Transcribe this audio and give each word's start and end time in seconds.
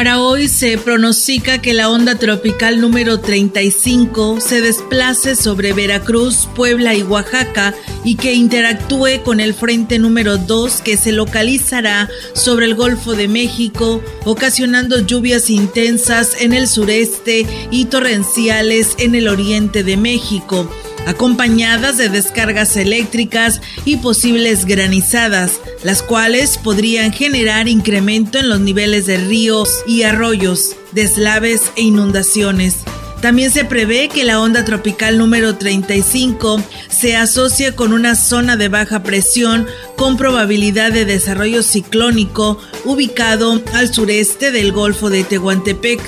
Para 0.00 0.22
hoy 0.22 0.48
se 0.48 0.78
pronostica 0.78 1.60
que 1.60 1.74
la 1.74 1.90
onda 1.90 2.14
tropical 2.14 2.80
número 2.80 3.20
35 3.20 4.40
se 4.40 4.62
desplace 4.62 5.36
sobre 5.36 5.74
Veracruz, 5.74 6.48
Puebla 6.56 6.94
y 6.94 7.02
Oaxaca 7.02 7.74
y 8.02 8.14
que 8.14 8.32
interactúe 8.32 9.22
con 9.22 9.40
el 9.40 9.52
frente 9.52 9.98
número 9.98 10.38
2 10.38 10.80
que 10.80 10.96
se 10.96 11.12
localizará 11.12 12.08
sobre 12.32 12.64
el 12.64 12.76
Golfo 12.76 13.12
de 13.12 13.28
México, 13.28 14.02
ocasionando 14.24 15.00
lluvias 15.00 15.50
intensas 15.50 16.30
en 16.40 16.54
el 16.54 16.66
sureste 16.66 17.44
y 17.70 17.84
torrenciales 17.84 18.94
en 18.96 19.14
el 19.14 19.28
oriente 19.28 19.84
de 19.84 19.98
México 19.98 20.66
acompañadas 21.06 21.98
de 21.98 22.08
descargas 22.08 22.76
eléctricas 22.76 23.60
y 23.84 23.96
posibles 23.96 24.64
granizadas, 24.64 25.60
las 25.82 26.02
cuales 26.02 26.58
podrían 26.58 27.12
generar 27.12 27.68
incremento 27.68 28.38
en 28.38 28.48
los 28.48 28.60
niveles 28.60 29.06
de 29.06 29.18
ríos 29.18 29.68
y 29.86 30.02
arroyos, 30.02 30.76
deslaves 30.92 31.72
e 31.76 31.82
inundaciones. 31.82 32.76
También 33.20 33.50
se 33.50 33.66
prevé 33.66 34.08
que 34.08 34.24
la 34.24 34.40
onda 34.40 34.64
tropical 34.64 35.18
número 35.18 35.56
35 35.56 36.62
se 36.88 37.16
asocie 37.16 37.74
con 37.74 37.92
una 37.92 38.14
zona 38.14 38.56
de 38.56 38.68
baja 38.68 39.02
presión 39.02 39.66
con 39.96 40.16
probabilidad 40.16 40.90
de 40.90 41.04
desarrollo 41.04 41.62
ciclónico 41.62 42.58
ubicado 42.86 43.60
al 43.74 43.92
sureste 43.92 44.52
del 44.52 44.72
Golfo 44.72 45.10
de 45.10 45.24
Tehuantepec 45.24 46.00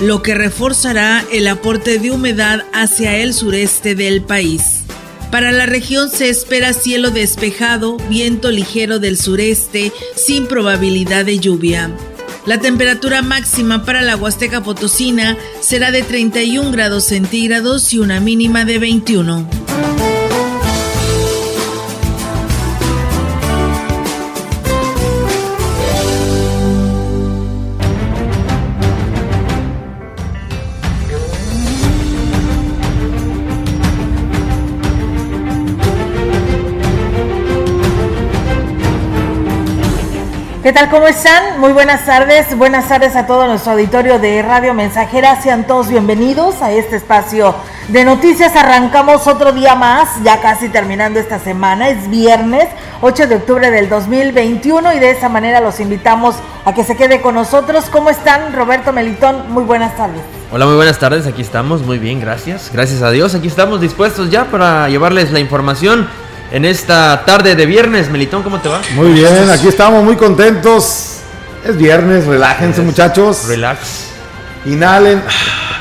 lo 0.00 0.22
que 0.22 0.34
reforzará 0.34 1.24
el 1.30 1.46
aporte 1.46 1.98
de 1.98 2.10
humedad 2.10 2.64
hacia 2.72 3.18
el 3.18 3.34
sureste 3.34 3.94
del 3.94 4.22
país. 4.22 4.84
Para 5.30 5.52
la 5.52 5.66
región 5.66 6.10
se 6.10 6.28
espera 6.28 6.72
cielo 6.72 7.10
despejado, 7.10 7.98
viento 8.08 8.50
ligero 8.50 8.98
del 8.98 9.16
sureste, 9.16 9.92
sin 10.16 10.46
probabilidad 10.46 11.24
de 11.24 11.38
lluvia. 11.38 11.90
La 12.46 12.58
temperatura 12.58 13.22
máxima 13.22 13.84
para 13.84 14.02
la 14.02 14.16
Huasteca 14.16 14.62
Potosina 14.62 15.36
será 15.60 15.90
de 15.90 16.02
31 16.02 16.72
grados 16.72 17.04
centígrados 17.04 17.92
y 17.92 17.98
una 17.98 18.18
mínima 18.18 18.64
de 18.64 18.78
21. 18.78 19.69
¿Qué 40.62 40.74
tal? 40.74 40.90
¿Cómo 40.90 41.08
están? 41.08 41.58
Muy 41.58 41.72
buenas 41.72 42.04
tardes. 42.04 42.54
Buenas 42.54 42.86
tardes 42.86 43.16
a 43.16 43.26
todo 43.26 43.46
nuestro 43.46 43.72
auditorio 43.72 44.18
de 44.18 44.42
Radio 44.42 44.74
Mensajera. 44.74 45.40
Sean 45.40 45.66
todos 45.66 45.88
bienvenidos 45.88 46.60
a 46.60 46.70
este 46.70 46.96
espacio 46.96 47.54
de 47.88 48.04
noticias. 48.04 48.54
Arrancamos 48.54 49.26
otro 49.26 49.52
día 49.52 49.74
más, 49.74 50.22
ya 50.22 50.42
casi 50.42 50.68
terminando 50.68 51.18
esta 51.18 51.38
semana. 51.38 51.88
Es 51.88 52.10
viernes 52.10 52.68
8 53.00 53.26
de 53.28 53.36
octubre 53.36 53.70
del 53.70 53.88
2021 53.88 54.92
y 54.92 54.98
de 54.98 55.12
esa 55.12 55.30
manera 55.30 55.62
los 55.62 55.80
invitamos 55.80 56.36
a 56.66 56.74
que 56.74 56.84
se 56.84 56.94
quede 56.94 57.22
con 57.22 57.36
nosotros. 57.36 57.86
¿Cómo 57.90 58.10
están? 58.10 58.52
Roberto 58.52 58.92
Melitón, 58.92 59.50
muy 59.50 59.64
buenas 59.64 59.96
tardes. 59.96 60.20
Hola, 60.52 60.66
muy 60.66 60.76
buenas 60.76 60.98
tardes. 60.98 61.26
Aquí 61.26 61.40
estamos. 61.40 61.80
Muy 61.86 61.98
bien, 61.98 62.20
gracias. 62.20 62.70
Gracias 62.70 63.00
a 63.00 63.10
Dios. 63.10 63.34
Aquí 63.34 63.48
estamos 63.48 63.80
dispuestos 63.80 64.30
ya 64.30 64.44
para 64.44 64.90
llevarles 64.90 65.32
la 65.32 65.40
información 65.40 66.06
en 66.50 66.64
esta 66.64 67.24
tarde 67.24 67.54
de 67.54 67.66
viernes. 67.66 68.10
Melitón, 68.10 68.42
¿cómo 68.42 68.60
te 68.60 68.68
va? 68.68 68.80
Muy 68.94 69.12
bien, 69.12 69.50
aquí 69.50 69.68
estamos 69.68 70.02
muy 70.04 70.16
contentos. 70.16 71.18
Es 71.64 71.76
viernes, 71.76 72.26
relájense 72.26 72.82
muchachos. 72.82 73.46
Relax. 73.46 74.06
Inhalen, 74.66 75.22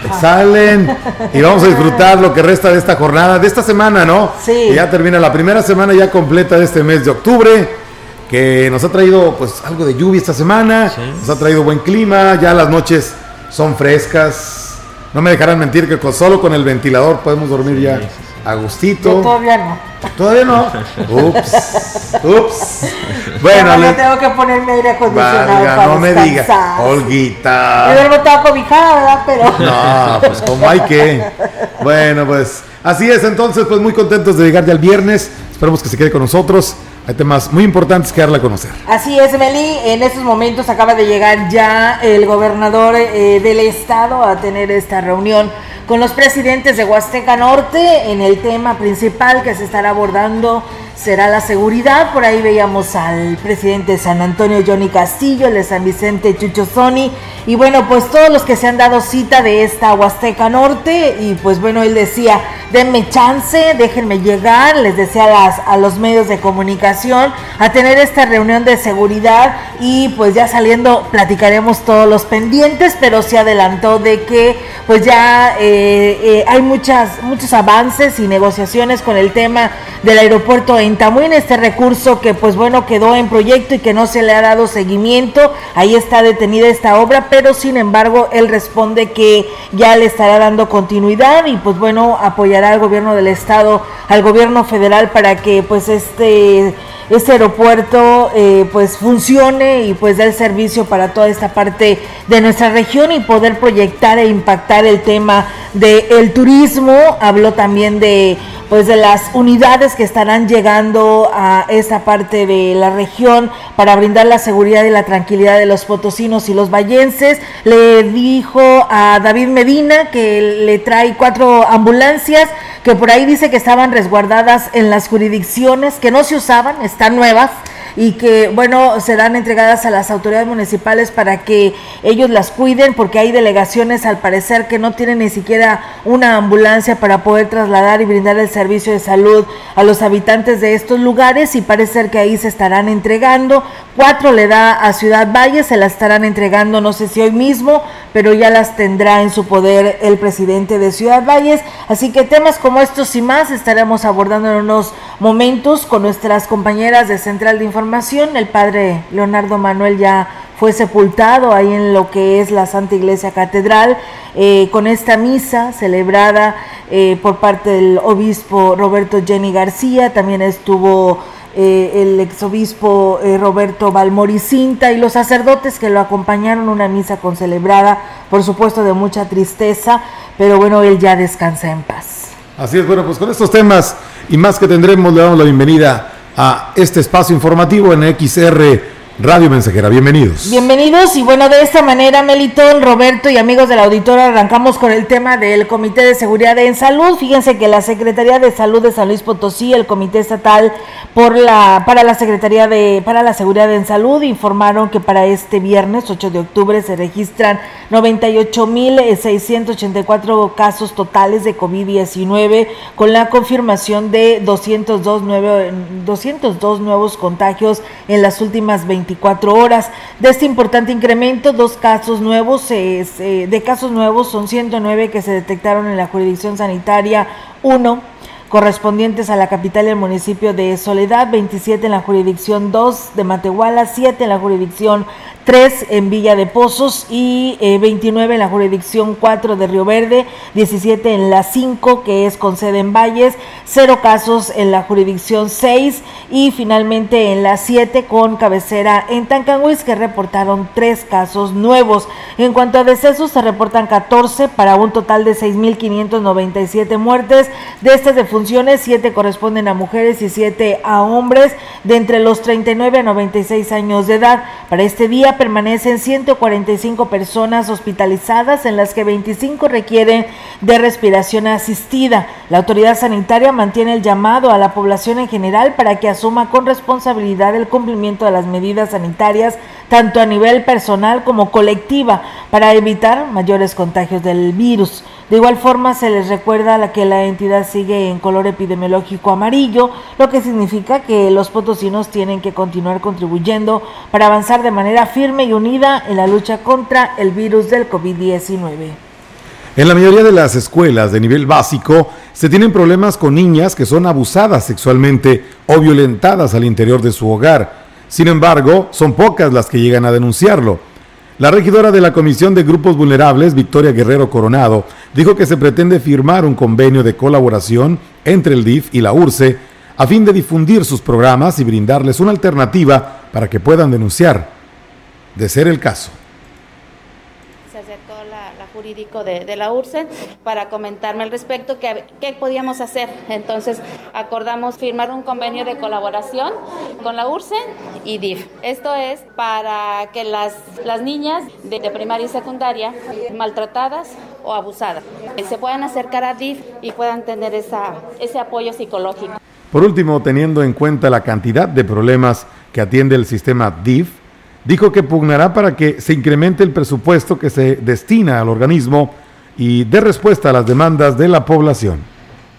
exhalen 0.06 0.98
y 1.34 1.42
vamos 1.42 1.64
a 1.64 1.68
disfrutar 1.68 2.20
lo 2.20 2.34
que 2.34 2.42
resta 2.42 2.72
de 2.72 2.78
esta 2.78 2.96
jornada, 2.96 3.40
de 3.40 3.48
esta 3.48 3.62
semana, 3.62 4.06
¿no? 4.06 4.32
Sí. 4.44 4.72
ya 4.74 4.90
termina 4.90 5.20
la 5.20 5.34
primera 5.34 5.62
semana 5.62 5.94
ya 5.94 6.10
completa 6.10 6.58
de 6.58 6.66
este 6.66 6.82
mes 6.82 7.04
de 7.04 7.12
octubre, 7.12 7.70
que 8.30 8.70
nos 8.72 8.84
ha 8.84 8.90
traído 8.90 9.36
pues 9.38 9.62
algo 9.66 9.86
de 9.86 9.96
lluvia 9.96 10.20
esta 10.20 10.34
semana, 10.34 10.94
nos 11.20 11.30
ha 11.30 11.38
traído 11.38 11.64
buen 11.64 11.80
clima, 11.80 12.40
ya 12.42 12.54
las 12.54 12.70
noches 12.70 13.14
son 13.50 13.76
frescas. 13.76 14.78
No 15.14 15.22
me 15.22 15.32
dejarán 15.32 15.58
mentir 15.58 15.90
que 15.90 15.98
con, 15.98 16.14
solo 16.14 16.40
con 16.40 16.54
el 16.54 16.64
ventilador 16.64 17.20
podemos 17.20 17.50
dormir 17.50 17.80
ya 17.82 17.96
a 17.96 18.29
gustito. 18.56 19.10
Yo 19.18 19.22
todavía 19.22 19.58
no. 19.58 19.78
Todavía 20.18 20.46
no. 20.46 20.72
Ups. 21.10 22.16
Ups. 22.24 22.86
Bueno, 23.42 23.78
le- 23.78 23.94
tengo 23.94 24.18
que 24.18 24.30
ponerme 24.30 24.72
aire 24.74 24.90
acondicionado 24.92 25.48
Valga, 25.54 25.76
para 25.76 25.88
no 25.94 26.00
me 26.00 26.10
diga. 26.10 26.24
descansar. 26.24 26.78
Yo 26.80 26.86
Olguita. 26.86 27.94
duermo 27.94 28.18
toda 28.20 28.44
cobijada, 28.44 28.96
¿verdad? 28.96 29.20
Pero... 29.26 29.44
No, 29.60 30.20
pues 30.22 30.42
como 30.42 30.70
hay 30.70 30.80
que. 30.82 31.24
Bueno, 31.82 32.26
pues 32.26 32.64
así 32.84 33.10
es. 33.10 33.24
Entonces, 33.24 33.66
pues 33.68 33.80
muy 33.82 33.94
contentos 33.94 34.38
de 34.38 34.46
llegar 34.46 34.66
ya 34.66 34.72
el 34.74 34.80
viernes. 34.80 35.30
Esperamos 35.52 35.84
que 35.84 35.90
se 35.90 35.98
quede 35.98 36.12
con 36.12 36.22
nosotros. 36.22 36.76
Hay 37.08 37.16
temas 37.16 37.52
muy 37.52 37.64
importantes 37.64 38.14
que 38.14 38.22
darle 38.22 38.38
a 38.38 38.42
conocer. 38.42 38.70
Así 38.88 39.18
es, 39.20 39.38
Meli. 39.38 39.80
En 39.86 40.04
estos 40.04 40.24
momentos 40.24 40.70
acaba 40.70 40.94
de 40.94 41.08
llegar 41.08 41.50
ya 41.50 42.00
el 42.04 42.26
gobernador 42.28 42.96
eh, 42.96 43.40
del 43.42 43.60
estado 43.62 44.24
a 44.24 44.36
tener 44.36 44.70
esta 44.70 45.02
reunión 45.02 45.52
con 45.90 46.00
los 46.00 46.12
presidentes 46.12 46.78
de 46.78 46.86
Huasteca 46.86 47.36
Norte 47.36 48.12
en 48.12 48.22
el 48.22 48.44
tema 48.44 48.78
principal 48.78 49.42
que 49.42 49.56
se 49.56 49.64
estará 49.64 49.90
abordando 49.90 50.64
será 51.00 51.30
la 51.30 51.40
seguridad. 51.40 52.14
Por 52.14 52.26
ahí 52.26 52.42
veíamos 52.42 52.96
al 52.96 53.38
presidente 53.38 53.94
de 53.94 53.98
San 53.98 54.22
Antonio, 54.22 54.62
Johnny 54.66 54.90
Castillo, 54.90 55.48
el 55.48 55.54
de 55.54 55.64
San 55.64 55.86
Vicente, 55.86 56.36
Chucho 56.38 56.66
Sony. 56.66 57.12
Y 57.48 57.56
bueno, 57.56 57.88
pues 57.88 58.12
todos 58.12 58.30
los 58.30 58.44
que 58.44 58.56
se 58.56 58.68
han 58.68 58.78
dado 58.78 59.00
cita 59.00 59.42
de 59.42 59.64
esta 59.64 59.94
Huasteca 59.94 60.50
Norte. 60.50 61.16
Y 61.22 61.36
pues 61.36 61.62
bueno, 61.62 61.84
él 61.84 61.94
decía, 61.94 62.42
denme 62.74 63.08
chance, 63.10 63.76
déjenme 63.78 64.20
llegar, 64.20 64.76
les 64.76 64.98
decía 64.98 65.24
a, 65.24 65.30
las, 65.30 65.62
a 65.66 65.78
los 65.78 65.98
medios 65.98 66.28
de 66.28 66.40
comunicación, 66.40 67.34
a 67.58 67.72
tener 67.72 67.98
esta 67.98 68.26
reunión 68.26 68.66
de 68.66 68.76
seguridad. 68.76 69.56
Y 69.80 70.10
pues 70.10 70.34
ya 70.34 70.50
saliendo 70.50 71.08
platicaremos 71.12 71.80
todos 71.86 72.10
los 72.10 72.26
pendientes, 72.26 72.98
pero 73.00 73.22
se 73.22 73.38
adelantó 73.38 74.00
de 74.00 74.24
que 74.24 74.58
pues 74.86 75.06
ya 75.06 75.56
eh, 75.60 76.20
eh, 76.22 76.46
hay 76.46 76.62
muchas, 76.62 77.24
muchos 77.24 77.54
avances 77.54 78.20
y 78.20 78.28
negociaciones 78.28 79.02
con 79.02 79.16
el 79.16 79.32
tema 79.32 79.72
del 80.04 80.18
aeropuerto 80.18 80.78
en 80.78 80.89
Tamuín, 80.98 81.34
este 81.34 81.58
recurso 81.58 82.22
que 82.22 82.34
pues 82.34 82.56
bueno 82.56 82.86
quedó 82.86 83.16
en 83.16 83.30
proyecto 83.30 83.76
y 83.76 83.80
que 83.80 83.94
no 83.94 84.08
se 84.08 84.22
le 84.22 84.34
ha 84.34 84.42
dado 84.42 84.68
seguimiento, 84.68 85.54
ahí 85.76 85.96
está 85.96 86.22
detenida 86.22 86.68
esta 86.68 87.00
obra, 87.00 87.28
pero 87.30 87.54
sin 87.54 87.78
embargo 87.78 88.30
él 88.32 88.48
responde 88.48 89.12
que 89.12 89.50
ya 89.72 89.96
le 89.96 90.06
estará 90.06 90.40
dando 90.40 90.70
continuidad 90.70 91.46
y 91.46 91.58
pues 91.58 91.78
bueno 91.78 92.18
apoyará 92.22 92.72
al 92.72 92.80
gobierno 92.80 93.16
del 93.16 93.28
estado, 93.28 93.82
al 94.08 94.22
gobierno 94.22 94.64
federal 94.64 95.12
para 95.12 95.38
que 95.38 95.64
pues 95.64 95.90
este 95.90 96.76
este 97.10 97.32
aeropuerto 97.34 98.32
eh, 98.36 98.70
pues 98.72 98.98
funcione 98.98 99.84
y 99.84 99.94
pues 99.94 100.18
dé 100.18 100.26
el 100.26 100.34
servicio 100.34 100.86
para 100.86 101.14
toda 101.14 101.28
esta 101.28 101.54
parte 101.54 102.00
de 102.28 102.42
nuestra 102.42 102.70
región 102.70 103.12
y 103.12 103.20
poder 103.22 103.60
proyectar 103.60 104.20
e 104.20 104.28
impactar 104.28 104.86
el 104.86 105.02
tema 105.02 105.48
del 105.74 106.34
turismo. 106.34 106.96
Habló 107.20 107.54
también 107.54 108.00
de 108.00 108.38
pues 108.70 108.86
de 108.86 108.98
las 108.98 109.32
unidades 109.34 109.96
que 109.96 110.04
estarán 110.04 110.48
llegando 110.48 111.32
a 111.34 111.66
esta 111.70 112.06
parte 112.06 112.46
de 112.46 112.76
la 112.76 112.92
región 112.92 113.50
para 113.76 113.96
brindar 113.96 114.28
la 114.28 114.38
seguridad 114.38 114.84
y 114.84 114.92
la 114.92 115.04
tranquilidad 115.04 115.58
de 115.58 115.66
los 115.66 115.86
potosinos 115.86 116.50
y 116.50 116.54
los 116.54 116.70
vallenses. 116.70 117.40
Le 117.64 118.04
dijo 118.04 118.62
a 118.62 119.20
David 119.24 119.48
Medina 119.48 120.12
que 120.12 120.42
le 120.66 120.78
trae 120.78 121.16
cuatro 121.18 121.68
ambulancias 121.68 122.48
que 122.84 122.96
por 122.96 123.12
ahí 123.12 123.26
dice 123.26 123.50
que 123.50 123.58
estaban 123.58 123.92
resguardadas 123.92 124.70
en 124.74 124.90
las 124.90 125.10
jurisdicciones, 125.10 125.96
que 125.96 126.12
no 126.12 126.24
se 126.24 126.36
usaban, 126.36 126.82
están 127.00 127.16
nuevas 127.16 127.50
y 127.96 128.14
que, 128.14 128.50
bueno, 128.50 129.00
serán 129.00 129.36
entregadas 129.36 129.86
a 129.86 129.90
las 129.90 130.12
autoridades 130.12 130.48
municipales 130.48 131.12
para 131.12 131.40
que 131.40 131.74
ellos 132.04 132.30
las 132.30 132.52
cuiden, 132.52 132.94
porque 132.94 133.20
hay 133.20 133.32
delegaciones 133.32 134.06
al 134.06 134.20
parecer 134.20 134.68
que 134.68 134.80
no 134.80 134.94
tienen 134.94 135.20
ni 135.20 135.30
siquiera 135.30 135.82
una 136.06 136.38
ambulancia 136.38 136.98
para 136.98 137.24
poder 137.24 137.50
trasladar 137.50 138.02
y 138.02 138.06
brindar 138.06 138.38
el 138.38 138.50
servicio 138.50 138.94
de 138.94 139.00
salud 139.00 139.46
a 139.76 139.84
los 139.84 140.02
habitantes 140.02 140.62
de 140.62 140.76
estos 140.76 141.00
lugares 141.00 141.56
y 141.56 141.62
parece 141.62 141.94
ser 141.94 142.10
que 142.10 142.20
ahí 142.20 142.38
se 142.38 142.48
estarán 142.48 142.88
entregando. 142.88 143.64
Cuatro 143.96 144.32
le 144.32 144.48
da 144.48 144.74
a 144.74 144.94
Ciudad 144.94 145.28
Valle, 145.34 145.64
se 145.64 145.76
las 145.76 145.94
estarán 145.94 146.24
entregando, 146.24 146.80
no 146.80 146.94
sé 146.94 147.08
si 147.08 147.22
hoy 147.22 147.32
mismo, 147.32 147.84
pero 148.14 148.34
ya 148.34 148.50
las 148.50 148.78
tendrá 148.78 149.24
en 149.24 149.30
su 149.30 149.46
poder 149.46 150.00
el 150.02 150.18
presidente 150.18 150.80
de 150.80 150.92
Ciudad 150.92 151.26
Valles. 151.26 151.62
Así 151.90 152.12
que 152.12 152.24
temas 152.24 152.60
como 152.60 152.80
estos 152.80 153.14
y 153.16 153.22
más 153.22 153.52
estaremos 153.52 154.06
abordando 154.06 154.50
en 154.52 154.58
unos 154.62 154.94
momentos 155.20 155.86
con 155.86 156.02
nuestras 156.02 156.48
compañeras 156.48 157.08
de 157.10 157.18
Central 157.18 157.60
de 157.60 157.66
Información. 157.66 158.38
El 158.38 158.48
padre 158.48 159.04
Leonardo 159.12 159.58
Manuel 159.58 159.98
ya 159.98 160.28
fue 160.58 160.74
sepultado 160.74 161.54
ahí 161.54 161.72
en 161.72 161.94
lo 161.94 162.10
que 162.10 162.42
es 162.42 162.52
la 162.52 162.66
Santa 162.66 162.96
Iglesia 162.96 163.32
Catedral, 163.32 163.98
eh, 164.36 164.70
con 164.72 164.88
esta 164.88 165.18
misa 165.18 165.72
celebrada 165.72 166.56
eh, 166.92 167.18
por 167.22 167.38
parte 167.38 167.70
del 167.70 168.00
obispo 168.04 168.76
Roberto 168.76 169.22
Jenny 169.26 169.54
García, 169.54 170.14
también 170.14 170.42
estuvo 170.42 171.20
eh, 171.56 171.92
el 171.96 172.20
exobispo 172.20 173.20
Roberto 173.40 173.92
Valmoricinta 173.92 174.92
y 174.92 174.98
los 174.98 175.14
sacerdotes 175.14 175.80
que 175.80 175.90
lo 175.90 176.02
acompañaron, 176.02 176.68
una 176.68 176.90
misa 176.90 177.18
con 177.18 177.38
celebrada, 177.38 178.02
por 178.30 178.44
supuesto 178.44 178.84
de 178.84 178.94
mucha 178.94 179.30
tristeza, 179.30 180.02
pero 180.38 180.58
bueno, 180.58 180.84
él 180.84 181.00
ya 181.00 181.16
descansa 181.16 181.72
en 181.72 181.84
paz. 181.84 182.32
Así 182.58 182.78
es, 182.78 182.86
bueno, 182.86 183.06
pues 183.06 183.18
con 183.18 183.32
estos 183.32 183.50
temas 183.50 183.96
y 184.30 184.38
más 184.38 184.60
que 184.60 184.68
tendremos, 184.68 185.14
le 185.14 185.22
damos 185.22 185.38
la 185.38 185.44
bienvenida 185.44 186.14
a 186.38 186.74
este 186.76 187.00
espacio 187.00 187.36
informativo 187.36 187.94
en 187.94 188.16
XR 188.18 188.99
Radio 189.22 189.50
Mensajera, 189.50 189.90
bienvenidos. 189.90 190.50
Bienvenidos 190.50 191.18
y 191.18 191.24
bueno, 191.24 191.50
de 191.50 191.62
esta 191.62 191.82
manera, 191.82 192.24
Melitón, 192.24 192.82
Roberto 192.82 193.30
y 193.30 193.36
amigos 193.36 193.68
del 193.68 193.80
auditorio, 193.80 194.24
arrancamos 194.24 194.78
con 194.78 194.94
el 194.94 195.08
tema 195.08 195.36
del 195.36 195.68
Comité 195.68 196.06
de 196.06 196.16
Seguridad 196.16 196.58
en 196.58 196.74
Salud. 196.74 197.18
Fíjense 197.18 197.58
que 197.58 197.68
la 197.68 197.82
Secretaría 197.82 198.40
de 198.40 198.54
Salud 198.54 198.82
de 198.82 198.94
San 198.94 199.10
Luis 199.10 199.22
Potosí, 199.22 199.74
el 199.74 199.86
Comité 199.86 200.20
Estatal 200.20 200.72
por 201.14 201.36
la, 201.36 201.84
para 201.86 202.06
la 202.06 202.14
Secretaría 202.14 202.70
de, 202.70 203.02
para 203.04 203.22
la 203.22 203.34
Seguridad 203.34 203.70
en 203.74 203.86
Salud, 203.86 204.22
informaron 204.22 204.88
que 204.88 205.02
para 205.02 205.26
este 205.26 205.60
viernes 205.60 206.10
8 206.10 206.32
de 206.32 206.40
octubre 206.40 206.82
se 206.82 206.96
registran 206.96 207.60
98.684 207.92 210.56
casos 210.56 210.96
totales 210.96 211.44
de 211.44 211.58
COVID-19, 211.58 212.70
con 212.96 213.12
la 213.12 213.30
confirmación 213.30 214.12
de 214.12 214.40
202, 214.40 215.24
202 216.06 216.80
nuevos 216.80 217.18
contagios 217.18 217.82
en 218.08 218.22
las 218.22 218.40
últimas 218.40 218.88
20 218.88 219.09
horas. 219.56 219.90
De 220.20 220.30
este 220.30 220.46
importante 220.46 220.92
incremento, 220.92 221.54
dos 221.54 221.78
casos 221.78 222.22
nuevos, 222.22 222.68
de 222.70 223.64
casos 223.66 223.92
nuevos 223.92 224.32
son 224.32 224.48
109 224.48 225.10
que 225.10 225.22
se 225.22 225.32
detectaron 225.32 225.88
en 225.88 225.98
la 225.98 226.08
jurisdicción 226.08 226.58
sanitaria 226.58 227.28
1 227.64 228.19
correspondientes 228.50 229.30
a 229.30 229.36
la 229.36 229.48
capital 229.48 229.86
y 229.86 229.90
el 229.90 229.96
municipio 229.96 230.54
de 230.54 230.76
Soledad, 230.78 231.32
27 231.32 231.86
en 231.86 231.92
la 231.92 232.02
jurisdicción 232.02 232.72
2 232.72 233.12
de 233.16 233.24
Matehuala, 233.24 233.86
7 233.86 234.24
en 234.24 234.30
la 234.30 234.40
jurisdicción 234.40 235.06
3 235.50 235.88
en 235.90 236.10
Villa 236.10 236.36
de 236.36 236.46
Pozos 236.46 237.08
y 237.10 237.58
29 237.60 238.32
eh, 238.32 238.36
en 238.36 238.40
la 238.40 238.50
jurisdicción 238.50 239.16
4 239.20 239.56
de 239.56 239.66
Río 239.66 239.84
Verde, 239.84 240.28
17 240.54 241.14
en 241.14 241.30
la 241.32 241.42
5 241.44 242.04
que 242.04 242.28
es 242.28 242.38
con 242.38 242.56
sede 242.56 242.80
en 242.80 242.94
Valles, 242.94 243.36
0 243.66 244.00
casos 244.02 244.52
en 244.56 244.72
la 244.72 244.84
jurisdicción 244.84 245.50
6 245.50 246.04
y 246.30 246.52
finalmente 246.52 247.32
en 247.32 247.42
la 247.42 247.58
7 247.58 248.06
con 248.06 248.38
cabecera 248.38 249.04
en 249.10 249.26
Tancanhuis 249.26 249.84
que 249.84 249.96
reportaron 249.96 250.70
3 250.76 251.06
casos 251.10 251.54
nuevos. 251.54 252.08
En 252.38 252.54
cuanto 252.54 252.78
a 252.78 252.84
decesos 252.84 253.32
se 253.32 253.42
reportan 253.42 253.88
14 253.88 254.50
para 254.50 254.76
un 254.76 254.92
total 254.92 255.24
de 255.24 255.36
6.597 255.36 256.98
muertes. 256.98 257.50
De 257.82 257.94
estas 257.94 258.18
defunciones 258.40 258.80
7 258.86 259.12
corresponden 259.12 259.68
a 259.68 259.74
mujeres 259.74 260.22
y 260.22 260.30
7 260.30 260.80
a 260.86 261.02
hombres 261.02 261.54
de 261.84 261.98
entre 261.98 262.20
los 262.20 262.42
39 262.42 263.00
a 263.00 263.04
96 263.04 263.70
años 263.74 264.08
de 264.08 264.14
edad. 264.16 264.46
Para 264.70 264.84
este 264.84 265.10
día 265.10 265.38
permanecen 265.38 266.00
145 266.00 267.10
personas 267.10 267.70
hospitalizadas, 267.70 268.66
en 268.66 268.78
las 268.78 268.94
que 268.94 269.04
25 269.04 269.68
requieren 269.68 270.26
de 270.62 270.78
respiración 270.78 271.48
asistida. 271.48 272.28
La 272.50 272.60
autoridad 272.60 272.98
sanitaria 272.98 273.52
mantiene 273.52 273.96
el 273.96 274.02
llamado 274.02 274.52
a 274.52 274.58
la 274.58 274.74
población 274.74 275.20
en 275.20 275.28
general 275.28 275.76
para 275.76 275.98
que 275.98 276.08
asuma 276.08 276.50
con 276.50 276.66
responsabilidad 276.66 277.58
el 277.58 277.68
cumplimiento 277.68 278.24
de 278.24 278.32
las 278.32 278.46
medidas 278.46 278.92
sanitarias, 278.92 279.58
tanto 279.90 280.22
a 280.22 280.26
nivel 280.26 280.64
personal 280.64 281.24
como 281.24 281.52
colectiva, 281.52 282.22
para 282.52 282.74
evitar 282.74 283.32
mayores 283.32 283.76
contagios 283.76 284.24
del 284.24 284.54
virus. 284.54 285.04
De 285.30 285.36
igual 285.38 285.58
forma, 285.58 285.94
se 285.94 286.10
les 286.10 286.30
recuerda 286.30 286.92
que 286.92 287.06
la 287.06 287.26
entidad 287.26 287.68
sigue 287.68 288.10
en 288.10 288.20
color 288.20 288.48
epidemiológico 288.48 289.32
amarillo, 289.32 289.92
lo 290.18 290.30
que 290.30 290.42
significa 290.42 291.02
que 291.02 291.30
los 291.32 291.50
potosinos 291.50 292.10
tienen 292.10 292.42
que 292.42 292.54
continuar 292.54 293.02
contribuyendo 293.02 293.84
para 294.12 294.28
avanzar 294.28 294.64
de 294.64 294.72
manera 294.72 295.06
firme 295.06 295.44
y 295.44 295.54
unida 295.54 296.04
en 296.08 296.18
la 296.18 296.28
lucha 296.28 296.60
contra 296.60 297.16
el 297.18 297.32
virus 297.32 297.70
del 297.70 297.90
COVID-19. 297.90 299.10
En 299.76 299.88
la 299.88 299.94
mayoría 299.94 300.24
de 300.24 300.32
las 300.32 300.56
escuelas 300.56 301.12
de 301.12 301.20
nivel 301.20 301.46
básico 301.46 302.10
se 302.34 302.50
tienen 302.50 302.74
problemas 302.74 303.18
con 303.18 303.36
niñas 303.36 303.76
que 303.76 303.86
son 303.86 304.06
abusadas 304.08 304.66
sexualmente 304.66 305.46
o 305.68 305.80
violentadas 305.80 306.54
al 306.54 306.66
interior 306.66 307.02
de 307.02 307.12
su 307.12 307.30
hogar. 307.30 307.79
Sin 308.10 308.28
embargo, 308.28 308.90
son 308.92 309.14
pocas 309.14 309.54
las 309.54 309.68
que 309.68 309.80
llegan 309.80 310.04
a 310.04 310.12
denunciarlo. 310.12 310.80
La 311.38 311.52
regidora 311.52 311.92
de 311.92 312.02
la 312.02 312.12
Comisión 312.12 312.54
de 312.54 312.64
Grupos 312.64 312.98
Vulnerables, 312.98 313.56
Victoria 313.56 313.94
Guerrero 313.94 314.30
Coronado, 314.30 314.84
dijo 315.14 315.36
que 315.36 315.46
se 315.46 315.56
pretende 315.56 316.02
firmar 316.02 316.44
un 316.44 316.56
convenio 316.56 317.04
de 317.04 317.16
colaboración 317.16 317.98
entre 318.26 318.56
el 318.56 318.66
DIF 318.66 318.90
y 318.94 319.00
la 319.00 319.14
URCE 319.14 319.58
a 319.96 320.08
fin 320.08 320.26
de 320.26 320.34
difundir 320.34 320.84
sus 320.84 321.02
programas 321.02 321.60
y 321.60 321.64
brindarles 321.64 322.20
una 322.20 322.32
alternativa 322.32 323.22
para 323.32 323.50
que 323.50 323.60
puedan 323.60 323.92
denunciar, 323.92 324.50
de 325.36 325.48
ser 325.48 325.68
el 325.68 325.80
caso 325.80 326.12
de, 328.94 329.56
la 329.56 329.72
URSEN 329.72 330.08
para 330.44 330.70
comentarme 330.70 331.24
al 331.24 331.32
respecto 331.32 331.80
qué, 331.80 332.06
qué 332.22 332.34
podíamos 332.34 332.82
hacer. 332.82 333.10
Entonces 333.30 333.82
acordamos 334.14 334.78
firmar 334.78 335.12
un 335.12 335.22
convenio 335.22 335.66
de 335.66 335.78
colaboración 335.78 336.54
con 337.04 337.16
la 337.16 337.28
URSEN 337.28 337.64
y 338.04 338.18
DIF. 338.18 338.48
Esto 338.62 338.94
es 338.96 339.22
para 339.36 340.10
que 340.14 340.24
las, 340.24 340.56
las 340.86 341.02
niñas 341.02 341.44
de, 341.64 341.80
primaria 341.92 342.26
y 342.26 342.30
secundaria 342.30 342.94
maltratadas 343.36 344.12
o 344.44 344.54
abusadas 344.54 345.04
se 345.48 345.58
puedan 345.58 345.84
acercar 345.84 346.24
a 346.24 346.34
DIF 346.36 346.60
y 346.82 346.92
puedan 346.92 347.24
tener 347.24 347.54
esa, 347.56 347.96
ese 348.20 348.40
apoyo 348.40 348.72
psicológico. 348.74 349.34
Por 349.72 349.84
último, 349.84 350.22
teniendo 350.22 350.64
en 350.64 350.74
cuenta 350.74 351.10
la 351.10 351.22
cantidad 351.22 351.68
de 351.68 351.84
problemas 351.84 352.48
que 352.72 352.82
atiende 352.82 353.16
el 353.16 353.26
sistema 353.26 353.72
DIF, 353.84 354.19
dijo 354.70 354.92
que 354.92 355.02
pugnará 355.02 355.52
para 355.52 355.76
que 355.76 356.00
se 356.00 356.14
incremente 356.14 356.62
el 356.64 356.70
presupuesto 356.70 357.40
que 357.40 357.50
se 357.50 357.78
destina 357.78 358.40
al 358.40 358.50
organismo 358.50 359.16
y 359.58 359.84
dé 359.86 360.00
respuesta 360.00 360.52
a 360.52 360.54
las 360.54 360.68
demandas 360.68 361.18
de 361.18 361.28
la 361.28 361.44
población. 361.44 362.02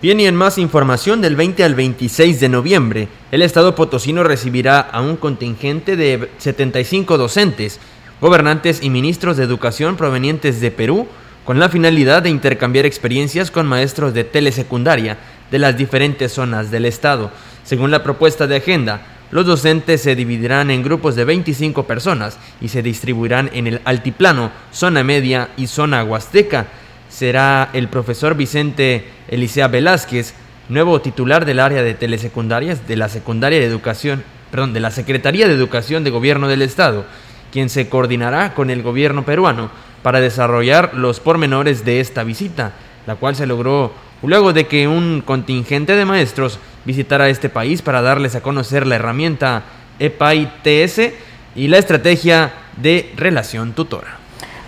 Bien, 0.02 0.18
y 0.18 0.26
en 0.26 0.34
más 0.34 0.58
información, 0.58 1.20
del 1.20 1.36
20 1.36 1.62
al 1.62 1.76
26 1.76 2.40
de 2.40 2.48
noviembre, 2.48 3.08
el 3.30 3.42
Estado 3.42 3.76
potosino 3.76 4.24
recibirá 4.24 4.80
a 4.80 5.00
un 5.00 5.14
contingente 5.18 5.94
de 5.94 6.30
75 6.38 7.16
docentes, 7.16 7.78
gobernantes 8.20 8.82
y 8.82 8.90
ministros 8.90 9.36
de 9.36 9.44
educación 9.44 9.96
provenientes 9.96 10.60
de 10.60 10.72
Perú, 10.72 11.06
con 11.44 11.60
la 11.60 11.68
finalidad 11.68 12.22
de 12.22 12.30
intercambiar 12.30 12.86
experiencias 12.86 13.52
con 13.52 13.68
maestros 13.68 14.14
de 14.14 14.24
telesecundaria 14.24 15.16
de 15.52 15.60
las 15.60 15.76
diferentes 15.76 16.32
zonas 16.32 16.72
del 16.72 16.86
Estado. 16.86 17.30
Según 17.62 17.92
la 17.92 18.02
propuesta 18.02 18.48
de 18.48 18.56
agenda, 18.56 19.19
los 19.30 19.46
docentes 19.46 20.02
se 20.02 20.16
dividirán 20.16 20.70
en 20.70 20.82
grupos 20.82 21.14
de 21.14 21.25
25 21.25 21.84
personas 21.84 22.38
y 22.60 22.68
se 22.68 22.82
distribuirán 22.82 23.50
en 23.52 23.68
el 23.68 23.80
altiplano, 23.84 24.50
zona 24.72 25.04
media 25.04 25.50
y 25.56 25.68
zona 25.68 26.02
huasteca. 26.02 26.66
Será 27.08 27.70
el 27.72 27.88
profesor 27.88 28.34
Vicente 28.34 29.08
Elisea 29.28 29.68
Velázquez, 29.68 30.34
nuevo 30.68 31.00
titular 31.00 31.44
del 31.44 31.60
área 31.60 31.82
de 31.82 31.94
telesecundarias 31.94 32.88
de 32.88 32.96
la 32.96 33.08
Secundaria 33.08 33.60
de 33.60 33.66
Educación, 33.66 34.25
perdón, 34.50 34.72
de 34.72 34.80
la 34.80 34.90
Secretaría 34.90 35.46
de 35.46 35.54
Educación 35.54 36.02
de 36.02 36.10
Gobierno 36.10 36.49
del 36.49 36.62
Estado, 36.62 37.04
quien 37.52 37.68
se 37.68 37.88
coordinará 37.88 38.54
con 38.54 38.70
el 38.70 38.82
gobierno 38.82 39.25
peruano 39.25 39.70
para 40.02 40.20
desarrollar 40.20 40.94
los 40.94 41.20
pormenores 41.20 41.84
de 41.84 42.00
esta 42.00 42.25
visita, 42.25 42.72
la 43.06 43.16
cual 43.16 43.37
se 43.37 43.46
logró 43.46 43.92
luego 44.22 44.52
de 44.52 44.66
que 44.66 44.88
un 44.88 45.22
contingente 45.25 45.94
de 45.94 46.04
maestros 46.04 46.58
visitara 46.84 47.28
este 47.28 47.49
país 47.49 47.82
para 47.82 48.02
darles 48.02 48.34
a 48.34 48.42
conocer 48.42 48.87
la 48.87 48.96
herramienta 48.96 49.62
EPAI-TS 49.99 51.12
y 51.54 51.68
la 51.68 51.78
estrategia 51.78 52.52
de 52.76 53.12
relación 53.16 53.72
tutora. 53.72 54.18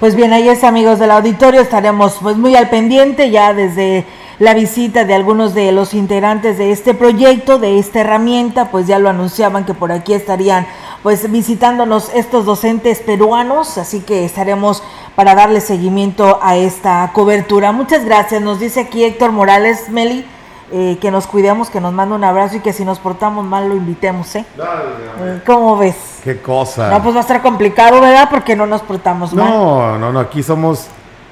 Pues 0.01 0.17
bien, 0.17 0.33
ahí 0.33 0.49
es 0.49 0.65
amigos 0.65 0.99
del 0.99 1.13
auditorio, 1.13 1.61
estaremos 1.61 2.17
pues 2.21 2.37
muy 2.37 2.57
al 2.57 2.69
pendiente 2.69 3.31
ya 3.31 3.55
desde 3.55 4.05
la 4.41 4.55
visita 4.55 5.05
de 5.05 5.15
algunos 5.15 5.55
de 5.55 5.71
los 5.71 5.95
integrantes 5.95 6.59
de 6.59 6.73
este 6.73 6.95
proyecto, 6.95 7.61
de 7.61 7.79
esta 7.79 8.01
herramienta, 8.01 8.73
pues 8.73 8.89
ya 8.89 8.99
lo 8.99 9.09
anunciaban 9.09 9.65
que 9.65 9.75
por 9.75 9.93
aquí 9.93 10.15
estarían 10.15 10.67
pues 11.05 11.31
visitándonos 11.31 12.11
estos 12.15 12.45
docentes 12.45 12.99
peruanos, 12.99 13.79
así 13.79 14.01
que 14.01 14.25
estaremos 14.25 14.83
para 15.15 15.37
darle 15.37 15.61
seguimiento 15.61 16.41
a 16.43 16.57
esta 16.57 17.09
cobertura. 17.15 17.71
Muchas 17.71 18.05
gracias, 18.05 18.43
nos 18.43 18.59
dice 18.59 18.81
aquí 18.81 19.05
Héctor 19.05 19.31
Morales 19.31 19.89
Meli. 19.89 20.25
Eh, 20.71 20.97
que 21.01 21.11
nos 21.11 21.27
cuidemos, 21.27 21.69
que 21.69 21.81
nos 21.81 21.93
manda 21.93 22.15
un 22.15 22.25
abrazo 22.25 22.57
y 22.57 22.61
que 22.61 22.73
si 22.73 22.83
nos 22.85 22.99
portamos 22.99 23.45
mal 23.45 23.69
lo 23.69 23.77
invitemos, 23.77 24.35
¿eh? 24.37 24.47
eh 24.59 25.41
¿Cómo 25.45 25.77
ves? 25.77 25.97
Qué 26.25 26.41
cosa. 26.41 26.89
No, 26.89 27.03
pues 27.03 27.15
va 27.15 27.19
a 27.19 27.23
estar 27.23 27.43
complicado, 27.43 28.01
¿verdad? 28.01 28.29
Porque 28.31 28.57
no 28.57 28.67
nos 28.67 28.81
portamos 28.81 29.35
mal. 29.35 29.51
No, 29.51 29.99
no, 29.99 30.13
no, 30.13 30.21
aquí 30.21 30.43
somos 30.43 30.87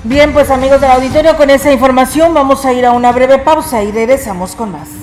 Bien, 0.06 0.34
pues 0.34 0.50
amigos 0.50 0.82
del 0.82 0.92
auditorio, 0.92 1.36
con 1.38 1.50
esa 1.50 1.72
información 1.72 2.34
vamos 2.34 2.66
a 2.66 2.74
ir 2.74 2.86
a 2.86 2.92
una 2.92 3.12
breve 3.12 3.40
pausa 3.40 3.82
y 3.84 3.92
regresamos 3.92 4.56
con 4.56 4.72
más. 4.72 5.03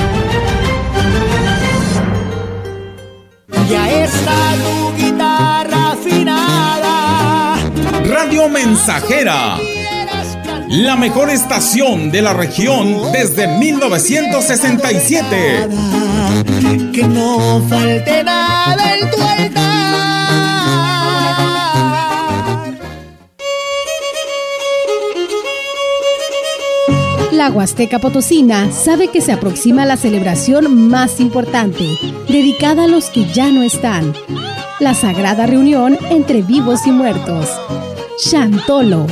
Radio 8.31 8.47
Mensajera. 8.47 9.59
La 10.69 10.95
mejor 10.95 11.29
estación 11.29 12.11
de 12.11 12.21
la 12.21 12.31
región 12.31 13.11
desde 13.11 13.45
1967. 13.45 15.67
Que 16.93 17.03
no 17.09 17.61
falte 17.67 18.23
nada 18.23 18.95
en 18.95 19.11
tu 19.11 19.17
La 27.33 27.49
Huasteca 27.49 27.99
Potosina 27.99 28.71
sabe 28.71 29.09
que 29.09 29.19
se 29.19 29.33
aproxima 29.33 29.85
la 29.85 29.97
celebración 29.97 30.87
más 30.87 31.19
importante, 31.19 31.83
dedicada 32.29 32.85
a 32.85 32.87
los 32.87 33.09
que 33.09 33.25
ya 33.25 33.51
no 33.51 33.61
están, 33.61 34.13
la 34.79 34.93
sagrada 34.93 35.47
reunión 35.47 35.97
entre 36.09 36.43
vivos 36.43 36.87
y 36.87 36.91
muertos. 36.91 37.49
Chantolo. 38.17 39.07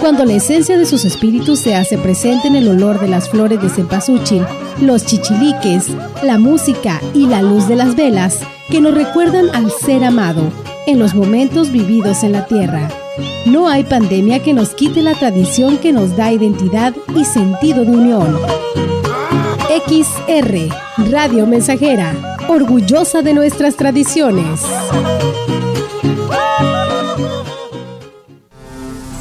Cuando 0.00 0.24
la 0.24 0.34
esencia 0.34 0.76
de 0.76 0.86
sus 0.86 1.04
espíritus 1.04 1.60
se 1.60 1.74
hace 1.74 1.96
presente 1.98 2.48
en 2.48 2.56
el 2.56 2.68
olor 2.68 3.00
de 3.00 3.08
las 3.08 3.28
flores 3.28 3.60
de 3.60 3.68
cempasúchil, 3.68 4.44
los 4.80 5.06
chichiliques, 5.06 5.88
la 6.22 6.38
música 6.38 7.00
y 7.14 7.26
la 7.26 7.42
luz 7.42 7.68
de 7.68 7.76
las 7.76 7.96
velas 7.96 8.40
que 8.70 8.80
nos 8.80 8.94
recuerdan 8.94 9.46
al 9.54 9.70
ser 9.70 10.04
amado 10.04 10.52
en 10.86 10.98
los 10.98 11.14
momentos 11.14 11.70
vividos 11.70 12.22
en 12.22 12.32
la 12.32 12.46
tierra. 12.46 12.88
No 13.46 13.68
hay 13.68 13.84
pandemia 13.84 14.42
que 14.42 14.52
nos 14.52 14.74
quite 14.74 15.02
la 15.02 15.14
tradición 15.14 15.78
que 15.78 15.92
nos 15.92 16.16
da 16.16 16.32
identidad 16.32 16.94
y 17.14 17.24
sentido 17.24 17.84
de 17.84 17.92
unión. 17.92 18.38
XR, 19.68 20.68
Radio 21.10 21.46
Mensajera, 21.46 22.36
orgullosa 22.48 23.22
de 23.22 23.34
nuestras 23.34 23.76
tradiciones. 23.76 24.60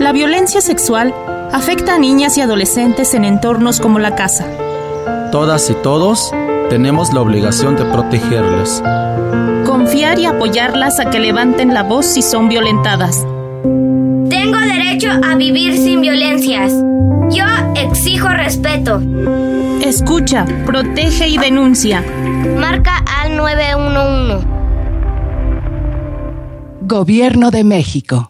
La 0.00 0.12
violencia 0.12 0.62
sexual 0.62 1.14
afecta 1.52 1.96
a 1.96 1.98
niñas 1.98 2.38
y 2.38 2.40
adolescentes 2.40 3.12
en 3.12 3.26
entornos 3.26 3.80
como 3.80 3.98
la 3.98 4.14
casa. 4.14 4.46
Todas 5.30 5.68
y 5.68 5.74
todos 5.74 6.32
tenemos 6.70 7.12
la 7.12 7.20
obligación 7.20 7.76
de 7.76 7.84
protegerles. 7.84 8.82
Confiar 9.66 10.18
y 10.18 10.24
apoyarlas 10.24 11.00
a 11.00 11.10
que 11.10 11.20
levanten 11.20 11.74
la 11.74 11.82
voz 11.82 12.06
si 12.06 12.22
son 12.22 12.48
violentadas. 12.48 13.26
Tengo 13.62 14.58
derecho 14.58 15.10
a 15.22 15.34
vivir 15.34 15.76
sin 15.76 16.00
violencias. 16.00 16.72
Yo 17.28 17.44
exijo 17.76 18.30
respeto. 18.30 19.02
Escucha, 19.84 20.46
protege 20.64 21.28
y 21.28 21.36
denuncia. 21.36 22.02
Marca 22.56 23.04
al 23.20 23.36
911. 23.36 24.46
Gobierno 26.80 27.50
de 27.50 27.64
México. 27.64 28.29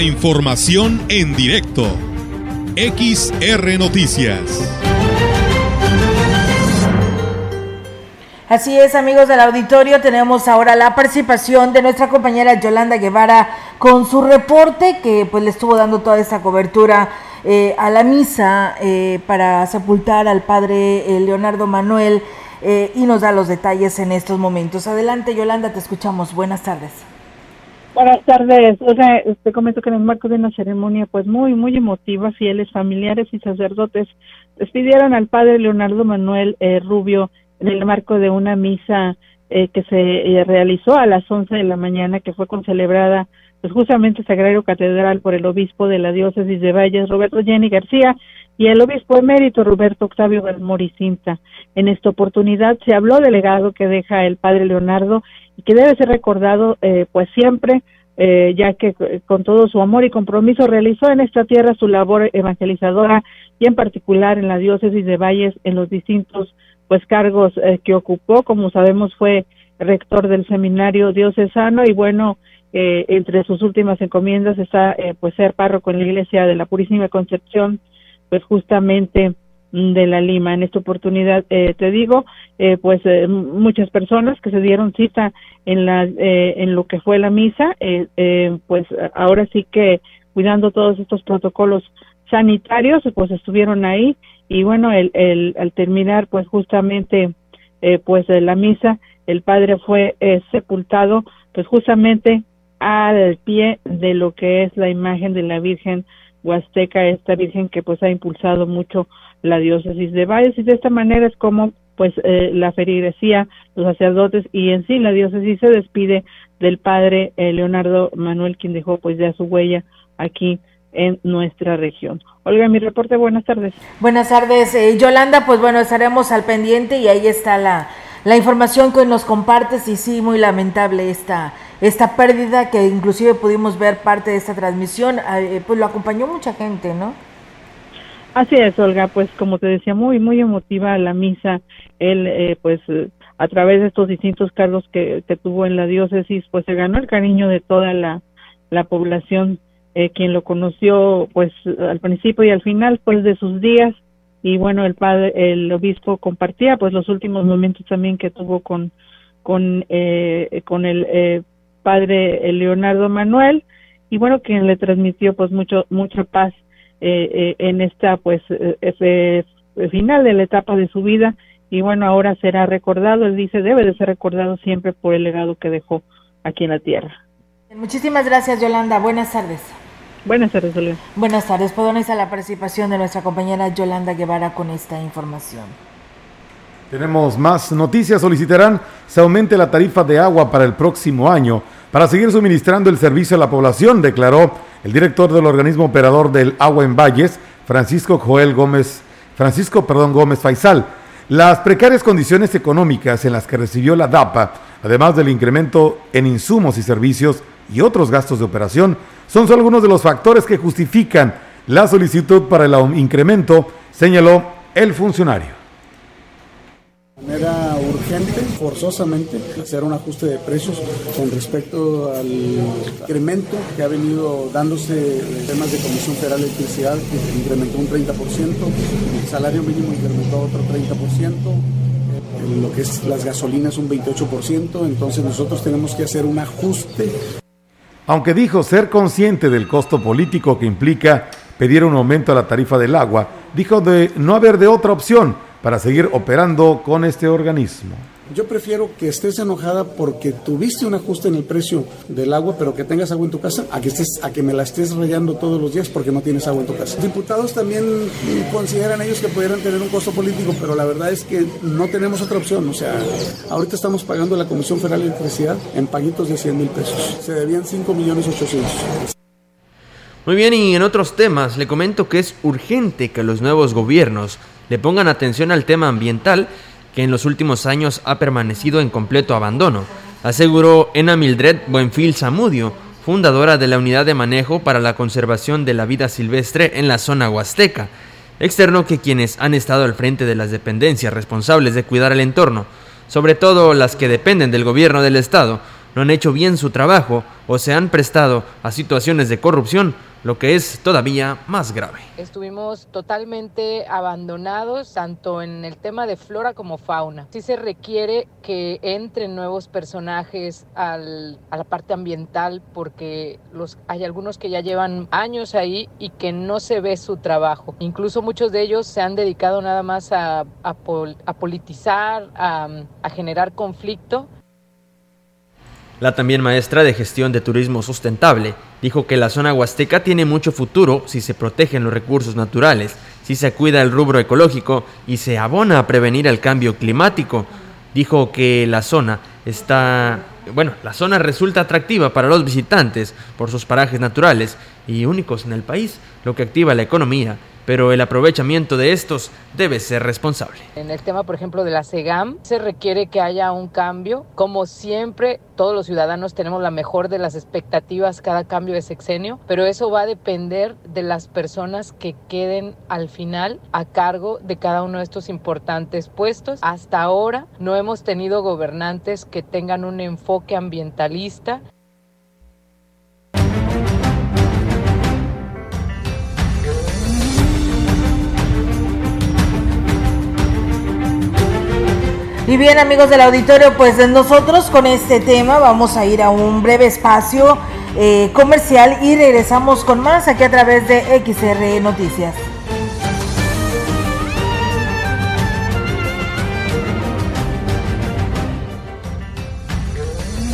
Información 0.00 1.02
en 1.08 1.34
directo. 1.34 1.84
XR 2.76 3.78
Noticias. 3.78 4.40
Así 8.48 8.78
es, 8.78 8.94
amigos 8.94 9.26
del 9.26 9.40
auditorio, 9.40 10.00
tenemos 10.00 10.48
ahora 10.48 10.76
la 10.76 10.94
participación 10.94 11.72
de 11.72 11.82
nuestra 11.82 12.08
compañera 12.08 12.60
Yolanda 12.60 12.98
Guevara 12.98 13.48
con 13.78 14.06
su 14.06 14.22
reporte 14.22 15.00
que 15.02 15.26
pues 15.26 15.42
le 15.42 15.50
estuvo 15.50 15.76
dando 15.76 16.00
toda 16.00 16.18
esta 16.18 16.42
cobertura 16.42 17.08
eh, 17.44 17.74
a 17.78 17.88
la 17.88 18.04
misa 18.04 18.74
eh, 18.80 19.20
para 19.26 19.66
sepultar 19.66 20.28
al 20.28 20.42
padre 20.42 21.16
eh, 21.16 21.20
Leonardo 21.20 21.66
Manuel 21.66 22.22
y 22.62 23.06
nos 23.06 23.20
da 23.20 23.30
los 23.30 23.46
detalles 23.46 23.98
en 24.00 24.10
estos 24.10 24.38
momentos. 24.38 24.88
Adelante, 24.88 25.36
Yolanda, 25.36 25.72
te 25.72 25.78
escuchamos. 25.78 26.34
Buenas 26.34 26.62
tardes. 26.62 26.90
Buenas 27.96 28.22
tardes. 28.26 28.76
O 28.82 28.94
sea, 28.94 29.22
te 29.42 29.52
comento 29.52 29.80
que 29.80 29.88
en 29.88 29.94
el 29.94 30.02
marco 30.02 30.28
de 30.28 30.34
una 30.34 30.50
ceremonia 30.50 31.06
pues 31.06 31.26
muy, 31.26 31.54
muy 31.54 31.74
emotiva, 31.74 32.30
fieles, 32.32 32.70
familiares 32.70 33.26
y 33.32 33.38
sacerdotes 33.38 34.06
despidieron 34.58 35.14
al 35.14 35.28
padre 35.28 35.58
Leonardo 35.58 36.04
Manuel 36.04 36.58
eh, 36.60 36.78
Rubio 36.80 37.30
en 37.58 37.68
el 37.68 37.86
marco 37.86 38.18
de 38.18 38.28
una 38.28 38.54
misa 38.54 39.16
eh, 39.48 39.68
que 39.68 39.82
se 39.84 39.96
eh, 39.98 40.44
realizó 40.44 40.98
a 40.98 41.06
las 41.06 41.24
11 41.30 41.54
de 41.54 41.64
la 41.64 41.76
mañana, 41.76 42.20
que 42.20 42.34
fue 42.34 42.46
concelebrada 42.46 43.28
pues 43.62 43.72
justamente 43.72 44.22
Sagrario 44.24 44.62
Catedral 44.62 45.22
por 45.22 45.32
el 45.32 45.46
obispo 45.46 45.88
de 45.88 45.98
la 45.98 46.12
diócesis 46.12 46.60
de 46.60 46.72
Valles, 46.72 47.08
Roberto 47.08 47.42
Jenny 47.42 47.70
García, 47.70 48.14
y 48.58 48.68
el 48.68 48.80
obispo 48.80 49.18
emérito 49.18 49.64
Roberto 49.64 50.06
Octavio 50.06 50.42
Moricinta. 50.60 51.38
En 51.74 51.88
esta 51.88 52.10
oportunidad 52.10 52.78
se 52.84 52.94
habló 52.94 53.18
del 53.20 53.32
legado 53.32 53.72
que 53.72 53.86
deja 53.86 54.24
el 54.24 54.36
padre 54.36 54.66
Leonardo 54.66 55.22
y 55.56 55.62
que 55.62 55.74
debe 55.74 55.96
ser 55.96 56.08
recordado 56.08 56.78
eh, 56.80 57.06
pues 57.12 57.28
siempre 57.34 57.82
eh, 58.18 58.54
ya 58.56 58.72
que 58.72 58.94
eh, 58.98 59.20
con 59.26 59.44
todo 59.44 59.68
su 59.68 59.80
amor 59.82 60.04
y 60.04 60.10
compromiso 60.10 60.66
realizó 60.66 61.10
en 61.10 61.20
esta 61.20 61.44
tierra 61.44 61.74
su 61.74 61.86
labor 61.86 62.30
evangelizadora 62.32 63.22
y 63.58 63.66
en 63.66 63.74
particular 63.74 64.38
en 64.38 64.48
la 64.48 64.56
diócesis 64.56 65.04
de 65.04 65.18
Valles 65.18 65.54
en 65.64 65.74
los 65.74 65.90
distintos 65.90 66.54
pues 66.88 67.04
cargos 67.06 67.52
que 67.82 67.94
ocupó 67.94 68.42
como 68.42 68.70
sabemos 68.70 69.12
fue 69.16 69.44
rector 69.78 70.28
del 70.28 70.46
seminario 70.46 71.12
diocesano 71.12 71.82
y 71.84 71.92
bueno 71.92 72.38
entre 72.72 73.42
sus 73.42 73.60
últimas 73.60 74.00
encomiendas 74.00 74.56
está 74.56 74.94
pues 75.18 75.34
ser 75.34 75.54
párroco 75.54 75.90
en 75.90 75.98
la 75.98 76.06
iglesia 76.06 76.46
de 76.46 76.54
la 76.54 76.66
Purísima 76.66 77.08
Concepción 77.08 77.80
pues 78.28 78.42
justamente 78.44 79.34
de 79.72 80.06
la 80.06 80.20
Lima. 80.20 80.54
En 80.54 80.62
esta 80.62 80.78
oportunidad, 80.78 81.44
eh, 81.50 81.74
te 81.76 81.90
digo, 81.90 82.24
eh, 82.58 82.78
pues 82.78 83.00
eh, 83.04 83.26
muchas 83.28 83.90
personas 83.90 84.40
que 84.40 84.50
se 84.50 84.60
dieron 84.60 84.92
cita 84.94 85.32
en, 85.66 85.84
la, 85.84 86.04
en 86.04 86.74
lo 86.74 86.84
que 86.84 87.00
fue 87.00 87.18
la 87.18 87.30
misa, 87.30 87.76
pues 88.66 88.86
ahora 89.14 89.46
sí 89.52 89.66
que 89.70 90.00
cuidando 90.32 90.70
todos 90.70 90.98
estos 90.98 91.22
protocolos 91.22 91.82
sanitarios, 92.30 93.02
pues 93.14 93.30
estuvieron 93.30 93.84
ahí 93.84 94.16
y 94.48 94.62
bueno, 94.62 94.92
el, 94.92 95.10
el, 95.14 95.56
al 95.58 95.72
terminar 95.72 96.28
pues 96.28 96.46
justamente 96.46 97.34
pues 98.04 98.26
la 98.28 98.54
misa, 98.54 98.98
el 99.26 99.42
padre 99.42 99.76
fue 99.78 100.14
sepultado 100.52 101.24
pues 101.52 101.66
justamente 101.66 102.44
al 102.78 103.38
pie 103.44 103.80
de 103.84 104.14
lo 104.14 104.32
que 104.32 104.62
es 104.62 104.76
la 104.76 104.88
imagen 104.88 105.32
de 105.32 105.42
la 105.42 105.58
Virgen 105.58 106.04
Huasteca, 106.46 107.04
esta 107.06 107.34
Virgen 107.34 107.68
que 107.68 107.82
pues 107.82 108.02
ha 108.02 108.08
impulsado 108.08 108.66
mucho 108.66 109.08
la 109.42 109.58
diócesis 109.58 110.12
de 110.12 110.24
Valles 110.24 110.56
y 110.56 110.62
de 110.62 110.74
esta 110.74 110.90
manera 110.90 111.26
es 111.26 111.36
como 111.36 111.72
pues 111.96 112.12
eh, 112.24 112.50
la 112.52 112.72
feligresía, 112.72 113.48
los 113.74 113.86
sacerdotes 113.86 114.46
y 114.52 114.70
en 114.70 114.86
sí 114.86 114.98
la 114.98 115.12
diócesis 115.12 115.58
se 115.58 115.68
despide 115.68 116.24
del 116.60 116.78
padre 116.78 117.32
eh, 117.36 117.52
Leonardo 117.52 118.10
Manuel, 118.14 118.56
quien 118.56 118.72
dejó 118.72 118.98
pues 118.98 119.18
ya 119.18 119.32
su 119.32 119.44
huella 119.44 119.84
aquí 120.18 120.60
en 120.92 121.18
nuestra 121.22 121.76
región. 121.76 122.22
Olga, 122.44 122.68
mi 122.68 122.78
reporte, 122.78 123.16
buenas 123.16 123.44
tardes. 123.44 123.74
Buenas 124.00 124.28
tardes, 124.28 124.74
eh, 124.74 124.96
Yolanda, 124.98 125.44
pues 125.46 125.60
bueno, 125.60 125.80
estaremos 125.80 126.32
al 126.32 126.44
pendiente 126.44 126.98
y 126.98 127.08
ahí 127.08 127.26
está 127.26 127.58
la, 127.58 127.88
la 128.26 128.36
información 128.36 128.92
que 128.92 129.06
nos 129.06 129.24
compartes 129.24 129.86
y 129.86 129.94
sí, 129.94 130.20
muy 130.20 130.36
lamentable 130.36 131.10
esta, 131.10 131.52
esta 131.80 132.16
pérdida 132.16 132.70
que 132.72 132.88
inclusive 132.88 133.34
pudimos 133.34 133.78
ver 133.78 133.98
parte 133.98 134.32
de 134.32 134.36
esta 134.36 134.52
transmisión, 134.52 135.20
eh, 135.20 135.62
pues 135.64 135.78
lo 135.78 135.86
acompañó 135.86 136.26
mucha 136.26 136.52
gente, 136.52 136.92
¿no? 136.92 137.14
Así 138.34 138.56
es, 138.56 138.76
Olga, 138.80 139.06
pues 139.06 139.30
como 139.38 139.60
te 139.60 139.68
decía, 139.68 139.94
muy, 139.94 140.18
muy 140.18 140.40
emotiva 140.40 140.98
la 140.98 141.14
misa, 141.14 141.60
él 142.00 142.26
eh, 142.26 142.58
pues 142.60 142.80
a 143.38 143.46
través 143.46 143.80
de 143.80 143.86
estos 143.86 144.08
distintos 144.08 144.50
cargos 144.50 144.84
que, 144.92 145.22
que 145.28 145.36
tuvo 145.36 145.64
en 145.64 145.76
la 145.76 145.86
diócesis, 145.86 146.44
pues 146.50 146.64
se 146.64 146.74
ganó 146.74 146.98
el 146.98 147.06
cariño 147.06 147.46
de 147.46 147.60
toda 147.60 147.94
la, 147.94 148.22
la 148.70 148.82
población 148.82 149.60
eh, 149.94 150.10
quien 150.10 150.32
lo 150.32 150.42
conoció 150.42 151.28
pues 151.32 151.52
al 151.78 152.00
principio 152.00 152.42
y 152.42 152.50
al 152.50 152.62
final 152.62 153.00
pues 153.04 153.22
de 153.22 153.36
sus 153.36 153.60
días 153.60 153.94
y 154.42 154.56
bueno 154.58 154.84
el 154.84 154.94
padre 154.94 155.32
el 155.52 155.70
obispo 155.72 156.18
compartía 156.18 156.76
pues 156.76 156.92
los 156.92 157.08
últimos 157.08 157.44
momentos 157.44 157.86
también 157.86 158.18
que 158.18 158.30
tuvo 158.30 158.60
con 158.60 158.92
con 159.42 159.84
eh, 159.88 160.62
con 160.64 160.84
el 160.84 161.06
eh, 161.08 161.42
padre 161.82 162.52
Leonardo 162.52 163.08
Manuel 163.08 163.64
y 164.10 164.18
bueno 164.18 164.40
quien 164.40 164.66
le 164.66 164.76
transmitió 164.76 165.34
pues 165.34 165.50
mucho 165.50 165.86
mucha 165.90 166.24
paz 166.24 166.52
en 166.98 167.82
esta 167.82 168.16
pues 168.16 168.40
final 169.90 170.24
de 170.24 170.32
la 170.32 170.44
etapa 170.44 170.74
de 170.76 170.88
su 170.88 171.02
vida 171.02 171.34
y 171.68 171.82
bueno 171.82 172.06
ahora 172.06 172.34
será 172.36 172.64
recordado 172.66 173.26
él 173.26 173.36
dice 173.36 173.60
debe 173.62 173.84
de 173.84 173.94
ser 173.94 174.06
recordado 174.06 174.56
siempre 174.58 174.92
por 174.92 175.14
el 175.14 175.24
legado 175.24 175.56
que 175.56 175.68
dejó 175.68 176.02
aquí 176.42 176.64
en 176.64 176.70
la 176.70 176.78
tierra. 176.78 177.26
Muchísimas 177.74 178.24
gracias 178.24 178.62
Yolanda. 178.62 178.98
Buenas 178.98 179.32
tardes 179.32 179.85
Buenas 180.26 180.50
tardes, 180.50 180.74
Julián. 180.74 180.98
Buenas 181.14 181.46
tardes. 181.46 181.70
Podemos 181.70 182.10
a 182.10 182.16
la 182.16 182.28
participación 182.28 182.90
de 182.90 182.98
nuestra 182.98 183.22
compañera 183.22 183.68
Yolanda 183.68 184.12
Guevara 184.12 184.54
con 184.54 184.70
esta 184.70 185.00
información. 185.00 185.62
Tenemos 186.90 187.38
más 187.38 187.70
noticias. 187.70 188.22
Solicitarán 188.22 188.80
se 189.06 189.20
aumente 189.20 189.56
la 189.56 189.70
tarifa 189.70 190.02
de 190.02 190.18
agua 190.18 190.50
para 190.50 190.64
el 190.64 190.74
próximo 190.74 191.30
año 191.30 191.62
para 191.92 192.08
seguir 192.08 192.32
suministrando 192.32 192.90
el 192.90 192.98
servicio 192.98 193.36
a 193.36 193.38
la 193.38 193.48
población, 193.48 194.02
declaró 194.02 194.50
el 194.82 194.92
director 194.92 195.32
del 195.32 195.46
organismo 195.46 195.84
operador 195.84 196.32
del 196.32 196.56
agua 196.58 196.82
en 196.82 196.96
Valles, 196.96 197.38
Francisco 197.64 198.18
Joel 198.18 198.52
Gómez, 198.52 199.02
Francisco, 199.36 199.86
perdón, 199.86 200.12
Gómez 200.12 200.40
Faisal. 200.40 200.86
Las 201.28 201.60
precarias 201.60 202.02
condiciones 202.02 202.52
económicas 202.56 203.24
en 203.24 203.32
las 203.32 203.46
que 203.46 203.58
recibió 203.58 203.94
la 203.94 204.08
DAPA, 204.08 204.54
además 204.82 205.14
del 205.14 205.28
incremento 205.28 205.98
en 206.12 206.26
insumos 206.26 206.78
y 206.78 206.82
servicios 206.82 207.44
y 207.72 207.80
otros 207.80 208.10
gastos 208.10 208.38
de 208.38 208.44
operación, 208.44 208.96
son 209.28 209.46
solo 209.46 209.58
algunos 209.58 209.82
de 209.82 209.88
los 209.88 210.02
factores 210.02 210.44
que 210.44 210.56
justifican 210.56 211.34
la 211.66 211.88
solicitud 211.88 212.42
para 212.42 212.66
el 212.66 212.74
incremento, 212.96 213.66
señaló 213.92 214.44
el 214.74 214.94
funcionario. 214.94 215.56
De 217.16 217.22
manera 217.22 217.76
urgente, 217.80 218.40
forzosamente, 218.58 219.40
hacer 219.60 219.82
un 219.82 219.94
ajuste 219.94 220.26
de 220.26 220.38
precios 220.38 220.80
con 221.16 221.30
respecto 221.30 222.12
al 222.14 222.26
incremento 222.26 223.56
que 223.74 223.82
ha 223.82 223.88
venido 223.88 224.50
dándose 224.52 225.20
en 225.20 225.46
temas 225.46 225.72
de 225.72 225.78
Comisión 225.78 226.14
Federal 226.16 226.40
de 226.40 226.46
Electricidad, 226.46 226.94
que 226.94 227.38
incrementó 227.38 227.78
un 227.78 227.88
30%, 227.88 228.12
el 229.22 229.28
salario 229.28 229.62
mínimo 229.62 229.94
incrementó 229.94 230.40
otro 230.40 230.60
30%, 230.60 231.32
lo 232.60 232.72
que 232.72 232.82
es 232.82 233.02
las 233.04 233.24
gasolinas 233.24 233.78
un 233.78 233.88
28%, 233.88 234.84
entonces 234.84 235.24
nosotros 235.24 235.64
tenemos 235.64 235.94
que 235.94 236.04
hacer 236.04 236.26
un 236.26 236.38
ajuste 236.38 237.10
aunque 238.06 238.34
dijo 238.34 238.62
ser 238.62 238.88
consciente 238.88 239.50
del 239.50 239.68
costo 239.68 240.02
político 240.02 240.58
que 240.58 240.66
implica 240.66 241.28
pedir 241.58 241.84
un 241.84 241.94
aumento 241.94 242.32
a 242.32 242.34
la 242.34 242.46
tarifa 242.46 242.78
del 242.78 242.94
agua, 242.94 243.28
dijo 243.54 243.80
de 243.80 244.12
no 244.16 244.34
haber 244.34 244.58
de 244.58 244.66
otra 244.66 244.92
opción 244.92 245.36
para 245.62 245.78
seguir 245.78 246.08
operando 246.12 246.82
con 246.84 247.04
este 247.04 247.28
organismo. 247.28 247.96
Yo 248.34 248.48
prefiero 248.48 248.90
que 248.98 249.08
estés 249.08 249.38
enojada 249.38 249.84
porque 249.84 250.32
tuviste 250.32 250.84
un 250.84 250.94
ajuste 250.94 251.28
en 251.28 251.36
el 251.36 251.44
precio 251.44 251.84
del 252.08 252.32
agua, 252.32 252.56
pero 252.58 252.74
que 252.74 252.82
tengas 252.82 253.12
agua 253.12 253.24
en 253.24 253.30
tu 253.30 253.40
casa, 253.40 253.66
a 253.70 253.80
que 253.80 253.88
estés, 253.88 254.18
a 254.22 254.32
que 254.32 254.42
me 254.42 254.52
la 254.52 254.64
estés 254.64 254.94
rayando 254.96 255.34
todos 255.34 255.60
los 255.60 255.72
días 255.72 255.88
porque 255.88 256.10
no 256.10 256.20
tienes 256.20 256.46
agua 256.48 256.62
en 256.62 256.66
tu 256.66 256.76
casa. 256.76 257.00
Diputados 257.00 257.52
también 257.52 257.84
consideran 258.52 259.00
ellos 259.00 259.20
que 259.20 259.28
pudieran 259.28 259.60
tener 259.60 259.80
un 259.80 259.88
costo 259.88 260.10
político, 260.10 260.54
pero 260.60 260.74
la 260.74 260.84
verdad 260.84 261.12
es 261.12 261.22
que 261.22 261.46
no 261.62 261.86
tenemos 261.86 262.20
otra 262.20 262.38
opción. 262.38 262.68
O 262.68 262.74
sea, 262.74 263.00
ahorita 263.48 263.76
estamos 263.76 264.02
pagando 264.02 264.36
la 264.36 264.46
Comisión 264.46 264.80
Federal 264.80 265.00
de 265.00 265.06
Electricidad 265.06 265.56
en 265.76 265.86
paguitos 265.86 266.28
de 266.28 266.36
100 266.36 266.58
mil 266.58 266.68
pesos. 266.68 267.18
Se 267.20 267.32
debían 267.32 267.64
5 267.64 267.94
millones 267.94 268.26
800. 268.26 269.16
Muy 270.26 270.34
bien, 270.34 270.52
y 270.52 270.74
en 270.74 270.82
otros 270.82 271.14
temas, 271.14 271.56
le 271.56 271.68
comento 271.68 272.08
que 272.08 272.18
es 272.18 272.34
urgente 272.42 273.12
que 273.12 273.22
los 273.22 273.40
nuevos 273.40 273.72
gobiernos 273.72 274.38
le 274.68 274.80
pongan 274.80 275.06
atención 275.06 275.52
al 275.52 275.64
tema 275.64 275.86
ambiental 275.86 276.48
que 276.96 277.04
en 277.04 277.10
los 277.10 277.26
últimos 277.26 277.66
años 277.66 278.00
ha 278.04 278.18
permanecido 278.18 278.80
en 278.80 278.88
completo 278.88 279.36
abandono, 279.36 279.84
aseguró 280.22 280.90
Ena 280.94 281.14
Mildred 281.14 281.58
Buenfil 281.66 282.14
Zamudio, 282.14 282.72
fundadora 283.04 283.58
de 283.58 283.66
la 283.66 283.76
Unidad 283.76 284.06
de 284.06 284.14
Manejo 284.14 284.60
para 284.60 284.80
la 284.80 284.96
Conservación 284.96 285.66
de 285.66 285.74
la 285.74 285.84
Vida 285.84 286.08
Silvestre 286.08 286.72
en 286.76 286.88
la 286.88 286.96
zona 286.96 287.28
huasteca. 287.28 287.88
Externo 288.40 288.86
que 288.86 288.96
quienes 288.96 289.36
han 289.38 289.52
estado 289.52 289.84
al 289.84 289.94
frente 289.94 290.24
de 290.24 290.36
las 290.36 290.50
dependencias 290.50 291.12
responsables 291.12 291.74
de 291.74 291.84
cuidar 291.84 292.12
el 292.12 292.20
entorno, 292.20 292.64
sobre 293.08 293.34
todo 293.34 293.74
las 293.74 293.94
que 293.94 294.08
dependen 294.08 294.50
del 294.50 294.64
gobierno 294.64 295.02
del 295.02 295.16
Estado, 295.16 295.60
no 295.94 296.00
han 296.00 296.10
hecho 296.10 296.32
bien 296.32 296.56
su 296.56 296.70
trabajo 296.70 297.24
o 297.46 297.58
se 297.58 297.74
han 297.74 297.90
prestado 297.90 298.42
a 298.62 298.72
situaciones 298.72 299.28
de 299.28 299.38
corrupción 299.38 299.94
lo 300.26 300.40
que 300.40 300.56
es 300.56 300.80
todavía 300.80 301.38
más 301.46 301.72
grave. 301.72 302.00
Estuvimos 302.16 302.88
totalmente 302.88 303.86
abandonados 303.86 304.92
tanto 304.92 305.40
en 305.40 305.64
el 305.64 305.76
tema 305.76 306.04
de 306.08 306.16
flora 306.16 306.52
como 306.52 306.78
fauna. 306.78 307.28
Sí 307.30 307.40
se 307.42 307.54
requiere 307.54 308.26
que 308.42 308.80
entren 308.82 309.36
nuevos 309.36 309.68
personajes 309.68 310.66
al, 310.74 311.38
a 311.50 311.56
la 311.56 311.62
parte 311.62 311.94
ambiental 311.94 312.60
porque 312.74 313.38
los, 313.52 313.78
hay 313.86 314.02
algunos 314.02 314.36
que 314.36 314.50
ya 314.50 314.60
llevan 314.60 315.06
años 315.12 315.54
ahí 315.54 315.88
y 316.00 316.10
que 316.10 316.32
no 316.32 316.58
se 316.58 316.80
ve 316.80 316.96
su 316.96 317.18
trabajo. 317.18 317.76
Incluso 317.78 318.20
muchos 318.20 318.50
de 318.50 318.62
ellos 318.62 318.88
se 318.88 319.00
han 319.00 319.14
dedicado 319.14 319.62
nada 319.62 319.84
más 319.84 320.10
a, 320.10 320.40
a, 320.40 320.46
a 320.64 321.32
politizar, 321.34 322.30
a 322.34 323.10
generar 323.10 323.52
conflicto 323.52 324.26
la 326.00 326.14
también 326.14 326.42
maestra 326.42 326.84
de 326.84 326.92
gestión 326.92 327.32
de 327.32 327.40
turismo 327.40 327.82
sustentable 327.82 328.54
dijo 328.82 329.06
que 329.06 329.16
la 329.16 329.30
zona 329.30 329.54
huasteca 329.54 330.04
tiene 330.04 330.24
mucho 330.24 330.52
futuro 330.52 331.04
si 331.06 331.20
se 331.20 331.32
protegen 331.32 331.84
los 331.84 331.92
recursos 331.92 332.36
naturales, 332.36 332.96
si 333.24 333.34
se 333.34 333.52
cuida 333.52 333.80
el 333.80 333.90
rubro 333.90 334.18
ecológico 334.18 334.84
y 335.06 335.16
se 335.16 335.38
abona 335.38 335.78
a 335.78 335.86
prevenir 335.86 336.26
el 336.26 336.40
cambio 336.40 336.76
climático. 336.76 337.46
Dijo 337.94 338.30
que 338.30 338.66
la 338.66 338.82
zona 338.82 339.20
está, 339.46 340.18
bueno, 340.54 340.74
la 340.84 340.92
zona 340.92 341.18
resulta 341.18 341.62
atractiva 341.62 342.12
para 342.12 342.28
los 342.28 342.44
visitantes 342.44 343.14
por 343.38 343.50
sus 343.50 343.64
parajes 343.64 343.98
naturales 343.98 344.58
y 344.86 345.06
únicos 345.06 345.46
en 345.46 345.52
el 345.52 345.62
país, 345.62 345.98
lo 346.24 346.34
que 346.34 346.42
activa 346.42 346.74
la 346.74 346.82
economía 346.82 347.38
pero 347.66 347.92
el 347.92 348.00
aprovechamiento 348.00 348.76
de 348.76 348.92
estos 348.92 349.30
debe 349.56 349.80
ser 349.80 350.02
responsable. 350.02 350.58
En 350.76 350.90
el 350.90 351.02
tema, 351.02 351.24
por 351.24 351.34
ejemplo, 351.34 351.64
de 351.64 351.72
la 351.72 351.82
SEGAM, 351.82 352.38
se 352.42 352.58
requiere 352.58 353.08
que 353.08 353.20
haya 353.20 353.52
un 353.52 353.68
cambio. 353.68 354.24
Como 354.34 354.66
siempre, 354.66 355.40
todos 355.56 355.74
los 355.74 355.86
ciudadanos 355.86 356.34
tenemos 356.34 356.62
la 356.62 356.70
mejor 356.70 357.08
de 357.08 357.18
las 357.18 357.34
expectativas 357.34 358.22
cada 358.22 358.44
cambio 358.44 358.74
de 358.74 358.82
sexenio, 358.82 359.40
pero 359.46 359.66
eso 359.66 359.90
va 359.90 360.02
a 360.02 360.06
depender 360.06 360.76
de 360.84 361.02
las 361.02 361.28
personas 361.28 361.92
que 361.92 362.14
queden 362.28 362.76
al 362.88 363.08
final 363.08 363.60
a 363.72 363.84
cargo 363.84 364.38
de 364.38 364.56
cada 364.56 364.82
uno 364.82 364.98
de 364.98 365.04
estos 365.04 365.28
importantes 365.28 366.08
puestos. 366.08 366.60
Hasta 366.62 367.02
ahora 367.02 367.46
no 367.58 367.74
hemos 367.74 368.04
tenido 368.04 368.42
gobernantes 368.42 369.24
que 369.24 369.42
tengan 369.42 369.84
un 369.84 370.00
enfoque 370.00 370.56
ambientalista 370.56 371.62
Y 382.48 382.56
bien 382.56 382.78
amigos 382.78 383.10
del 383.10 383.22
auditorio, 383.22 383.76
pues 383.76 383.96
nosotros 384.08 384.70
con 384.70 384.86
este 384.86 385.18
tema 385.18 385.58
vamos 385.58 385.96
a 385.96 386.06
ir 386.06 386.22
a 386.22 386.30
un 386.30 386.62
breve 386.62 386.86
espacio 386.86 387.58
eh, 387.96 388.30
comercial 388.32 388.98
y 389.02 389.16
regresamos 389.16 389.84
con 389.84 389.98
más 389.98 390.28
aquí 390.28 390.44
a 390.44 390.50
través 390.50 390.86
de 390.86 391.00
XR 391.24 391.82
Noticias. 391.82 392.55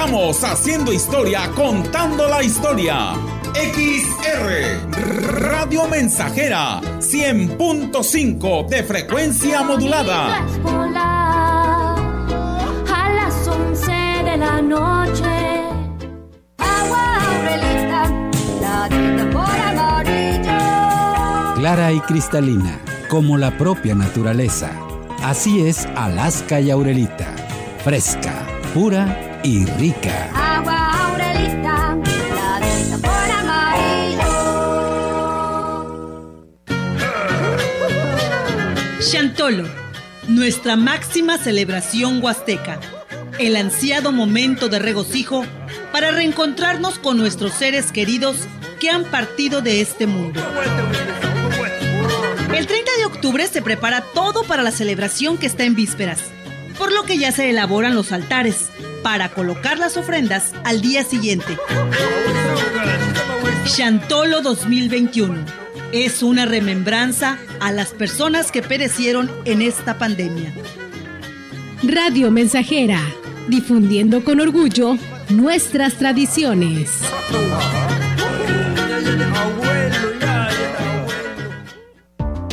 Estamos 0.00 0.42
haciendo 0.44 0.94
historia, 0.94 1.50
contando 1.54 2.26
la 2.26 2.42
historia. 2.42 3.12
XR 3.52 4.88
Radio 5.42 5.86
Mensajera 5.88 6.80
100.5 7.00 8.66
de 8.66 8.82
frecuencia 8.82 9.62
modulada. 9.62 10.38
A 12.88 13.10
las 13.10 13.46
11 13.46 13.92
de 14.24 14.36
la 14.38 14.62
noche. 14.62 15.64
Agua 16.56 17.18
la 18.62 18.88
por 19.30 19.60
amarillo. 19.60 21.54
Clara 21.56 21.92
y 21.92 22.00
cristalina, 22.00 22.80
como 23.10 23.36
la 23.36 23.50
propia 23.58 23.94
naturaleza. 23.94 24.70
Así 25.22 25.60
es 25.68 25.84
Alaska 25.94 26.58
y 26.58 26.70
Aurelita. 26.70 27.26
Fresca, 27.84 28.46
pura 28.72 29.29
y 29.42 29.64
rica. 29.64 30.30
Agua 30.34 31.08
Aurelita, 31.08 31.96
la 32.34 32.60
de 32.60 32.98
por 32.98 33.30
amarillo. 33.30 34.30
Chantolo, 39.00 39.68
nuestra 40.28 40.76
máxima 40.76 41.38
celebración 41.38 42.22
huasteca. 42.22 42.78
El 43.38 43.56
ansiado 43.56 44.12
momento 44.12 44.68
de 44.68 44.78
regocijo 44.78 45.44
para 45.92 46.10
reencontrarnos 46.10 46.98
con 46.98 47.16
nuestros 47.16 47.52
seres 47.52 47.90
queridos 47.92 48.36
que 48.78 48.90
han 48.90 49.04
partido 49.04 49.62
de 49.62 49.80
este 49.80 50.06
mundo. 50.06 50.40
El 52.54 52.66
30 52.66 52.90
de 52.98 53.06
octubre 53.06 53.46
se 53.46 53.62
prepara 53.62 54.04
todo 54.12 54.42
para 54.42 54.62
la 54.62 54.70
celebración 54.70 55.38
que 55.38 55.46
está 55.46 55.64
en 55.64 55.74
vísperas, 55.74 56.20
por 56.76 56.92
lo 56.92 57.04
que 57.04 57.16
ya 57.16 57.32
se 57.32 57.48
elaboran 57.48 57.94
los 57.94 58.12
altares, 58.12 58.68
para 59.02 59.30
colocar 59.30 59.78
las 59.78 59.96
ofrendas 59.96 60.52
al 60.64 60.80
día 60.80 61.04
siguiente. 61.04 61.56
Chantolo 63.66 64.42
2021 64.42 65.44
es 65.92 66.22
una 66.22 66.44
remembranza 66.46 67.38
a 67.60 67.72
las 67.72 67.88
personas 67.90 68.52
que 68.52 68.62
perecieron 68.62 69.30
en 69.44 69.62
esta 69.62 69.98
pandemia. 69.98 70.52
Radio 71.82 72.30
Mensajera, 72.30 73.00
difundiendo 73.48 74.24
con 74.24 74.40
orgullo 74.40 74.96
nuestras 75.30 75.94
tradiciones. 75.94 76.90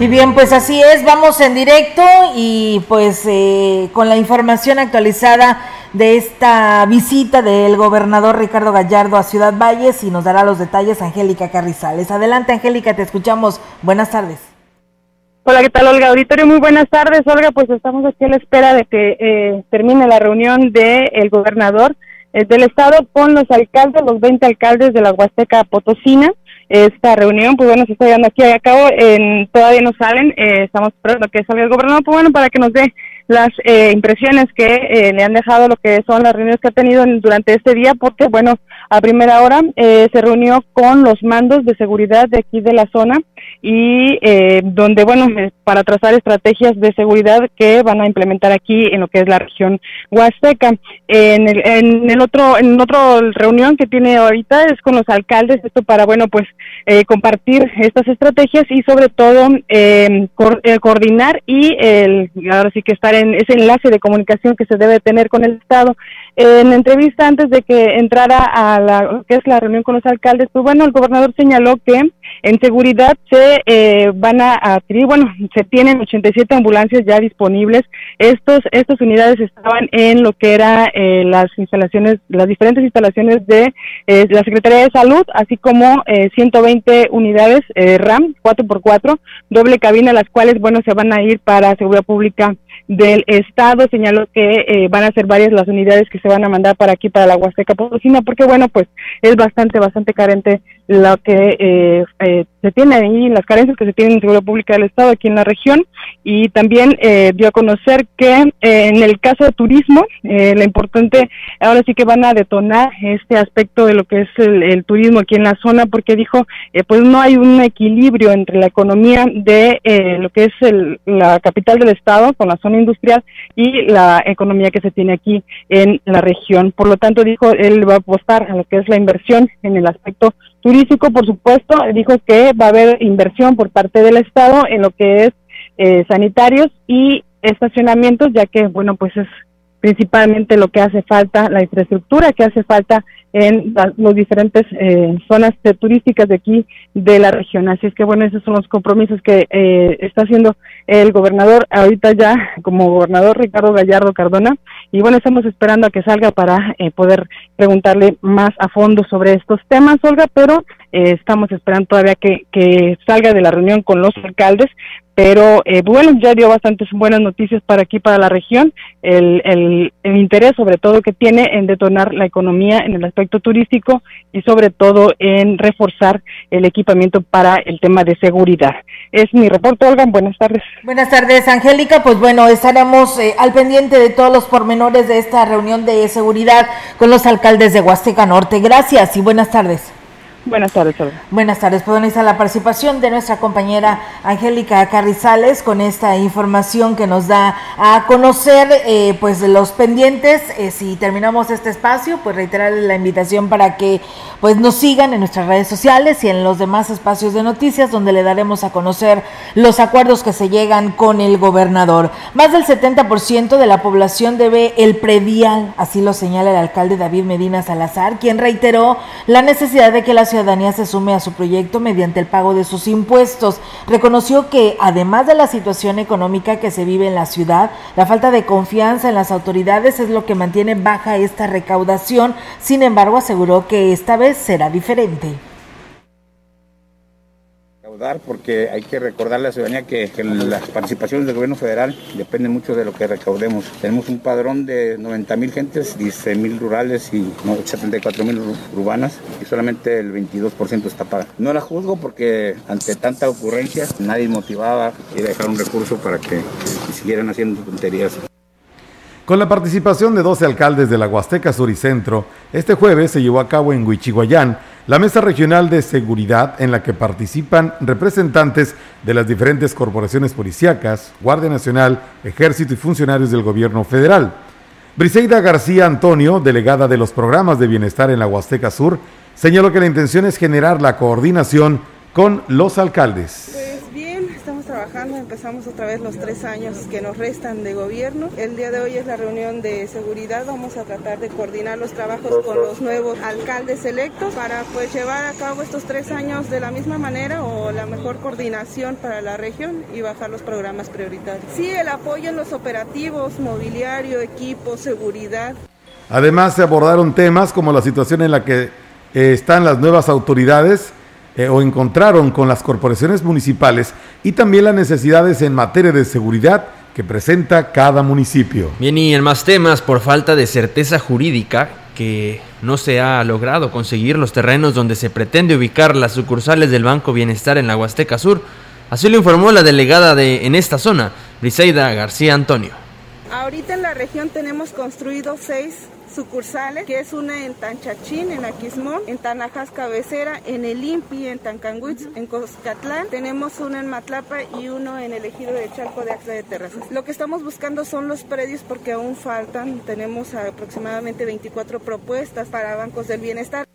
Y 0.00 0.08
bien, 0.08 0.34
pues 0.34 0.52
así 0.52 0.82
es, 0.82 1.04
vamos 1.04 1.40
en 1.40 1.54
directo 1.54 2.02
y 2.34 2.80
pues 2.88 3.24
eh, 3.26 3.88
con 3.92 4.08
la 4.08 4.16
información 4.16 4.78
actualizada 4.80 5.60
de 5.92 6.16
esta 6.16 6.84
visita 6.86 7.40
del 7.42 7.76
gobernador 7.76 8.38
Ricardo 8.38 8.72
Gallardo 8.72 9.16
a 9.16 9.22
Ciudad 9.22 9.54
Valles 9.56 10.02
y 10.02 10.10
nos 10.10 10.24
dará 10.24 10.42
los 10.42 10.58
detalles 10.58 11.02
Angélica 11.02 11.50
Carrizales. 11.50 12.10
Adelante 12.10 12.52
Angélica, 12.52 12.96
te 12.96 13.02
escuchamos. 13.02 13.60
Buenas 13.82 14.10
tardes. 14.10 14.40
Hola, 15.44 15.60
¿qué 15.60 15.70
tal 15.70 15.88
Olga? 15.88 16.08
Auditorio, 16.08 16.46
muy 16.46 16.58
buenas 16.58 16.88
tardes. 16.88 17.22
Olga, 17.26 17.50
pues 17.52 17.68
estamos 17.70 18.04
aquí 18.04 18.24
a 18.24 18.28
la 18.28 18.36
espera 18.36 18.74
de 18.74 18.84
que 18.86 19.16
eh, 19.20 19.64
termine 19.70 20.06
la 20.06 20.18
reunión 20.18 20.72
del 20.72 21.10
el 21.12 21.30
gobernador 21.30 21.96
eh, 22.32 22.44
del 22.44 22.62
estado 22.62 23.06
con 23.12 23.34
los 23.34 23.50
alcaldes, 23.50 24.02
los 24.02 24.18
20 24.20 24.46
alcaldes 24.46 24.94
de 24.94 25.00
la 25.00 25.12
Huasteca 25.12 25.64
Potosina 25.64 26.32
esta 26.72 27.14
reunión, 27.14 27.54
pues 27.54 27.68
bueno, 27.68 27.84
se 27.84 27.92
está 27.92 28.06
llevando 28.06 28.28
aquí 28.28 28.42
a 28.42 28.58
cabo, 28.58 28.88
en, 28.90 29.46
todavía 29.48 29.82
no 29.82 29.90
salen, 29.98 30.32
eh, 30.38 30.64
estamos 30.64 30.88
esperando 30.88 31.28
que 31.28 31.44
salga 31.44 31.64
el 31.64 31.68
gobernador, 31.68 32.02
pues 32.02 32.14
bueno, 32.14 32.30
para 32.32 32.48
que 32.48 32.58
nos 32.58 32.72
dé 32.72 32.94
las 33.32 33.48
eh, 33.64 33.90
impresiones 33.92 34.46
que 34.54 34.66
eh, 34.66 35.12
le 35.12 35.24
han 35.24 35.32
dejado 35.32 35.68
lo 35.68 35.76
que 35.76 36.02
son 36.06 36.22
las 36.22 36.32
reuniones 36.32 36.60
que 36.60 36.68
ha 36.68 36.72
tenido 36.72 37.04
durante 37.20 37.54
este 37.54 37.74
día, 37.74 37.94
porque 37.98 38.28
bueno, 38.28 38.54
a 38.88 39.00
primera 39.00 39.42
hora 39.42 39.60
se 39.76 40.20
reunió 40.20 40.62
con 40.72 41.02
los 41.02 41.22
mandos 41.22 41.64
de 41.64 41.74
seguridad 41.76 42.28
de 42.28 42.40
aquí 42.40 42.60
de 42.60 42.72
la 42.72 42.86
zona 42.92 43.18
y 43.62 44.18
donde, 44.62 45.04
bueno, 45.04 45.26
para 45.64 45.82
trazar 45.82 46.14
estrategias 46.14 46.72
de 46.76 46.92
seguridad 46.92 47.40
que 47.56 47.82
van 47.82 48.00
a 48.00 48.06
implementar 48.06 48.52
aquí 48.52 48.86
en 48.92 49.00
lo 49.00 49.08
que 49.08 49.20
es 49.20 49.28
la 49.28 49.38
región 49.38 49.80
Huasteca. 50.10 50.72
En 51.08 51.48
el, 51.48 51.62
en 51.64 52.10
el 52.10 52.20
otro, 52.20 52.58
en 52.58 52.80
otro 52.80 53.20
reunión 53.32 53.76
que 53.76 53.86
tiene 53.86 54.16
ahorita 54.16 54.64
es 54.64 54.80
con 54.82 54.94
los 54.94 55.08
alcaldes, 55.08 55.64
esto 55.64 55.82
para, 55.82 56.04
bueno, 56.04 56.28
pues 56.28 56.46
eh, 56.86 57.04
compartir 57.04 57.70
estas 57.80 58.06
estrategias 58.08 58.64
y 58.70 58.82
sobre 58.82 59.08
todo 59.08 59.48
eh, 59.68 60.28
coordinar 60.80 61.42
y 61.46 61.76
el, 61.78 62.30
ahora 62.50 62.70
sí 62.72 62.82
que 62.82 62.92
estar 62.92 63.14
en 63.14 63.21
ese 63.34 63.54
enlace 63.54 63.90
de 63.90 63.98
comunicación 63.98 64.56
que 64.56 64.66
se 64.66 64.76
debe 64.76 65.00
tener 65.00 65.28
con 65.28 65.44
el 65.44 65.54
Estado. 65.54 65.96
En 66.36 66.72
entrevista 66.72 67.28
antes 67.28 67.50
de 67.50 67.62
que 67.62 67.96
entrara 67.96 68.38
a 68.38 68.80
la 68.80 69.22
que 69.28 69.34
es 69.34 69.46
la 69.46 69.60
reunión 69.60 69.82
con 69.82 69.96
los 69.96 70.06
alcaldes, 70.06 70.48
pues 70.52 70.62
bueno, 70.62 70.84
el 70.84 70.92
gobernador 70.92 71.34
señaló 71.36 71.76
que 71.84 72.00
en 72.42 72.60
seguridad 72.60 73.14
se 73.30 73.60
eh, 73.66 74.10
van 74.14 74.40
a 74.40 74.54
adquirir, 74.54 75.06
bueno, 75.06 75.32
se 75.54 75.64
tienen 75.64 76.00
87 76.00 76.54
ambulancias 76.54 77.02
ya 77.06 77.20
disponibles. 77.20 77.82
Estos 78.18 78.60
estas 78.70 79.00
unidades 79.00 79.38
estaban 79.40 79.88
en 79.92 80.22
lo 80.22 80.32
que 80.32 80.54
era 80.54 80.86
eh, 80.94 81.24
las 81.24 81.46
instalaciones, 81.56 82.16
las 82.28 82.46
diferentes 82.46 82.82
instalaciones 82.82 83.46
de 83.46 83.72
eh, 84.06 84.26
la 84.30 84.42
Secretaría 84.42 84.84
de 84.84 84.90
Salud, 84.90 85.22
así 85.34 85.56
como 85.56 86.02
eh, 86.06 86.30
120 86.34 87.08
unidades 87.10 87.60
eh, 87.74 87.98
RAM 87.98 88.34
4x4, 88.42 89.18
doble 89.50 89.78
cabina, 89.78 90.12
las 90.12 90.28
cuales, 90.30 90.60
bueno, 90.60 90.80
se 90.84 90.94
van 90.94 91.12
a 91.12 91.22
ir 91.22 91.40
para 91.40 91.76
seguridad 91.76 92.04
pública 92.04 92.54
del 92.88 93.24
Estado. 93.26 93.86
Señaló 93.90 94.26
que 94.32 94.64
eh, 94.66 94.88
van 94.88 95.04
a 95.04 95.12
ser 95.12 95.26
varias 95.26 95.52
las 95.52 95.68
unidades 95.68 96.08
que 96.10 96.18
se 96.18 96.28
van 96.28 96.44
a 96.44 96.48
mandar 96.48 96.76
para 96.76 96.92
aquí, 96.92 97.08
para 97.08 97.26
la 97.26 97.36
Huasteca 97.36 97.74
Potosina, 97.74 98.22
porque, 98.22 98.44
bueno, 98.44 98.68
pues 98.68 98.88
es 99.22 99.36
bastante, 99.36 99.78
bastante 99.78 100.12
carente 100.12 100.60
lo 100.86 101.16
que 101.18 101.56
eh, 101.58 102.04
eh, 102.20 102.44
se 102.62 102.72
tiene 102.72 102.94
ahí, 102.94 103.28
las 103.28 103.44
carencias 103.44 103.76
que 103.76 103.84
se 103.84 103.92
tienen 103.92 104.14
en 104.14 104.20
seguridad 104.20 104.44
pública 104.44 104.74
del 104.74 104.84
Estado 104.84 105.10
aquí 105.10 105.28
en 105.28 105.34
la 105.34 105.44
región. 105.44 105.84
Y 106.24 106.48
también 106.48 106.96
eh, 107.00 107.32
dio 107.34 107.48
a 107.48 107.50
conocer 107.50 108.06
que 108.16 108.32
eh, 108.60 108.88
en 108.88 109.02
el 109.02 109.18
caso 109.18 109.44
de 109.44 109.50
turismo, 109.52 110.04
eh, 110.22 110.54
lo 110.56 110.62
importante, 110.62 111.28
ahora 111.60 111.82
sí 111.84 111.94
que 111.94 112.04
van 112.04 112.24
a 112.24 112.34
detonar 112.34 112.90
este 113.02 113.36
aspecto 113.36 113.86
de 113.86 113.94
lo 113.94 114.04
que 114.04 114.22
es 114.22 114.28
el, 114.36 114.62
el 114.62 114.84
turismo 114.84 115.18
aquí 115.18 115.34
en 115.34 115.42
la 115.44 115.58
zona, 115.60 115.86
porque 115.86 116.14
dijo, 116.14 116.46
eh, 116.72 116.84
pues 116.84 117.02
no 117.02 117.20
hay 117.20 117.36
un 117.36 117.60
equilibrio 117.60 118.30
entre 118.30 118.58
la 118.58 118.66
economía 118.66 119.26
de 119.32 119.80
eh, 119.82 120.18
lo 120.18 120.30
que 120.30 120.44
es 120.44 120.52
el, 120.60 121.00
la 121.04 121.40
capital 121.40 121.78
del 121.78 121.88
Estado, 121.88 122.32
con 122.34 122.48
la 122.48 122.56
zona 122.58 122.78
industrial, 122.78 123.24
y 123.56 123.82
la 123.90 124.22
economía 124.24 124.70
que 124.70 124.80
se 124.80 124.92
tiene 124.92 125.14
aquí 125.14 125.42
en 125.68 126.00
la 126.04 126.20
región. 126.20 126.72
Por 126.72 126.86
lo 126.86 126.96
tanto, 126.96 127.24
dijo, 127.24 127.50
él 127.52 127.88
va 127.88 127.94
a 127.94 127.98
apostar 127.98 128.48
a 128.48 128.54
lo 128.54 128.64
que 128.64 128.76
es 128.76 128.88
la 128.88 128.96
inversión 128.96 129.48
en 129.62 129.76
el 129.76 129.86
aspecto 129.86 130.32
turístico, 130.60 131.10
por 131.10 131.26
supuesto, 131.26 131.76
dijo 131.92 132.14
que 132.24 132.51
va 132.52 132.66
a 132.66 132.70
haber 132.70 133.02
inversión 133.02 133.56
por 133.56 133.70
parte 133.70 134.02
del 134.02 134.16
Estado 134.16 134.64
en 134.68 134.82
lo 134.82 134.90
que 134.90 135.24
es 135.24 135.30
eh, 135.78 136.04
sanitarios 136.08 136.68
y 136.86 137.24
estacionamientos, 137.42 138.28
ya 138.32 138.46
que, 138.46 138.66
bueno, 138.66 138.96
pues 138.96 139.16
es 139.16 139.26
principalmente 139.80 140.56
lo 140.56 140.68
que 140.68 140.80
hace 140.80 141.02
falta, 141.02 141.48
la 141.50 141.62
infraestructura 141.62 142.32
que 142.32 142.44
hace 142.44 142.62
falta 142.62 143.04
en 143.32 143.72
las 143.74 143.96
los 143.96 144.14
diferentes 144.14 144.64
eh, 144.72 145.16
zonas 145.28 145.52
turísticas 145.78 146.28
de 146.28 146.34
aquí 146.34 146.66
de 146.94 147.18
la 147.18 147.30
región. 147.30 147.68
Así 147.68 147.86
es 147.86 147.94
que, 147.94 148.04
bueno, 148.04 148.24
esos 148.24 148.42
son 148.44 148.54
los 148.54 148.68
compromisos 148.68 149.20
que 149.22 149.46
eh, 149.50 149.96
está 150.00 150.22
haciendo 150.22 150.54
el 150.86 151.12
gobernador 151.12 151.66
ahorita 151.70 152.12
ya 152.12 152.34
como 152.62 152.90
gobernador 152.90 153.38
Ricardo 153.38 153.72
Gallardo 153.72 154.12
Cardona. 154.12 154.56
Y 154.90 155.00
bueno, 155.00 155.16
estamos 155.16 155.44
esperando 155.44 155.86
a 155.86 155.90
que 155.90 156.02
salga 156.02 156.30
para 156.30 156.74
eh, 156.78 156.90
poder 156.90 157.28
preguntarle 157.56 158.16
más 158.20 158.50
a 158.58 158.68
fondo 158.68 159.02
sobre 159.08 159.34
estos 159.34 159.60
temas, 159.68 159.96
Olga, 160.02 160.26
pero 160.32 160.64
eh, 160.92 161.16
estamos 161.18 161.50
esperando 161.50 161.86
todavía 161.86 162.14
que, 162.14 162.46
que 162.52 162.98
salga 163.06 163.32
de 163.32 163.40
la 163.40 163.50
reunión 163.50 163.82
con 163.82 164.02
los 164.02 164.12
alcaldes 164.22 164.70
pero 165.14 165.60
eh, 165.66 165.82
bueno, 165.84 166.18
ya 166.22 166.34
dio 166.34 166.48
bastantes 166.48 166.88
buenas 166.90 167.20
noticias 167.20 167.62
para 167.66 167.82
aquí, 167.82 168.00
para 168.00 168.18
la 168.18 168.30
región, 168.30 168.72
el, 169.02 169.42
el, 169.44 169.92
el 170.02 170.16
interés 170.16 170.52
sobre 170.56 170.78
todo 170.78 171.02
que 171.02 171.12
tiene 171.12 171.50
en 171.52 171.66
detonar 171.66 172.14
la 172.14 172.24
economía 172.24 172.78
en 172.78 172.94
el 172.94 173.04
aspecto 173.04 173.21
turístico 173.28 174.02
y 174.32 174.42
sobre 174.42 174.70
todo 174.70 175.12
en 175.18 175.58
reforzar 175.58 176.22
el 176.50 176.64
equipamiento 176.64 177.22
para 177.22 177.56
el 177.56 177.80
tema 177.80 178.04
de 178.04 178.16
seguridad. 178.20 178.74
Es 179.10 179.32
mi 179.32 179.48
reporte, 179.48 179.86
Olga, 179.86 180.04
buenas 180.06 180.36
tardes. 180.38 180.62
Buenas 180.82 181.10
tardes, 181.10 181.46
Angélica. 181.48 182.02
Pues 182.02 182.18
bueno, 182.18 182.48
estaremos 182.48 183.18
eh, 183.18 183.34
al 183.38 183.52
pendiente 183.52 183.98
de 183.98 184.10
todos 184.10 184.32
los 184.32 184.44
pormenores 184.44 185.08
de 185.08 185.18
esta 185.18 185.44
reunión 185.44 185.84
de 185.84 186.08
seguridad 186.08 186.66
con 186.98 187.10
los 187.10 187.26
alcaldes 187.26 187.72
de 187.72 187.80
Huasteca 187.80 188.26
Norte. 188.26 188.60
Gracias 188.60 189.16
y 189.16 189.20
buenas 189.20 189.50
tardes. 189.50 189.92
Buenas 190.44 190.72
tardes, 190.72 191.00
Olga. 191.00 191.22
Buenas 191.30 191.60
tardes, 191.60 191.84
pues 191.84 192.02
ahí 192.02 192.08
está 192.08 192.24
la 192.24 192.36
participación 192.36 193.00
de 193.00 193.10
nuestra 193.10 193.36
compañera 193.36 194.00
Angélica 194.24 194.84
Carrizales 194.86 195.62
con 195.62 195.80
esta 195.80 196.16
información 196.16 196.96
que 196.96 197.06
nos 197.06 197.28
da 197.28 197.56
a 197.78 198.06
conocer 198.08 198.68
eh, 198.84 199.16
pues 199.20 199.40
los 199.42 199.70
pendientes. 199.70 200.42
Eh, 200.58 200.72
si 200.72 200.96
terminamos 200.96 201.50
este 201.50 201.70
espacio, 201.70 202.18
pues 202.24 202.34
reiterar 202.34 202.72
la 202.72 202.96
invitación 202.96 203.48
para 203.48 203.76
que 203.76 204.00
pues 204.40 204.56
nos 204.56 204.74
sigan 204.74 205.14
en 205.14 205.20
nuestras 205.20 205.46
redes 205.46 205.68
sociales 205.68 206.24
y 206.24 206.28
en 206.28 206.42
los 206.42 206.58
demás 206.58 206.90
espacios 206.90 207.34
de 207.34 207.44
noticias 207.44 207.92
donde 207.92 208.12
le 208.12 208.24
daremos 208.24 208.64
a 208.64 208.70
conocer 208.70 209.22
los 209.54 209.78
acuerdos 209.78 210.24
que 210.24 210.32
se 210.32 210.48
llegan 210.48 210.90
con 210.90 211.20
el 211.20 211.38
gobernador. 211.38 212.10
Más 212.34 212.50
del 212.50 212.66
70% 212.66 213.58
de 213.58 213.66
la 213.66 213.80
población 213.80 214.38
debe 214.38 214.74
el 214.76 214.96
predial, 214.96 215.72
así 215.76 216.00
lo 216.00 216.12
señala 216.12 216.50
el 216.50 216.56
alcalde 216.56 216.96
David 216.96 217.22
Medina 217.22 217.62
Salazar, 217.62 218.18
quien 218.18 218.38
reiteró 218.38 218.96
la 219.28 219.42
necesidad 219.42 219.92
de 219.92 220.02
que 220.02 220.14
la 220.14 220.31
ciudadanía 220.32 220.72
se 220.72 220.86
sume 220.86 221.14
a 221.14 221.20
su 221.20 221.32
proyecto 221.32 221.78
mediante 221.78 222.18
el 222.18 222.26
pago 222.26 222.54
de 222.54 222.64
sus 222.64 222.88
impuestos. 222.88 223.60
Reconoció 223.86 224.50
que 224.50 224.76
además 224.80 225.26
de 225.26 225.34
la 225.34 225.46
situación 225.46 225.98
económica 225.98 226.56
que 226.56 226.70
se 226.70 226.84
vive 226.84 227.06
en 227.06 227.14
la 227.14 227.26
ciudad, 227.26 227.70
la 227.96 228.06
falta 228.06 228.30
de 228.30 228.44
confianza 228.44 229.08
en 229.08 229.14
las 229.14 229.30
autoridades 229.30 230.00
es 230.00 230.08
lo 230.08 230.24
que 230.24 230.34
mantiene 230.34 230.74
baja 230.74 231.16
esta 231.16 231.46
recaudación. 231.46 232.34
Sin 232.60 232.82
embargo, 232.82 233.18
aseguró 233.18 233.68
que 233.68 233.92
esta 233.92 234.16
vez 234.16 234.36
será 234.36 234.70
diferente 234.70 235.51
recaudar 237.92 238.20
porque 238.20 238.70
hay 238.70 238.82
que 238.82 238.98
recordarle 238.98 239.46
a 239.46 239.48
la 239.48 239.52
ciudadanía 239.52 239.82
que, 239.86 240.10
las 240.22 240.68
participaciones 240.68 241.26
del 241.26 241.34
gobierno 241.34 241.56
federal 241.56 241.96
dependen 242.16 242.52
mucho 242.52 242.74
de 242.74 242.84
lo 242.84 242.92
que 242.92 243.06
recaudemos. 243.06 243.64
Tenemos 243.80 244.08
un 244.08 244.18
padrón 244.18 244.66
de 244.66 244.96
90 244.98 245.36
mil 245.36 245.52
gentes, 245.52 245.98
16 245.98 246.38
mil 246.38 246.58
rurales 246.58 247.12
y 247.12 247.32
no, 247.44 247.56
74 247.64 248.24
mil 248.24 248.40
urbanas 248.74 249.18
y 249.40 249.44
solamente 249.44 249.98
el 249.98 250.12
22% 250.12 250.86
está 250.86 251.04
pagado. 251.04 251.30
No 251.38 251.52
la 251.52 251.60
juzgo 251.60 251.96
porque 251.96 252.56
ante 252.68 252.94
tanta 252.96 253.28
ocurrencia 253.28 253.86
nadie 253.98 254.28
motivaba 254.28 254.88
a 254.88 254.92
dejar 255.14 255.48
un 255.48 255.58
recurso 255.58 255.96
para 255.96 256.18
que 256.18 256.40
siguieran 256.92 257.28
haciendo 257.28 257.60
tonterías. 257.62 258.18
Con 259.24 259.38
la 259.38 259.48
participación 259.48 260.14
de 260.14 260.22
12 260.22 260.44
alcaldes 260.46 260.90
de 260.90 260.98
la 260.98 261.06
Huasteca 261.06 261.52
Sur 261.52 261.70
y 261.70 261.76
Centro, 261.76 262.26
este 262.52 262.74
jueves 262.74 263.12
se 263.12 263.22
llevó 263.22 263.38
a 263.38 263.48
cabo 263.48 263.72
en 263.72 263.86
Huichihuayán 263.86 264.58
la 264.86 264.98
Mesa 264.98 265.20
Regional 265.20 265.70
de 265.70 265.80
Seguridad 265.80 266.60
en 266.60 266.72
la 266.72 266.82
que 266.82 266.92
participan 266.92 267.74
representantes 267.80 268.74
de 269.04 269.14
las 269.14 269.26
diferentes 269.26 269.74
corporaciones 269.74 270.32
policíacas, 270.32 271.12
Guardia 271.20 271.48
Nacional, 271.48 272.00
Ejército 272.24 272.74
y 272.74 272.76
funcionarios 272.76 273.30
del 273.30 273.42
gobierno 273.42 273.84
federal. 273.84 274.32
Briseida 274.96 275.40
García 275.40 275.86
Antonio, 275.86 276.40
delegada 276.40 276.88
de 276.88 276.98
los 276.98 277.12
programas 277.12 277.58
de 277.58 277.68
bienestar 277.68 278.10
en 278.10 278.18
la 278.18 278.26
Huasteca 278.26 278.70
Sur, 278.70 278.98
señaló 279.34 279.72
que 279.72 279.80
la 279.80 279.86
intención 279.86 280.26
es 280.26 280.36
generar 280.36 280.82
la 280.82 280.96
coordinación 280.96 281.80
con 282.12 282.42
los 282.48 282.76
alcaldes. 282.76 283.61
Empezamos 284.94 285.66
otra 285.66 285.86
vez 285.86 286.00
los 286.00 286.18
tres 286.18 286.44
años 286.44 286.76
que 286.90 287.00
nos 287.00 287.16
restan 287.16 287.64
de 287.64 287.72
gobierno. 287.72 288.28
El 288.36 288.56
día 288.56 288.70
de 288.70 288.78
hoy 288.78 288.98
es 288.98 289.06
la 289.06 289.16
reunión 289.16 289.62
de 289.62 289.88
seguridad, 289.88 290.44
vamos 290.46 290.76
a 290.76 290.84
tratar 290.84 291.18
de 291.18 291.28
coordinar 291.28 291.78
los 291.78 291.92
trabajos 291.92 292.44
con 292.44 292.56
los 292.58 292.82
nuevos 292.82 293.18
alcaldes 293.20 293.86
electos 293.86 294.34
para 294.34 294.64
pues 294.74 294.92
llevar 294.92 295.24
a 295.24 295.32
cabo 295.32 295.62
estos 295.62 295.84
tres 295.84 296.12
años 296.12 296.50
de 296.50 296.60
la 296.60 296.70
misma 296.70 296.98
manera 296.98 297.42
o 297.42 297.72
la 297.72 297.86
mejor 297.86 298.18
coordinación 298.18 298.96
para 298.96 299.22
la 299.22 299.38
región 299.38 299.82
y 299.94 300.02
bajar 300.02 300.28
los 300.28 300.42
programas 300.42 300.90
prioritarios. 300.90 301.46
Sí, 301.56 301.70
el 301.70 301.88
apoyo 301.88 302.28
en 302.28 302.36
los 302.36 302.52
operativos, 302.52 303.40
mobiliario, 303.40 304.20
equipo, 304.20 304.76
seguridad. 304.76 305.54
Además, 306.10 306.54
se 306.54 306.62
abordaron 306.62 307.14
temas 307.14 307.54
como 307.54 307.72
la 307.72 307.80
situación 307.80 308.20
en 308.20 308.30
la 308.30 308.44
que 308.44 308.64
eh, 309.14 309.32
están 309.32 309.64
las 309.64 309.78
nuevas 309.78 310.10
autoridades 310.10 310.92
eh, 311.36 311.48
o 311.48 311.62
encontraron 311.62 312.30
con 312.30 312.48
las 312.48 312.62
corporaciones 312.62 313.22
municipales 313.22 313.94
y 314.22 314.32
también 314.32 314.64
las 314.64 314.74
necesidades 314.74 315.40
en 315.42 315.54
materia 315.54 315.92
de 315.92 316.04
seguridad 316.04 316.66
que 316.94 317.02
presenta 317.02 317.72
cada 317.72 318.02
municipio. 318.02 318.70
Bien, 318.78 318.98
y 318.98 319.14
en 319.14 319.22
más 319.22 319.44
temas, 319.44 319.80
por 319.80 320.00
falta 320.00 320.36
de 320.36 320.46
certeza 320.46 320.98
jurídica, 320.98 321.70
que 321.96 322.40
no 322.60 322.76
se 322.76 323.00
ha 323.00 323.22
logrado 323.24 323.70
conseguir 323.70 324.18
los 324.18 324.32
terrenos 324.32 324.74
donde 324.74 324.94
se 324.94 325.10
pretende 325.10 325.56
ubicar 325.56 325.96
las 325.96 326.12
sucursales 326.12 326.70
del 326.70 326.84
Banco 326.84 327.12
Bienestar 327.12 327.58
en 327.58 327.66
la 327.66 327.76
Huasteca 327.76 328.18
Sur. 328.18 328.42
Así 328.90 329.08
lo 329.08 329.16
informó 329.16 329.52
la 329.52 329.62
delegada 329.62 330.14
de 330.14 330.46
en 330.46 330.54
esta 330.54 330.78
zona, 330.78 331.12
Briseida 331.40 331.92
García 331.94 332.34
Antonio. 332.34 332.72
Ahorita 333.32 333.72
en 333.72 333.82
la 333.82 333.94
región 333.94 334.28
tenemos 334.28 334.70
construido 334.70 335.36
seis 335.40 335.86
sucursales, 336.12 336.84
que 336.84 337.00
es 337.00 337.12
una 337.12 337.44
en 337.44 337.54
Tanchachín, 337.54 338.30
en 338.32 338.44
Aquismón, 338.44 339.02
en 339.06 339.18
Tanajas 339.18 339.70
Cabecera, 339.70 340.40
en 340.46 340.64
El 340.64 340.84
Impi, 340.84 341.26
en 341.26 341.38
Tancanguitz, 341.38 342.08
en 342.14 342.26
Coscatlán. 342.26 343.08
Tenemos 343.08 343.60
uno 343.60 343.78
en 343.78 343.88
Matlapa 343.88 344.42
y 344.60 344.68
uno 344.68 344.98
en 344.98 345.12
el 345.12 345.24
ejido 345.24 345.52
de 345.52 345.70
Chalco 345.74 346.02
de 346.02 346.12
Axla 346.12 346.34
de 346.34 346.42
Terrazas. 346.42 346.90
Lo 346.90 347.04
que 347.04 347.10
estamos 347.10 347.42
buscando 347.42 347.84
son 347.84 348.08
los 348.08 348.22
predios 348.22 348.62
porque 348.66 348.92
aún 348.92 349.16
faltan. 349.16 349.80
Tenemos 349.80 350.34
aproximadamente 350.34 351.24
24 351.24 351.80
propuestas 351.80 352.48
para 352.48 352.76
bancos 352.76 353.08
del 353.08 353.20
bienestar. 353.20 353.66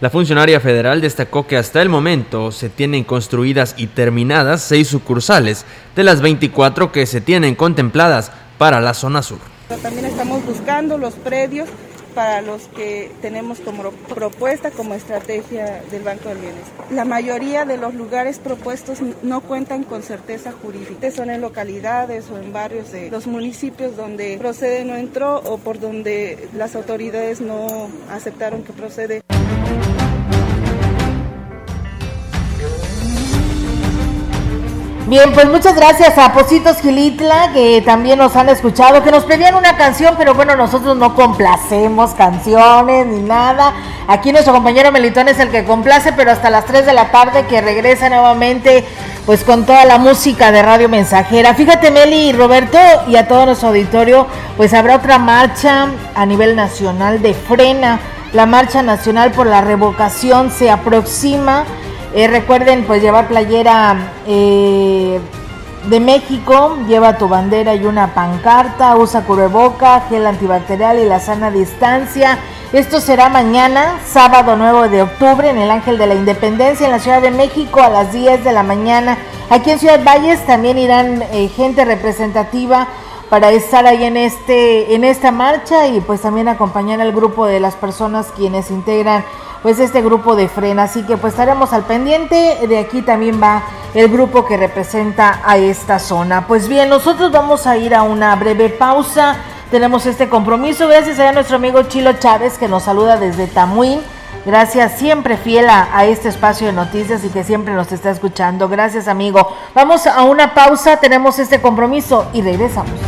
La 0.00 0.10
funcionaria 0.10 0.60
federal 0.60 1.00
destacó 1.00 1.48
que 1.48 1.56
hasta 1.56 1.82
el 1.82 1.88
momento 1.88 2.52
se 2.52 2.68
tienen 2.68 3.02
construidas 3.02 3.74
y 3.76 3.88
terminadas 3.88 4.62
seis 4.62 4.86
sucursales 4.86 5.64
de 5.96 6.04
las 6.04 6.20
24 6.20 6.92
que 6.92 7.04
se 7.04 7.20
tienen 7.20 7.56
contempladas 7.56 8.30
para 8.58 8.80
la 8.80 8.94
zona 8.94 9.22
sur. 9.22 9.57
También 9.76 10.06
estamos 10.06 10.44
buscando 10.46 10.96
los 10.96 11.14
predios 11.14 11.68
para 12.14 12.40
los 12.40 12.62
que 12.68 13.12
tenemos 13.20 13.60
como 13.60 13.90
propuesta, 13.90 14.70
como 14.70 14.94
estrategia 14.94 15.82
del 15.90 16.02
Banco 16.02 16.30
del 16.30 16.38
Bienestar. 16.38 16.86
La 16.90 17.04
mayoría 17.04 17.66
de 17.66 17.76
los 17.76 17.94
lugares 17.94 18.38
propuestos 18.38 18.98
no 19.22 19.42
cuentan 19.42 19.84
con 19.84 20.02
certeza 20.02 20.52
jurídica, 20.52 21.10
son 21.10 21.30
en 21.30 21.42
localidades 21.42 22.30
o 22.30 22.38
en 22.38 22.52
barrios 22.52 22.90
de 22.92 23.10
los 23.10 23.26
municipios 23.26 23.94
donde 23.94 24.36
procede 24.38 24.84
no 24.84 24.96
entró 24.96 25.36
o 25.36 25.58
por 25.58 25.78
donde 25.78 26.48
las 26.54 26.74
autoridades 26.74 27.40
no 27.40 27.88
aceptaron 28.10 28.64
que 28.64 28.72
procede. 28.72 29.22
Bien, 35.08 35.32
pues 35.32 35.48
muchas 35.48 35.74
gracias 35.74 36.18
a 36.18 36.34
Positos 36.34 36.82
Gilitla, 36.82 37.52
que 37.54 37.80
también 37.80 38.18
nos 38.18 38.36
han 38.36 38.50
escuchado, 38.50 39.02
que 39.02 39.10
nos 39.10 39.24
pedían 39.24 39.54
una 39.54 39.74
canción, 39.78 40.16
pero 40.18 40.34
bueno, 40.34 40.54
nosotros 40.54 40.98
no 40.98 41.14
complacemos 41.14 42.10
canciones 42.10 43.06
ni 43.06 43.22
nada. 43.22 43.72
Aquí 44.06 44.32
nuestro 44.32 44.52
compañero 44.52 44.92
Melitón 44.92 45.28
es 45.28 45.38
el 45.38 45.48
que 45.48 45.64
complace, 45.64 46.12
pero 46.12 46.30
hasta 46.30 46.50
las 46.50 46.66
3 46.66 46.84
de 46.84 46.92
la 46.92 47.10
tarde 47.10 47.46
que 47.46 47.62
regresa 47.62 48.10
nuevamente, 48.10 48.84
pues 49.24 49.44
con 49.44 49.64
toda 49.64 49.86
la 49.86 49.96
música 49.96 50.52
de 50.52 50.60
Radio 50.60 50.90
Mensajera. 50.90 51.54
Fíjate, 51.54 51.90
Meli 51.90 52.28
y 52.28 52.32
Roberto, 52.34 52.78
y 53.06 53.16
a 53.16 53.26
todo 53.26 53.46
nuestro 53.46 53.68
auditorio, 53.68 54.26
pues 54.58 54.74
habrá 54.74 54.96
otra 54.96 55.18
marcha 55.18 55.88
a 56.14 56.26
nivel 56.26 56.54
nacional 56.54 57.22
de 57.22 57.32
frena. 57.32 57.98
La 58.34 58.44
marcha 58.44 58.82
nacional 58.82 59.32
por 59.32 59.46
la 59.46 59.62
revocación 59.62 60.50
se 60.50 60.70
aproxima. 60.70 61.64
Eh, 62.14 62.26
recuerden 62.26 62.84
pues 62.84 63.02
llevar 63.02 63.28
playera 63.28 64.12
eh, 64.26 65.20
de 65.88 66.00
México, 66.00 66.78
lleva 66.86 67.18
tu 67.18 67.28
bandera 67.28 67.74
y 67.74 67.84
una 67.84 68.14
pancarta, 68.14 68.96
usa 68.96 69.24
cubreboca, 69.24 70.02
gel 70.08 70.26
antibacterial 70.26 70.98
y 70.98 71.04
la 71.04 71.20
sana 71.20 71.50
distancia. 71.50 72.38
Esto 72.72 73.00
será 73.00 73.28
mañana, 73.28 73.98
sábado 74.06 74.56
9 74.56 74.88
de 74.88 75.02
octubre, 75.02 75.48
en 75.48 75.58
el 75.58 75.70
Ángel 75.70 75.96
de 75.96 76.06
la 76.06 76.14
Independencia, 76.14 76.86
en 76.86 76.92
la 76.92 76.98
Ciudad 76.98 77.22
de 77.22 77.30
México, 77.30 77.80
a 77.80 77.88
las 77.88 78.12
10 78.12 78.44
de 78.44 78.52
la 78.52 78.62
mañana. 78.62 79.16
Aquí 79.50 79.70
en 79.70 79.78
Ciudad 79.78 80.04
Valles 80.04 80.44
también 80.44 80.76
irán 80.76 81.22
eh, 81.32 81.48
gente 81.48 81.84
representativa 81.84 82.88
para 83.30 83.50
estar 83.50 83.86
ahí 83.86 84.04
en 84.04 84.16
este 84.16 84.94
en 84.94 85.04
esta 85.04 85.30
marcha 85.30 85.86
y 85.86 86.00
pues 86.00 86.22
también 86.22 86.48
acompañar 86.48 87.00
al 87.00 87.12
grupo 87.12 87.46
de 87.46 87.60
las 87.60 87.74
personas 87.74 88.28
quienes 88.34 88.70
integran 88.70 89.22
pues 89.62 89.78
este 89.78 90.02
grupo 90.02 90.36
de 90.36 90.48
frena. 90.48 90.84
Así 90.84 91.02
que 91.04 91.16
pues 91.16 91.32
estaremos 91.34 91.72
al 91.72 91.84
pendiente. 91.84 92.66
De 92.68 92.78
aquí 92.78 93.02
también 93.02 93.40
va 93.42 93.62
el 93.94 94.08
grupo 94.08 94.44
que 94.44 94.56
representa 94.56 95.40
a 95.44 95.56
esta 95.56 95.98
zona. 95.98 96.46
Pues 96.46 96.68
bien 96.68 96.88
nosotros 96.88 97.32
vamos 97.32 97.66
a 97.66 97.76
ir 97.76 97.94
a 97.94 98.02
una 98.02 98.34
breve 98.36 98.68
pausa. 98.68 99.36
Tenemos 99.70 100.06
este 100.06 100.28
compromiso. 100.28 100.88
Gracias 100.88 101.18
a 101.18 101.32
nuestro 101.32 101.56
amigo 101.56 101.82
Chilo 101.82 102.14
Chávez 102.14 102.58
que 102.58 102.68
nos 102.68 102.84
saluda 102.84 103.16
desde 103.16 103.46
Tamuín. 103.46 104.00
Gracias, 104.46 104.98
siempre 104.98 105.36
fiel 105.36 105.68
a, 105.68 105.88
a, 105.92 106.06
este 106.06 106.28
espacio 106.28 106.68
de 106.68 106.72
noticias 106.72 107.24
y 107.24 107.28
que 107.28 107.44
siempre 107.44 107.74
nos 107.74 107.92
está 107.92 108.10
escuchando. 108.10 108.68
Gracias, 108.68 109.08
amigo. 109.08 109.54
Vamos 109.74 110.06
a 110.06 110.22
una 110.22 110.54
pausa, 110.54 110.98
tenemos 110.98 111.38
este 111.38 111.60
compromiso 111.60 112.26
y 112.32 112.40
regresamos. 112.40 113.07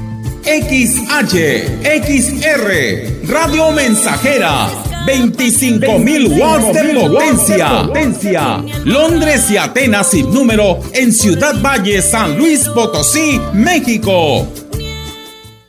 XH, 0.43 1.83
XR, 1.83 3.27
Radio 3.27 3.71
Mensajera, 3.71 4.69
25.000 5.05 6.39
watts 6.39 6.73
de 6.73 6.93
potencia. 6.99 7.83
potencia. 7.85 8.65
Londres 8.83 9.51
y 9.51 9.57
Atenas 9.57 10.09
sin 10.09 10.33
número 10.33 10.79
en 10.93 11.13
Ciudad 11.13 11.61
Valle, 11.61 12.01
San 12.01 12.37
Luis 12.39 12.67
Potosí, 12.69 13.39
México. 13.53 14.51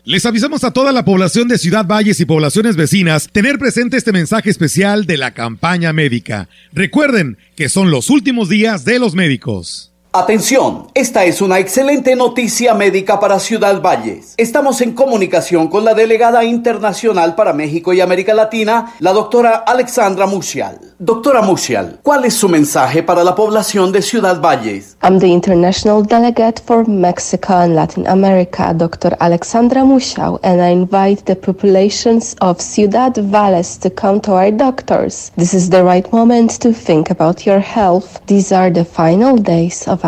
Les 0.05 0.25
avisamos 0.25 0.65
a 0.65 0.73
toda 0.73 0.91
la 0.91 1.05
población 1.05 1.49
de 1.49 1.59
Ciudad 1.59 1.87
Valles 1.87 2.19
y 2.21 2.25
poblaciones 2.25 2.75
vecinas 2.75 3.29
tener 3.31 3.59
presente 3.59 3.99
este 3.99 4.13
mensaje 4.13 4.49
especial 4.51 5.05
de 5.07 5.19
la 5.19 5.33
campaña 5.33 5.93
médica. 5.93 6.49
Recuerden 6.73 7.37
que 7.57 7.69
son 7.69 7.91
los 7.91 8.09
últimos 8.09 8.49
días 8.49 8.85
de 8.87 8.99
los 8.99 9.15
médicos. 9.15 9.92
Atención, 10.15 10.89
esta 10.93 11.25
es 11.25 11.41
una 11.41 11.59
excelente 11.59 12.15
noticia 12.15 12.75
médica 12.75 13.19
para 13.19 13.39
Ciudad 13.39 13.81
Valles. 13.81 14.35
Estamos 14.37 14.83
en 14.83 14.93
comunicación 14.93 15.69
con 15.69 15.87
la 15.87 15.95
delegada 15.95 16.45
internacional 16.45 17.35
para 17.35 17.55
México 17.55 17.95
y 17.95 18.03
América 18.03 18.35
Latina, 18.35 18.93
la 18.99 19.15
doctora 19.15 19.65
Alexandra 19.67 20.27
Musial. 20.27 20.79
Doctora 20.99 21.41
Musial, 21.41 21.99
¿cuál 22.03 22.27
es 22.27 22.35
su 22.35 22.51
mensaje 22.51 23.03
para 23.03 23.25
la 23.25 23.35
población 23.35 23.91
de 23.91 24.03
Ciudad 24.03 24.39
Valles? 24.43 24.99
I'm 25.03 25.19
the 25.19 25.29
international 25.29 26.07
delegate 26.07 26.61
for 26.63 26.87
Mexico 26.87 27.55
and 27.55 27.75
Latin 27.75 28.07
America, 28.07 28.75
Dr. 28.75 29.17
Alexandra 29.19 29.83
Musial, 29.83 30.39
and 30.43 30.61
I 30.61 30.73
invite 30.73 31.25
the 31.25 31.37
populations 31.37 32.37
of 32.41 32.61
Ciudad 32.61 33.17
Valles 33.17 33.79
to 33.79 33.89
come 33.89 34.21
to 34.21 34.33
our 34.35 34.53
doctors. 34.53 35.33
This 35.39 35.55
is 35.55 35.71
the 35.71 35.83
right 35.83 36.07
moment 36.13 36.61
to 36.61 36.75
think 36.75 37.11
about 37.11 37.47
your 37.47 37.61
health. 37.61 38.21
These 38.27 38.53
are 38.53 38.71
the 38.71 38.85
final 38.85 39.39
days 39.39 39.89
of 39.89 40.02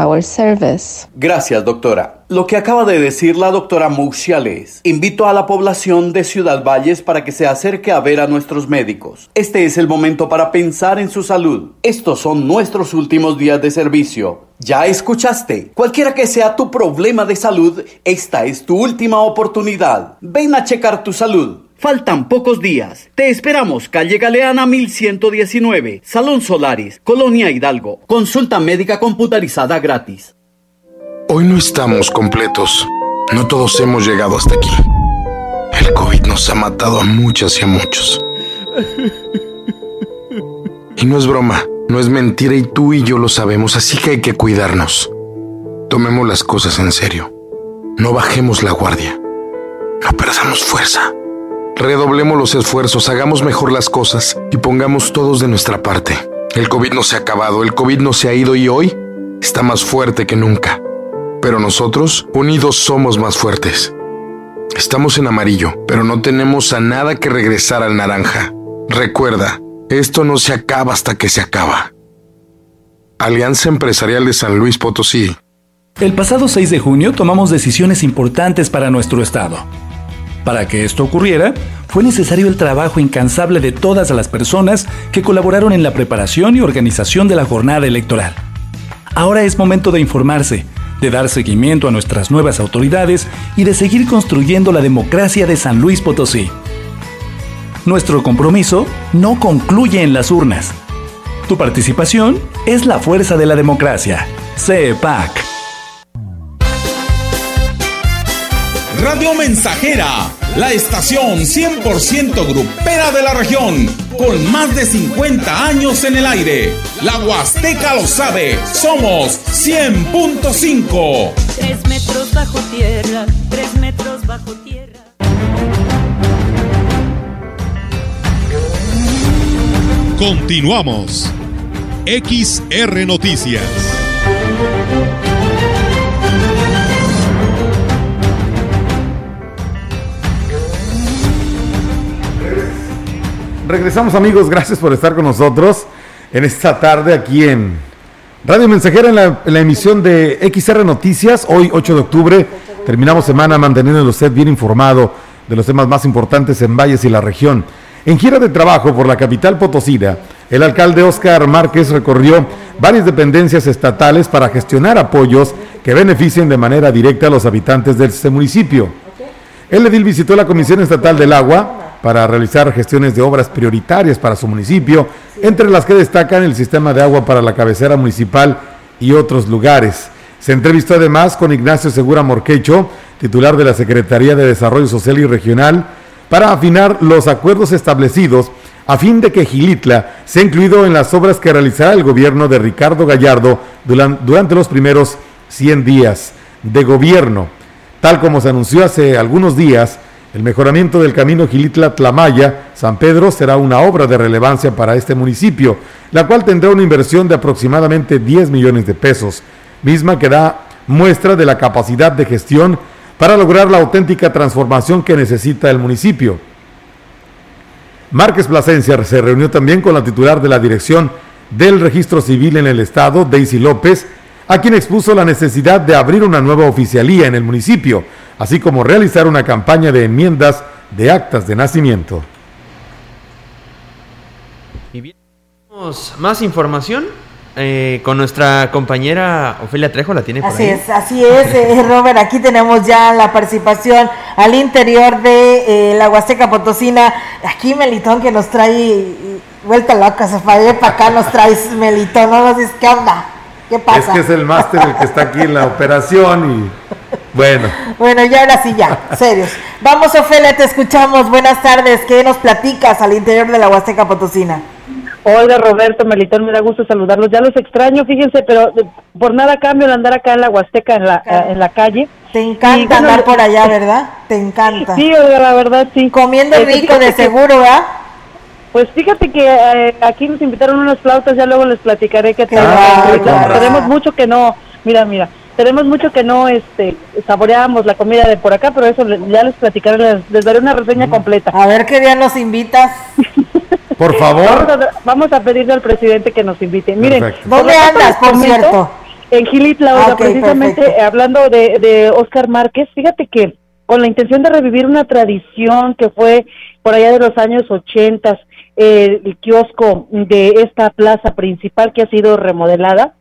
Gracias, 1.15 1.65
doctora. 1.65 2.25
Lo 2.29 2.47
que 2.47 2.57
acaba 2.57 2.85
de 2.85 2.99
decir 2.99 3.37
la 3.37 3.51
doctora 3.51 3.89
Musial 3.89 4.47
es, 4.47 4.81
invito 4.83 5.27
a 5.27 5.33
la 5.33 5.47
población 5.47 6.13
de 6.13 6.25
Ciudad 6.25 6.65
Valles 6.65 7.03
para 7.03 7.23
que 7.23 7.33
se 7.33 7.47
acerque 7.47 7.93
a 7.93 8.01
ver 8.01 8.19
a 8.19 8.27
nuestros 8.27 8.69
médicos. 8.69 9.31
Este 9.35 9.65
es 9.65 9.79
el 9.79 9.87
momento 9.87 10.29
para 10.29 10.51
pensar 10.51 10.99
en 10.99 11.11
su 11.11 11.23
salud. 11.23 11.73
Estos 11.83 12.21
son 12.21 12.49
nuestros 12.49 12.93
últimos 12.93 13.39
días 13.39 13.63
de 13.63 13.71
servicio. 13.71 14.47
Ya 14.59 14.87
escuchaste, 14.87 15.73
cualquiera 15.75 16.15
que 16.15 16.27
sea 16.27 16.57
tu 16.57 16.71
problema 16.71 17.25
de 17.25 17.37
salud, 17.37 17.85
esta 18.05 18.47
es 18.47 18.65
tu 18.65 18.77
última 18.77 19.19
oportunidad. 19.19 20.17
Ven 20.21 20.55
a 20.55 20.65
checar 20.65 21.05
tu 21.05 21.13
salud. 21.13 21.64
Faltan 21.77 22.29
pocos 22.29 22.61
días. 22.61 23.11
Te 23.15 23.29
esperamos, 23.29 23.89
calle 23.89 24.19
Galeana 24.19 24.67
1119, 24.67 26.03
Salón 26.05 26.41
Solaris, 26.41 27.01
Colonia 27.05 27.51
Hidalgo. 27.51 28.01
Consulta 28.07 28.61
médica 28.61 28.99
computarizada 29.01 29.79
gratis. 29.81 30.35
Hoy 31.29 31.45
no 31.45 31.59
estamos 31.59 32.11
completos. 32.11 32.87
No 33.33 33.47
todos 33.47 33.79
hemos 33.81 34.07
llegado 34.07 34.37
hasta 34.37 34.55
aquí. 34.55 34.71
El 35.81 35.93
COVID 35.93 36.23
nos 36.27 36.49
ha 36.51 36.55
matado 36.55 37.01
a 37.01 37.05
muchas 37.05 37.59
y 37.61 37.65
a 37.65 37.67
muchos. 37.67 38.21
Y 40.97 41.07
no 41.07 41.19
es 41.19 41.27
broma, 41.27 41.65
no 41.89 41.99
es 41.99 42.09
mentira 42.09 42.55
y 42.55 42.63
tú 42.63 42.93
y 42.95 43.03
yo 43.03 43.19
lo 43.19 43.29
sabemos, 43.29 43.77
así 43.77 43.99
que 43.99 44.11
hay 44.11 44.21
que 44.21 44.35
cuidarnos. 44.35 45.11
Tomemos 45.91 46.27
las 46.27 46.45
cosas 46.45 46.79
en 46.79 46.93
serio. 46.93 47.33
No 47.99 48.13
bajemos 48.13 48.63
la 48.63 48.71
guardia. 48.71 49.21
No 50.03 50.17
perdamos 50.17 50.65
fuerza. 50.65 51.13
Redoblemos 51.77 52.39
los 52.39 52.55
esfuerzos, 52.55 53.09
hagamos 53.09 53.43
mejor 53.43 53.73
las 53.73 53.91
cosas 53.91 54.39
y 54.53 54.57
pongamos 54.59 55.13
todos 55.13 55.41
de 55.41 55.49
nuestra 55.49 55.83
parte. 55.83 56.17
El 56.55 56.69
COVID 56.69 56.93
no 56.93 57.03
se 57.03 57.17
ha 57.17 57.21
acabado, 57.21 57.65
el 57.65 57.75
COVID 57.75 57.99
no 57.99 58.13
se 58.13 58.29
ha 58.29 58.35
ido 58.35 58.55
y 58.55 58.69
hoy 58.69 58.97
está 59.41 59.63
más 59.63 59.83
fuerte 59.83 60.25
que 60.25 60.37
nunca. 60.37 60.81
Pero 61.43 61.59
nosotros, 61.59 62.29
unidos, 62.33 62.77
somos 62.77 63.19
más 63.19 63.37
fuertes. 63.37 63.93
Estamos 64.77 65.19
en 65.19 65.27
amarillo, 65.27 65.75
pero 65.87 66.05
no 66.05 66.23
tenemos 66.23 66.73
a 66.73 66.81
nada 66.81 67.17
que 67.17 67.29
regresar 67.29 67.83
al 67.83 67.97
naranja. 67.97 68.53
Recuerda, 68.89 69.61
esto 69.91 70.25
no 70.25 70.39
se 70.39 70.53
acaba 70.53 70.93
hasta 70.93 71.17
que 71.17 71.29
se 71.29 71.41
acaba. 71.41 71.93
Alianza 73.19 73.69
Empresarial 73.69 74.25
de 74.25 74.33
San 74.33 74.59
Luis 74.59 74.79
Potosí. 74.79 75.37
El 76.01 76.13
pasado 76.13 76.49
6 76.49 76.71
de 76.71 76.79
junio 76.79 77.13
tomamos 77.13 77.51
decisiones 77.51 78.03
importantes 78.03 78.71
para 78.71 78.91
nuestro 78.91 79.23
estado. 79.23 79.59
Para 80.45 80.69
que 80.69 80.85
esto 80.85 81.05
ocurriera, 81.05 81.55
fue 81.89 82.05
necesario 82.05 82.49
el 82.49 82.57
trabajo 82.57 83.01
incansable 83.01 83.61
de 83.61 83.73
todas 83.73 84.11
las 84.11 84.29
personas 84.29 84.87
que 85.11 85.23
colaboraron 85.23 85.73
en 85.73 85.83
la 85.83 85.93
preparación 85.93 86.57
y 86.57 86.61
organización 86.61 87.29
de 87.29 87.37
la 87.37 87.45
jornada 87.45 87.87
electoral. 87.87 88.35
Ahora 89.15 89.43
es 89.45 89.59
momento 89.59 89.91
de 89.91 90.01
informarse, 90.01 90.67
de 91.01 91.11
dar 91.11 91.29
seguimiento 91.29 91.89
a 91.89 91.91
nuestras 91.91 92.31
nuevas 92.31 92.61
autoridades 92.61 93.27
y 93.57 93.65
de 93.65 93.75
seguir 93.75 94.07
construyendo 94.07 94.73
la 94.73 94.81
democracia 94.81 95.47
de 95.47 95.57
San 95.57 95.81
Luis 95.81 96.01
Potosí. 96.01 96.51
Nuestro 97.87 98.23
compromiso 98.23 98.87
no 99.13 99.39
concluye 99.39 100.03
en 100.03 100.15
las 100.15 100.31
urnas. 100.31 100.73
Tu 101.49 101.57
participación 101.57 102.41
es 102.67 102.87
la 102.87 102.99
fuerza 102.99 103.37
de 103.37 103.47
la 103.47 103.57
democracia. 103.57 104.27
CEPAC. 104.57 105.44
Radio 109.01 109.35
Mensajera, 109.35 110.31
la 110.57 110.73
estación 110.73 111.41
100% 111.41 112.47
grupera 112.47 113.11
de 113.11 113.23
la 113.23 113.35
región, 113.35 113.87
con 114.17 114.51
más 114.51 114.75
de 114.75 114.87
50 114.87 115.67
años 115.67 116.05
en 116.05 116.17
el 116.17 116.27
aire. 116.27 116.75
La 117.03 117.19
Huasteca 117.19 117.95
lo 117.95 118.07
sabe, 118.07 118.59
somos 118.73 119.39
100.5. 119.47 121.33
Tres 121.57 121.87
metros 121.89 122.33
bajo 122.33 122.59
tierra, 122.75 123.27
tres 123.51 123.75
metros 123.75 124.27
bajo 124.27 124.53
tierra. 124.53 125.01
Continuamos. 130.19 131.31
XR 132.07 133.07
Noticias. 133.07 134.04
Regresamos 143.67 144.15
amigos, 144.15 144.51
gracias 144.51 144.79
por 144.79 144.93
estar 144.93 145.15
con 145.15 145.25
nosotros 145.25 145.87
en 146.31 146.45
esta 146.45 146.79
tarde 146.79 147.15
aquí 147.15 147.45
en 147.45 147.79
Radio 148.45 148.69
Mensajera 148.69 149.09
en 149.09 149.15
la, 149.15 149.61
emisión 149.61 150.03
de 150.03 150.39
XR 150.55 150.85
Noticias. 150.85 151.47
Hoy 151.49 151.71
8 151.73 151.95
de 151.95 152.01
octubre 152.01 152.47
terminamos 152.85 153.25
semana 153.25 153.57
manteniendo 153.57 154.05
usted 154.05 154.31
bien 154.31 154.49
informado 154.49 155.15
de 155.49 155.57
los 155.57 155.65
temas 155.65 155.89
más 155.89 156.05
importantes 156.05 156.61
en 156.61 156.77
Valles 156.77 157.07
y 157.07 157.09
la 157.09 157.23
región. 157.23 157.65
En 158.05 158.19
gira 158.19 158.39
de 158.39 158.51
trabajo 158.51 158.95
por 158.95 159.07
la 159.07 159.17
capital 159.17 159.57
potosina, 159.57 160.19
el 160.51 160.63
alcalde 160.63 161.03
Óscar 161.03 161.47
Márquez 161.47 161.89
recorrió 161.89 162.47
varias 162.79 163.07
dependencias 163.07 163.67
estatales 163.67 164.29
para 164.29 164.51
gestionar 164.51 164.99
apoyos 164.99 165.55
que 165.83 165.95
beneficien 165.95 166.51
de 166.51 166.59
manera 166.59 166.93
directa 166.93 167.29
a 167.29 167.31
los 167.31 167.47
habitantes 167.47 167.97
de 167.97 168.05
este 168.05 168.29
municipio. 168.29 169.04
El 169.75 169.85
edil 169.89 170.05
visitó 170.05 170.37
la 170.37 170.47
Comisión 170.47 170.81
Estatal 170.83 171.19
del 171.19 171.33
Agua 171.33 171.97
para 172.01 172.29
realizar 172.29 172.73
gestiones 172.73 173.17
de 173.17 173.23
obras 173.23 173.49
prioritarias 173.49 174.21
para 174.21 174.37
su 174.37 174.47
municipio, 174.47 175.09
entre 175.43 175.69
las 175.69 175.85
que 175.85 175.95
destacan 175.95 176.45
el 176.45 176.55
sistema 176.55 176.95
de 176.95 177.03
agua 177.03 177.25
para 177.25 177.43
la 177.43 177.57
cabecera 177.57 177.97
municipal 177.97 178.57
y 179.01 179.11
otros 179.11 179.49
lugares. 179.49 180.11
Se 180.39 180.53
entrevistó 180.53 180.95
además 180.95 181.37
con 181.37 181.53
Ignacio 181.53 181.91
Segura 181.91 182.23
Morquecho, 182.23 182.89
titular 183.19 183.57
de 183.57 183.65
la 183.65 183.75
Secretaría 183.75 184.37
de 184.37 184.47
Desarrollo 184.47 184.87
Social 184.87 185.19
y 185.19 185.27
Regional, 185.27 185.87
para 186.29 186.53
afinar 186.53 186.99
los 187.01 187.27
acuerdos 187.27 187.73
establecidos 187.73 188.53
a 188.87 188.97
fin 188.97 189.21
de 189.21 189.33
que 189.33 189.45
Gilitla 189.45 190.19
sea 190.25 190.45
incluido 190.45 190.87
en 190.87 190.93
las 190.93 191.13
obras 191.15 191.39
que 191.41 191.53
realizará 191.53 191.95
el 191.95 192.05
gobierno 192.05 192.47
de 192.47 192.61
Ricardo 192.61 193.07
Gallardo 193.07 193.59
duran- 193.85 194.21
durante 194.25 194.55
los 194.55 194.69
primeros 194.69 195.19
100 195.49 195.85
días 195.85 196.33
de 196.63 196.85
gobierno. 196.85 197.64
Tal 198.05 198.21
como 198.21 198.39
se 198.39 198.51
anunció 198.51 198.85
hace 198.85 199.17
algunos 199.17 199.57
días, 199.57 199.99
el 200.35 200.43
mejoramiento 200.43 201.01
del 201.01 201.15
camino 201.15 201.49
Gilitla-Tlamaya, 201.49 202.65
San 202.75 202.99
Pedro, 202.99 203.31
será 203.31 203.57
una 203.57 203.79
obra 203.79 204.07
de 204.07 204.19
relevancia 204.19 204.77
para 204.77 204.95
este 204.95 205.15
municipio, 205.15 205.79
la 206.13 206.27
cual 206.27 206.45
tendrá 206.45 206.69
una 206.69 206.83
inversión 206.83 207.29
de 207.29 207.37
aproximadamente 207.37 208.19
10 208.19 208.51
millones 208.51 208.85
de 208.85 208.93
pesos, 208.93 209.43
misma 209.83 210.19
que 210.19 210.29
da 210.29 210.67
muestra 210.87 211.35
de 211.35 211.47
la 211.47 211.57
capacidad 211.57 212.13
de 212.13 212.27
gestión 212.27 212.79
para 213.17 213.39
lograr 213.39 213.71
la 213.71 213.79
auténtica 213.79 214.31
transformación 214.31 215.03
que 215.03 215.17
necesita 215.17 215.71
el 215.71 215.79
municipio. 215.79 216.39
Márquez 218.11 218.49
Plasencia 218.49 219.03
se 219.03 219.23
reunió 219.23 219.51
también 219.51 219.81
con 219.81 219.95
la 219.95 220.05
titular 220.05 220.43
de 220.43 220.51
la 220.51 220.59
Dirección 220.59 221.11
del 221.49 221.81
Registro 221.81 222.21
Civil 222.21 222.59
en 222.59 222.67
el 222.67 222.81
Estado, 222.81 223.25
Daisy 223.25 223.59
López, 223.59 224.07
a 224.49 224.59
quien 224.61 224.75
expuso 224.75 225.15
la 225.15 225.25
necesidad 225.25 225.81
de 225.81 225.97
abrir 225.97 226.23
una 226.23 226.41
nueva 226.41 226.67
oficialía 226.67 227.27
en 227.27 227.35
el 227.35 227.43
municipio, 227.45 228.05
así 228.39 228.61
como 228.61 228.85
realizar 228.85 229.27
una 229.27 229.43
campaña 229.45 229.91
de 229.93 230.05
enmiendas 230.05 230.63
de 230.91 231.11
actas 231.11 231.47
de 231.47 231.57
nacimiento. 231.57 232.23
Y 234.93 235.01
bien, 235.01 235.17
tenemos 235.69 236.15
más 236.19 236.43
información 236.43 237.05
eh, 237.57 238.01
con 238.05 238.17
nuestra 238.19 238.71
compañera 238.73 239.59
Ofelia 239.65 239.91
Trejo, 239.93 240.13
la 240.13 240.23
tiene 240.23 240.41
por 240.43 240.51
Así 240.51 240.65
ahí. 240.65 240.71
es, 240.71 240.89
así 240.91 241.25
es, 241.25 241.55
eh, 241.55 241.83
Robert. 241.89 242.19
Aquí 242.19 242.39
tenemos 242.41 242.85
ya 242.87 243.13
la 243.13 243.33
participación 243.33 244.09
al 244.37 244.55
interior 244.55 245.23
de 245.23 245.93
eh, 245.93 245.95
la 245.97 246.09
Huasteca 246.11 246.51
Potosina. 246.51 247.13
Aquí 247.45 247.75
Melitón 247.75 248.21
que 248.21 248.31
nos 248.33 248.49
trae 248.51 248.73
y- 248.73 248.83
y 248.83 249.43
vuelta 249.67 249.95
loca, 249.95 250.27
se 250.29 250.39
fue 250.41 250.75
para 250.81 250.95
acá, 250.95 251.11
nos 251.11 251.31
traes 251.31 251.71
Melitón. 251.73 252.31
No 252.31 252.45
nos 252.49 252.57
dices, 252.59 252.75
¿qué 252.81 252.89
onda? 252.89 253.25
¿Qué 253.81 253.99
Es 253.99 254.07
que 254.07 254.21
es 254.21 254.31
el 254.31 254.45
máster 254.45 254.81
el 254.83 254.95
que 254.97 255.05
está 255.05 255.23
aquí 255.23 255.41
en 255.43 255.55
la 255.55 255.67
operación 255.67 256.51
y 256.51 256.71
bueno, 257.35 257.69
Bueno, 257.99 258.25
ya 258.25 258.41
ahora 258.41 258.63
sí, 258.63 258.75
ya, 258.77 258.99
serios. 259.17 259.51
Vamos, 259.81 260.15
Ofelia, 260.15 260.57
te 260.57 260.65
escuchamos. 260.65 261.29
Buenas 261.31 261.61
tardes. 261.63 262.01
¿Qué 262.07 262.23
nos 262.23 262.37
platicas 262.39 263.01
al 263.01 263.13
interior 263.13 263.49
de 263.49 263.59
la 263.59 263.69
Huasteca 263.69 264.07
Potosina? 264.07 264.61
Hola 265.25 265.57
Roberto 265.59 266.05
Melitón, 266.05 266.45
me 266.45 266.53
da 266.53 266.61
gusto 266.61 266.85
saludarlos. 266.87 267.31
Ya 267.31 267.41
los 267.41 267.57
extraño, 267.57 268.05
fíjense, 268.05 268.43
pero 268.47 268.69
eh, 268.77 268.85
por 269.19 269.33
nada 269.35 269.57
cambio 269.59 269.87
el 269.87 269.93
andar 269.95 270.13
acá 270.15 270.35
en 270.35 270.43
la 270.43 270.51
Huasteca, 270.51 270.97
en 270.97 271.05
la, 271.07 271.23
eh, 271.25 271.45
en 271.53 271.59
la 271.59 271.71
calle. 271.71 272.09
Te 272.33 272.41
encanta 272.43 272.99
andar 272.99 273.25
por 273.25 273.41
allá, 273.41 273.67
¿verdad? 273.67 274.11
Te 274.29 274.37
encanta. 274.37 274.95
Sí, 274.97 275.13
oiga, 275.15 275.39
la 275.39 275.55
verdad 275.55 275.89
sí. 275.95 276.11
Comiendo 276.11 276.57
Eh, 276.57 276.65
rico, 276.67 276.99
de 276.99 277.13
seguro, 277.13 277.59
¿verdad? 277.59 277.83
Pues 278.75 278.89
fíjate 278.91 279.31
que 279.31 279.47
eh, 279.47 279.95
aquí 280.01 280.27
nos 280.29 280.43
invitaron 280.43 280.81
unas 280.81 280.99
flautas, 280.99 281.37
ya 281.37 281.47
luego 281.47 281.65
les 281.65 281.79
platicaré 281.79 282.35
qué 282.35 282.45
tal. 282.45 282.67
Ay, 282.67 283.03
Ahorita 283.13 283.31
con 283.31 283.43
razón. 283.45 283.53
tenemos 283.61 283.83
mucho 283.85 284.11
que 284.11 284.27
no, 284.27 284.57
mira, 284.83 285.05
mira, 285.05 285.29
tenemos 285.57 285.85
mucho 285.85 286.11
que 286.11 286.25
no 286.25 286.49
este 286.49 286.97
saboreamos 287.25 287.87
la 287.87 287.95
comida 287.95 288.25
de 288.29 288.37
por 288.37 288.53
acá, 288.53 288.73
pero 288.75 288.87
eso 288.89 289.07
ya 289.29 289.45
les 289.45 289.55
platicaré, 289.55 289.99
les, 289.99 290.29
les 290.29 290.45
daré 290.45 290.59
una 290.59 290.75
reseña 290.75 291.09
completa. 291.09 291.53
A 291.55 291.69
ver 291.69 291.87
qué 291.87 292.01
día 292.01 292.17
nos 292.17 292.37
invitas. 292.37 292.91
por 293.97 294.19
Vamos 294.19 294.45
favor. 294.45 294.71
a, 294.73 294.91
vamos 295.05 295.33
a 295.33 295.39
pedirle 295.39 295.73
al 295.73 295.81
presidente 295.81 296.33
que 296.33 296.43
nos 296.43 296.61
invite. 296.61 296.97
Miren, 296.97 297.21
Perfecto. 297.21 297.49
¿Dónde 297.57 297.75
andas, 297.77 298.17
por 298.17 298.31
comento, 298.33 298.57
cierto? 298.57 298.91
En 299.31 299.47
Gilitla, 299.47 300.05
Ah, 300.09 300.17
precisamente 300.19 300.81
perfecto. 300.83 301.01
eh, 301.01 301.05
hablando 301.05 301.49
de, 301.49 301.79
de 301.79 302.11
Oscar 302.11 302.49
Márquez, 302.49 302.89
fíjate 302.93 303.29
que 303.29 303.57
con 303.87 304.01
la 304.01 304.09
intención 304.09 304.43
de 304.43 304.51
revivir 304.51 304.85
una 304.87 305.05
tradición 305.05 305.95
que 305.95 306.09
fue 306.11 306.45
por 306.83 306.95
allá 306.95 307.13
de 307.13 307.19
los 307.21 307.39
años 307.39 307.63
80, 307.71 308.37
eh, 308.77 309.21
el 309.25 309.37
kiosco 309.39 310.09
de 310.11 310.49
esta 310.65 310.91
plaza 310.91 311.35
principal 311.35 311.93
que 311.93 312.03
ha 312.03 312.11
sido 312.11 312.37
remodelada, 312.37 313.15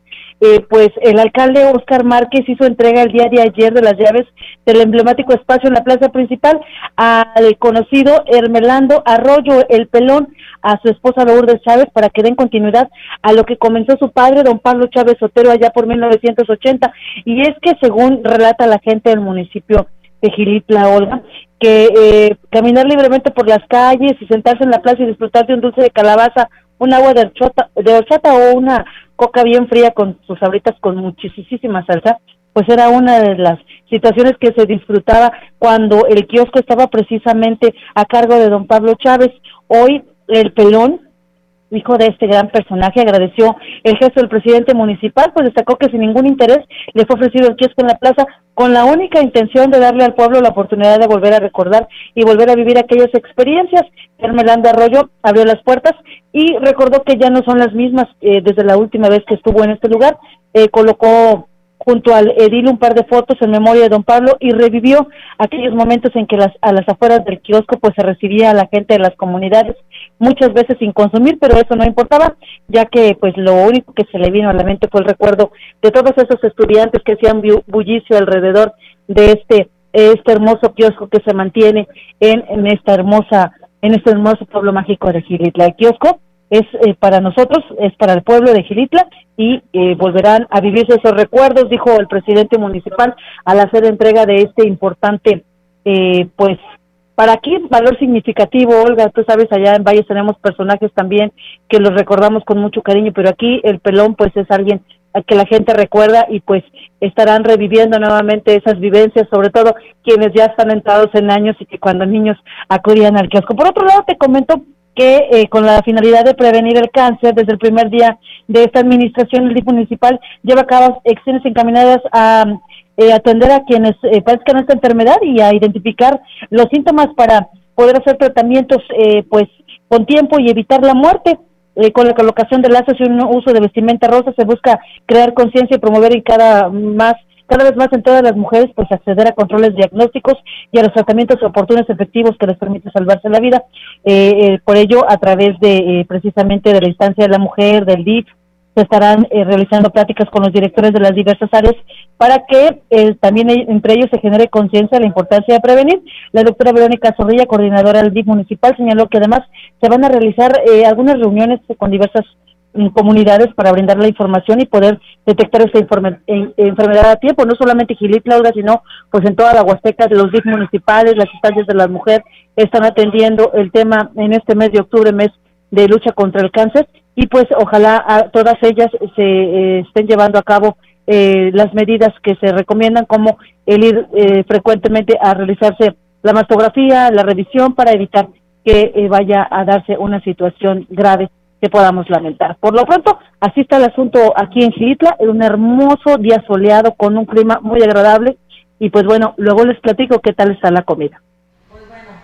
eh, 0.45 0.59
pues 0.69 0.89
el 1.01 1.19
alcalde 1.19 1.63
Oscar 1.73 2.03
Márquez 2.03 2.41
hizo 2.47 2.65
entrega 2.65 3.03
el 3.03 3.13
día 3.13 3.29
de 3.31 3.41
ayer 3.41 3.73
de 3.73 3.81
las 3.81 3.93
llaves 3.93 4.25
del 4.65 4.81
emblemático 4.81 5.33
espacio 5.33 5.69
en 5.69 5.75
la 5.75 5.85
plaza 5.85 6.09
principal 6.09 6.59
al 6.97 7.57
conocido 7.59 8.25
Hermelando 8.25 9.03
Arroyo, 9.05 9.65
el 9.69 9.87
pelón, 9.87 10.33
a 10.61 10.79
su 10.81 10.89
esposa 10.89 11.23
Lourdes 11.23 11.61
Chávez 11.61 11.87
para 11.93 12.09
que 12.09 12.23
den 12.23 12.35
continuidad 12.35 12.89
a 13.21 13.33
lo 13.33 13.45
que 13.45 13.57
comenzó 13.57 13.95
su 13.97 14.11
padre, 14.11 14.43
don 14.43 14.59
Pablo 14.59 14.87
Chávez 14.87 15.15
Sotero, 15.19 15.51
allá 15.51 15.69
por 15.69 15.87
1980. 15.87 16.91
Y 17.25 17.41
es 17.41 17.55
que 17.61 17.73
según 17.81 18.21
relata 18.23 18.67
la 18.67 18.79
gente 18.79 19.09
del 19.11 19.21
municipio 19.21 19.87
de 20.21 20.31
Gilitla, 20.31 20.89
Olga, 20.89 21.21
que 21.63 21.85
eh, 21.95 22.35
caminar 22.51 22.85
libremente 22.85 23.31
por 23.31 23.47
las 23.47 23.65
calles 23.69 24.11
y 24.19 24.25
sentarse 24.25 24.65
en 24.65 24.69
la 24.69 24.81
plaza 24.81 25.01
y 25.01 25.05
disfrutar 25.05 25.47
de 25.47 25.53
un 25.53 25.61
dulce 25.61 25.81
de 25.81 25.91
calabaza, 25.91 26.49
un 26.77 26.93
agua 26.93 27.13
de 27.13 27.21
horchata, 27.21 27.69
de 27.73 28.05
o 28.29 28.57
una 28.57 28.83
coca 29.15 29.43
bien 29.43 29.69
fría 29.69 29.91
con 29.91 30.19
sus 30.27 30.37
sabritas 30.39 30.77
con 30.81 30.97
muchísima 30.97 31.85
salsa, 31.85 32.17
pues 32.51 32.67
era 32.67 32.89
una 32.89 33.21
de 33.21 33.37
las 33.37 33.59
situaciones 33.89 34.33
que 34.41 34.51
se 34.51 34.65
disfrutaba 34.65 35.31
cuando 35.57 36.05
el 36.05 36.27
kiosco 36.27 36.59
estaba 36.59 36.87
precisamente 36.87 37.73
a 37.95 38.03
cargo 38.03 38.35
de 38.35 38.49
don 38.49 38.67
Pablo 38.67 38.95
Chávez. 38.95 39.31
Hoy 39.67 40.03
el 40.27 40.51
pelón, 40.51 40.99
hijo 41.75 41.97
de 41.97 42.07
este 42.07 42.27
gran 42.27 42.49
personaje, 42.49 43.01
agradeció 43.01 43.55
el 43.83 43.97
gesto 43.97 44.21
del 44.21 44.29
presidente 44.29 44.73
municipal, 44.73 45.31
pues 45.33 45.45
destacó 45.45 45.77
que 45.77 45.89
sin 45.89 45.99
ningún 45.99 46.27
interés 46.27 46.59
le 46.93 47.05
fue 47.05 47.15
ofrecido 47.15 47.49
el 47.49 47.55
kiosco 47.55 47.81
en 47.81 47.87
la 47.87 47.97
plaza 47.97 48.25
con 48.53 48.73
la 48.73 48.85
única 48.85 49.21
intención 49.21 49.71
de 49.71 49.79
darle 49.79 50.03
al 50.03 50.13
pueblo 50.13 50.39
la 50.39 50.49
oportunidad 50.49 50.99
de 50.99 51.07
volver 51.07 51.33
a 51.33 51.39
recordar 51.39 51.87
y 52.13 52.23
volver 52.23 52.49
a 52.49 52.55
vivir 52.55 52.77
aquellas 52.77 53.13
experiencias. 53.13 53.83
Hermelanda 54.19 54.69
Arroyo 54.69 55.09
abrió 55.21 55.43
las 55.45 55.61
puertas 55.63 55.93
y 56.31 56.55
recordó 56.57 57.03
que 57.03 57.17
ya 57.17 57.29
no 57.29 57.41
son 57.43 57.57
las 57.57 57.73
mismas 57.73 58.05
eh, 58.21 58.41
desde 58.43 58.63
la 58.63 58.77
última 58.77 59.09
vez 59.09 59.23
que 59.27 59.35
estuvo 59.35 59.63
en 59.63 59.71
este 59.71 59.89
lugar. 59.89 60.17
Eh, 60.53 60.69
colocó 60.69 61.47
junto 61.83 62.15
al 62.15 62.33
edil 62.37 62.67
un 62.67 62.77
par 62.77 62.93
de 62.93 63.03
fotos 63.03 63.37
en 63.41 63.51
memoria 63.51 63.83
de 63.83 63.89
don 63.89 64.03
Pablo 64.03 64.37
y 64.39 64.51
revivió 64.51 65.07
aquellos 65.37 65.73
momentos 65.73 66.15
en 66.15 66.27
que 66.27 66.37
las, 66.37 66.51
a 66.61 66.71
las 66.71 66.87
afueras 66.87 67.25
del 67.25 67.41
kiosco 67.41 67.77
pues 67.79 67.93
se 67.95 68.03
recibía 68.03 68.51
a 68.51 68.53
la 68.53 68.67
gente 68.71 68.93
de 68.93 68.99
las 68.99 69.15
comunidades 69.15 69.75
muchas 70.19 70.53
veces 70.53 70.77
sin 70.79 70.91
consumir, 70.93 71.37
pero 71.39 71.55
eso 71.55 71.75
no 71.75 71.85
importaba, 71.85 72.35
ya 72.67 72.85
que 72.85 73.15
pues 73.19 73.33
lo 73.37 73.53
único 73.65 73.93
que 73.93 74.05
se 74.11 74.17
le 74.19 74.31
vino 74.31 74.49
a 74.49 74.53
la 74.53 74.63
mente 74.63 74.87
fue 74.89 75.01
el 75.01 75.07
recuerdo 75.07 75.51
de 75.81 75.91
todos 75.91 76.13
esos 76.17 76.43
estudiantes 76.43 77.01
que 77.03 77.13
hacían 77.13 77.41
bu- 77.41 77.63
bullicio 77.67 78.17
alrededor 78.17 78.73
de 79.07 79.25
este 79.31 79.69
este 79.91 80.31
hermoso 80.31 80.73
kiosco 80.73 81.07
que 81.07 81.21
se 81.23 81.35
mantiene 81.35 81.87
en, 82.19 82.43
en 82.49 82.65
esta 82.67 82.93
hermosa 82.95 83.51
en 83.81 83.93
este 83.93 84.09
hermoso 84.11 84.45
pueblo 84.45 84.73
mágico 84.73 85.11
de 85.11 85.21
Gilitla. 85.21 85.65
El 85.65 85.75
kiosco 85.75 86.19
es 86.49 86.63
eh, 86.85 86.95
para 86.97 87.19
nosotros, 87.19 87.63
es 87.79 87.93
para 87.97 88.13
el 88.13 88.23
pueblo 88.23 88.53
de 88.53 88.63
Gilitla 88.63 89.07
y 89.35 89.61
eh, 89.73 89.95
volverán 89.95 90.47
a 90.49 90.61
vivirse 90.61 90.95
esos 90.95 91.11
recuerdos, 91.11 91.69
dijo 91.69 91.89
el 91.99 92.07
presidente 92.07 92.57
municipal 92.57 93.13
al 93.45 93.59
hacer 93.59 93.85
entrega 93.85 94.25
de 94.25 94.35
este 94.35 94.67
importante, 94.67 95.43
eh, 95.85 96.27
pues, 96.35 96.57
para 97.15 97.33
aquí 97.33 97.55
valor 97.69 97.97
significativo, 97.99 98.81
Olga, 98.81 99.09
tú 99.09 99.23
sabes, 99.27 99.47
allá 99.51 99.75
en 99.75 99.83
Valles 99.83 100.07
tenemos 100.07 100.37
personajes 100.39 100.91
también 100.93 101.31
que 101.69 101.79
los 101.79 101.93
recordamos 101.93 102.43
con 102.43 102.59
mucho 102.59 102.81
cariño, 102.81 103.11
pero 103.13 103.29
aquí 103.29 103.61
el 103.63 103.79
pelón 103.79 104.15
pues 104.15 104.35
es 104.35 104.49
alguien 104.49 104.81
que 105.27 105.35
la 105.35 105.45
gente 105.45 105.73
recuerda 105.73 106.25
y 106.29 106.39
pues 106.39 106.63
estarán 106.99 107.43
reviviendo 107.43 107.99
nuevamente 107.99 108.55
esas 108.55 108.79
vivencias, 108.79 109.27
sobre 109.31 109.51
todo 109.51 109.75
quienes 110.03 110.33
ya 110.33 110.45
están 110.45 110.71
entrados 110.71 111.09
en 111.13 111.29
años 111.29 111.55
y 111.59 111.65
que 111.67 111.77
cuando 111.77 112.05
niños 112.05 112.37
acudían 112.67 113.17
al 113.17 113.29
kiosco. 113.29 113.55
Por 113.55 113.67
otro 113.67 113.85
lado, 113.85 114.03
te 114.07 114.17
comento 114.17 114.63
que 114.95 115.27
eh, 115.31 115.49
con 115.49 115.65
la 115.65 115.81
finalidad 115.83 116.25
de 116.25 116.33
prevenir 116.33 116.77
el 116.77 116.91
cáncer, 116.91 117.33
desde 117.33 117.53
el 117.53 117.57
primer 117.57 117.89
día 117.89 118.17
de 118.47 118.63
esta 118.63 118.79
administración, 118.79 119.47
el 119.47 119.53
DIF 119.53 119.65
municipal 119.65 120.19
lleva 120.43 120.61
a 120.61 120.67
cabo 120.67 121.01
acciones 121.09 121.45
encaminadas 121.45 121.99
a 122.11 122.45
eh, 122.97 123.11
atender 123.11 123.51
a 123.51 123.63
quienes 123.63 123.95
eh, 124.03 124.21
padezcan 124.21 124.57
esta 124.57 124.73
enfermedad 124.73 125.17
y 125.21 125.41
a 125.41 125.53
identificar 125.53 126.21
los 126.49 126.67
síntomas 126.71 127.07
para 127.15 127.49
poder 127.75 127.97
hacer 127.97 128.17
tratamientos 128.17 128.79
eh, 128.97 129.23
pues 129.29 129.45
con 129.87 130.05
tiempo 130.05 130.39
y 130.39 130.49
evitar 130.49 130.81
la 130.83 130.93
muerte. 130.93 131.39
Eh, 131.75 131.91
con 131.91 132.05
la 132.05 132.13
colocación 132.13 132.61
de 132.61 132.69
lazos 132.69 132.93
y 132.99 133.03
un 133.03 133.19
uso 133.23 133.51
de 133.51 133.59
vestimenta 133.59 134.07
rosa 134.07 134.31
se 134.37 134.45
busca 134.45 134.79
crear 135.07 135.33
conciencia 135.33 135.75
y 135.75 135.79
promover 135.79 136.13
en 136.13 136.21
cada 136.21 136.69
más 136.69 137.15
cada 137.47 137.65
vez 137.65 137.75
más 137.75 137.89
en 137.91 138.03
todas 138.03 138.23
las 138.23 138.35
mujeres 138.35 138.71
pues 138.75 138.91
acceder 138.91 139.27
a 139.27 139.33
controles 139.33 139.75
diagnósticos 139.75 140.35
y 140.71 140.79
a 140.79 140.83
los 140.83 140.93
tratamientos 140.93 141.41
oportunos 141.43 141.89
efectivos 141.89 142.37
que 142.39 142.47
les 142.47 142.57
permite 142.57 142.91
salvarse 142.91 143.29
la 143.29 143.39
vida 143.39 143.63
eh, 144.03 144.31
eh, 144.39 144.59
por 144.63 144.77
ello 144.77 145.03
a 145.07 145.17
través 145.17 145.59
de 145.59 145.77
eh, 145.77 146.05
precisamente 146.07 146.73
de 146.73 146.81
la 146.81 146.87
instancia 146.87 147.25
de 147.25 147.31
la 147.31 147.39
mujer 147.39 147.85
del 147.85 148.03
DIF 148.03 148.27
se 148.75 148.81
estarán 148.81 149.27
eh, 149.29 149.43
realizando 149.43 149.91
pláticas 149.91 150.29
con 150.29 150.43
los 150.43 150.51
directores 150.51 150.91
de 150.93 150.99
las 150.99 151.13
diversas 151.13 151.49
áreas 151.51 151.75
para 152.17 152.43
que 152.47 152.81
eh, 152.89 153.15
también 153.19 153.49
e- 153.49 153.65
entre 153.69 153.93
ellos 153.93 154.09
se 154.11 154.19
genere 154.19 154.47
conciencia 154.47 154.97
de 154.97 155.01
la 155.01 155.07
importancia 155.07 155.53
de 155.53 155.61
prevenir. 155.61 156.01
La 156.31 156.43
doctora 156.43 156.71
Verónica 156.71 157.13
Zorrilla, 157.15 157.45
coordinadora 157.45 158.01
del 158.01 158.13
DIF 158.13 158.25
municipal, 158.25 158.75
señaló 158.75 159.07
que 159.09 159.17
además 159.19 159.41
se 159.81 159.89
van 159.89 160.03
a 160.03 160.09
realizar 160.09 160.59
eh, 160.65 160.85
algunas 160.85 161.19
reuniones 161.19 161.59
con 161.77 161.91
diversas 161.91 162.25
comunidades 162.93 163.53
para 163.55 163.71
brindar 163.71 163.97
la 163.97 164.07
información 164.07 164.61
y 164.61 164.65
poder 164.65 164.99
detectar 165.25 165.61
esta 165.61 165.79
enfermedad 165.79 167.11
a 167.11 167.15
tiempo, 167.17 167.45
no 167.45 167.55
solamente 167.55 167.95
Gilitla, 167.95 168.37
Olga, 168.37 168.51
sino 168.53 168.81
pues 169.11 169.25
en 169.25 169.35
toda 169.35 169.53
la 169.53 169.63
Huasteca, 169.63 170.07
los 170.09 170.31
DIF 170.31 170.45
municipales, 170.45 171.15
las 171.15 171.31
instancias 171.33 171.67
de 171.67 171.75
la 171.75 171.87
mujer 171.87 172.23
están 172.55 172.83
atendiendo 172.83 173.51
el 173.53 173.71
tema 173.71 174.11
en 174.15 174.33
este 174.33 174.55
mes 174.55 174.71
de 174.71 174.81
octubre, 174.81 175.11
mes 175.11 175.29
de 175.71 175.87
lucha 175.87 176.11
contra 176.11 176.41
el 176.41 176.51
cáncer 176.51 176.87
y 177.15 177.27
pues 177.27 177.45
ojalá 177.57 178.29
todas 178.31 178.55
ellas 178.61 178.89
se 179.15 179.23
eh, 179.23 179.79
estén 179.79 180.07
llevando 180.07 180.39
a 180.39 180.43
cabo 180.43 180.77
eh, 181.05 181.51
las 181.53 181.73
medidas 181.73 182.13
que 182.23 182.35
se 182.35 182.51
recomiendan 182.53 183.05
como 183.05 183.37
el 183.65 183.83
ir 183.83 184.07
eh, 184.15 184.43
frecuentemente 184.47 185.17
a 185.21 185.33
realizarse 185.33 185.95
la 186.21 186.31
mastografía, 186.33 187.11
la 187.11 187.23
revisión 187.23 187.75
para 187.75 187.91
evitar 187.91 188.29
que 188.63 188.93
eh, 188.95 189.07
vaya 189.09 189.45
a 189.51 189.65
darse 189.65 189.97
una 189.97 190.21
situación 190.21 190.87
grave 190.89 191.29
que 191.63 191.69
podamos 191.69 192.09
lamentar. 192.09 192.57
Por 192.59 192.75
lo 192.75 192.83
pronto, 192.83 193.17
así 193.39 193.61
está 193.61 193.77
el 193.77 193.85
asunto 193.85 194.19
aquí 194.35 194.65
en 194.65 194.73
Gilitla, 194.73 195.15
en 195.17 195.29
un 195.29 195.41
hermoso 195.41 196.17
día 196.19 196.43
soleado 196.45 196.93
con 196.95 197.17
un 197.17 197.25
clima 197.25 197.61
muy 197.61 197.81
agradable 197.81 198.37
y 198.79 198.89
pues 198.89 199.05
bueno, 199.05 199.33
luego 199.37 199.63
les 199.63 199.79
platico 199.79 200.19
qué 200.19 200.33
tal 200.33 200.51
está 200.51 200.71
la 200.71 200.81
comida. 200.81 201.21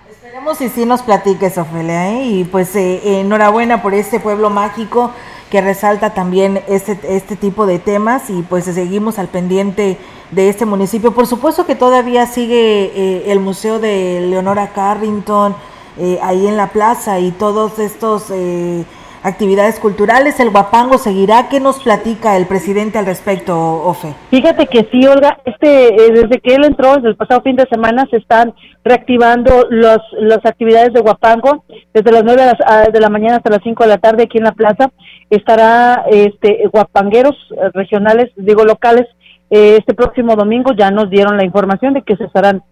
Esperemos 0.09 0.59
y 0.59 0.67
sí 0.67 0.85
nos 0.85 1.03
platiques, 1.03 1.57
Ofelia, 1.57 2.09
¿eh? 2.09 2.25
y 2.25 2.43
pues 2.43 2.75
eh, 2.75 3.21
enhorabuena 3.21 3.81
por 3.81 3.93
este 3.93 4.19
pueblo 4.19 4.49
mágico 4.49 5.13
que 5.49 5.61
resalta 5.61 6.13
también 6.13 6.59
este, 6.67 6.99
este 7.15 7.37
tipo 7.37 7.65
de 7.65 7.79
temas 7.79 8.29
y 8.29 8.41
pues 8.41 8.65
seguimos 8.65 9.19
al 9.19 9.29
pendiente 9.29 9.97
de 10.31 10.49
este 10.49 10.65
municipio. 10.65 11.13
Por 11.13 11.27
supuesto 11.27 11.65
que 11.65 11.75
todavía 11.75 12.25
sigue 12.25 12.91
eh, 12.93 13.31
el 13.31 13.39
Museo 13.39 13.79
de 13.79 14.19
Leonora 14.29 14.73
Carrington 14.73 15.55
eh, 15.97 16.19
ahí 16.21 16.45
en 16.45 16.57
la 16.57 16.67
plaza 16.67 17.19
y 17.19 17.31
todos 17.31 17.79
estos 17.79 18.31
eh, 18.31 18.83
actividades 19.23 19.79
culturales. 19.79 20.39
El 20.39 20.49
Guapango 20.51 20.97
seguirá. 20.97 21.47
¿Qué 21.49 21.59
nos 21.59 21.81
platica 21.83 22.37
el 22.37 22.45
presidente 22.47 22.97
al 22.97 23.05
respecto, 23.05 23.55
Ofe? 23.83 24.13
Fíjate 24.29 24.67
que 24.67 24.87
sí, 24.91 25.05
Olga, 25.05 25.39
este, 25.45 25.87
eh, 25.95 26.11
desde 26.11 26.39
que 26.39 26.55
él 26.55 26.65
entró, 26.65 26.95
desde 26.95 27.09
el 27.09 27.15
pasado 27.15 27.41
fin 27.41 27.55
de 27.55 27.65
semana, 27.67 28.05
se 28.09 28.17
están 28.17 28.53
reactivando 28.83 29.67
los, 29.69 29.99
las 30.19 30.45
actividades 30.45 30.93
de 30.93 31.01
Guapango, 31.01 31.63
desde 31.93 32.11
las 32.11 32.23
9 32.23 32.41
de, 32.41 32.47
las- 32.47 32.91
de 32.93 32.99
la 32.99 33.09
mañana 33.09 33.37
hasta 33.37 33.49
las 33.49 33.61
5 33.63 33.83
de 33.83 33.89
la 33.89 33.97
tarde 33.97 34.23
aquí 34.23 34.37
en 34.37 34.43
la 34.45 34.51
plaza. 34.53 34.91
Estará 35.29 36.05
este, 36.09 36.63
guapangueros 36.71 37.35
eh, 37.51 37.69
regionales, 37.73 38.31
digo 38.35 38.63
locales, 38.65 39.05
eh, 39.51 39.77
este 39.79 39.93
próximo 39.93 40.35
domingo 40.35 40.71
ya 40.77 40.91
nos 40.91 41.09
dieron 41.09 41.37
la 41.37 41.43
información 41.43 41.93
de 41.93 42.03
que 42.03 42.15
se 42.15 42.23
estarán 42.25 42.63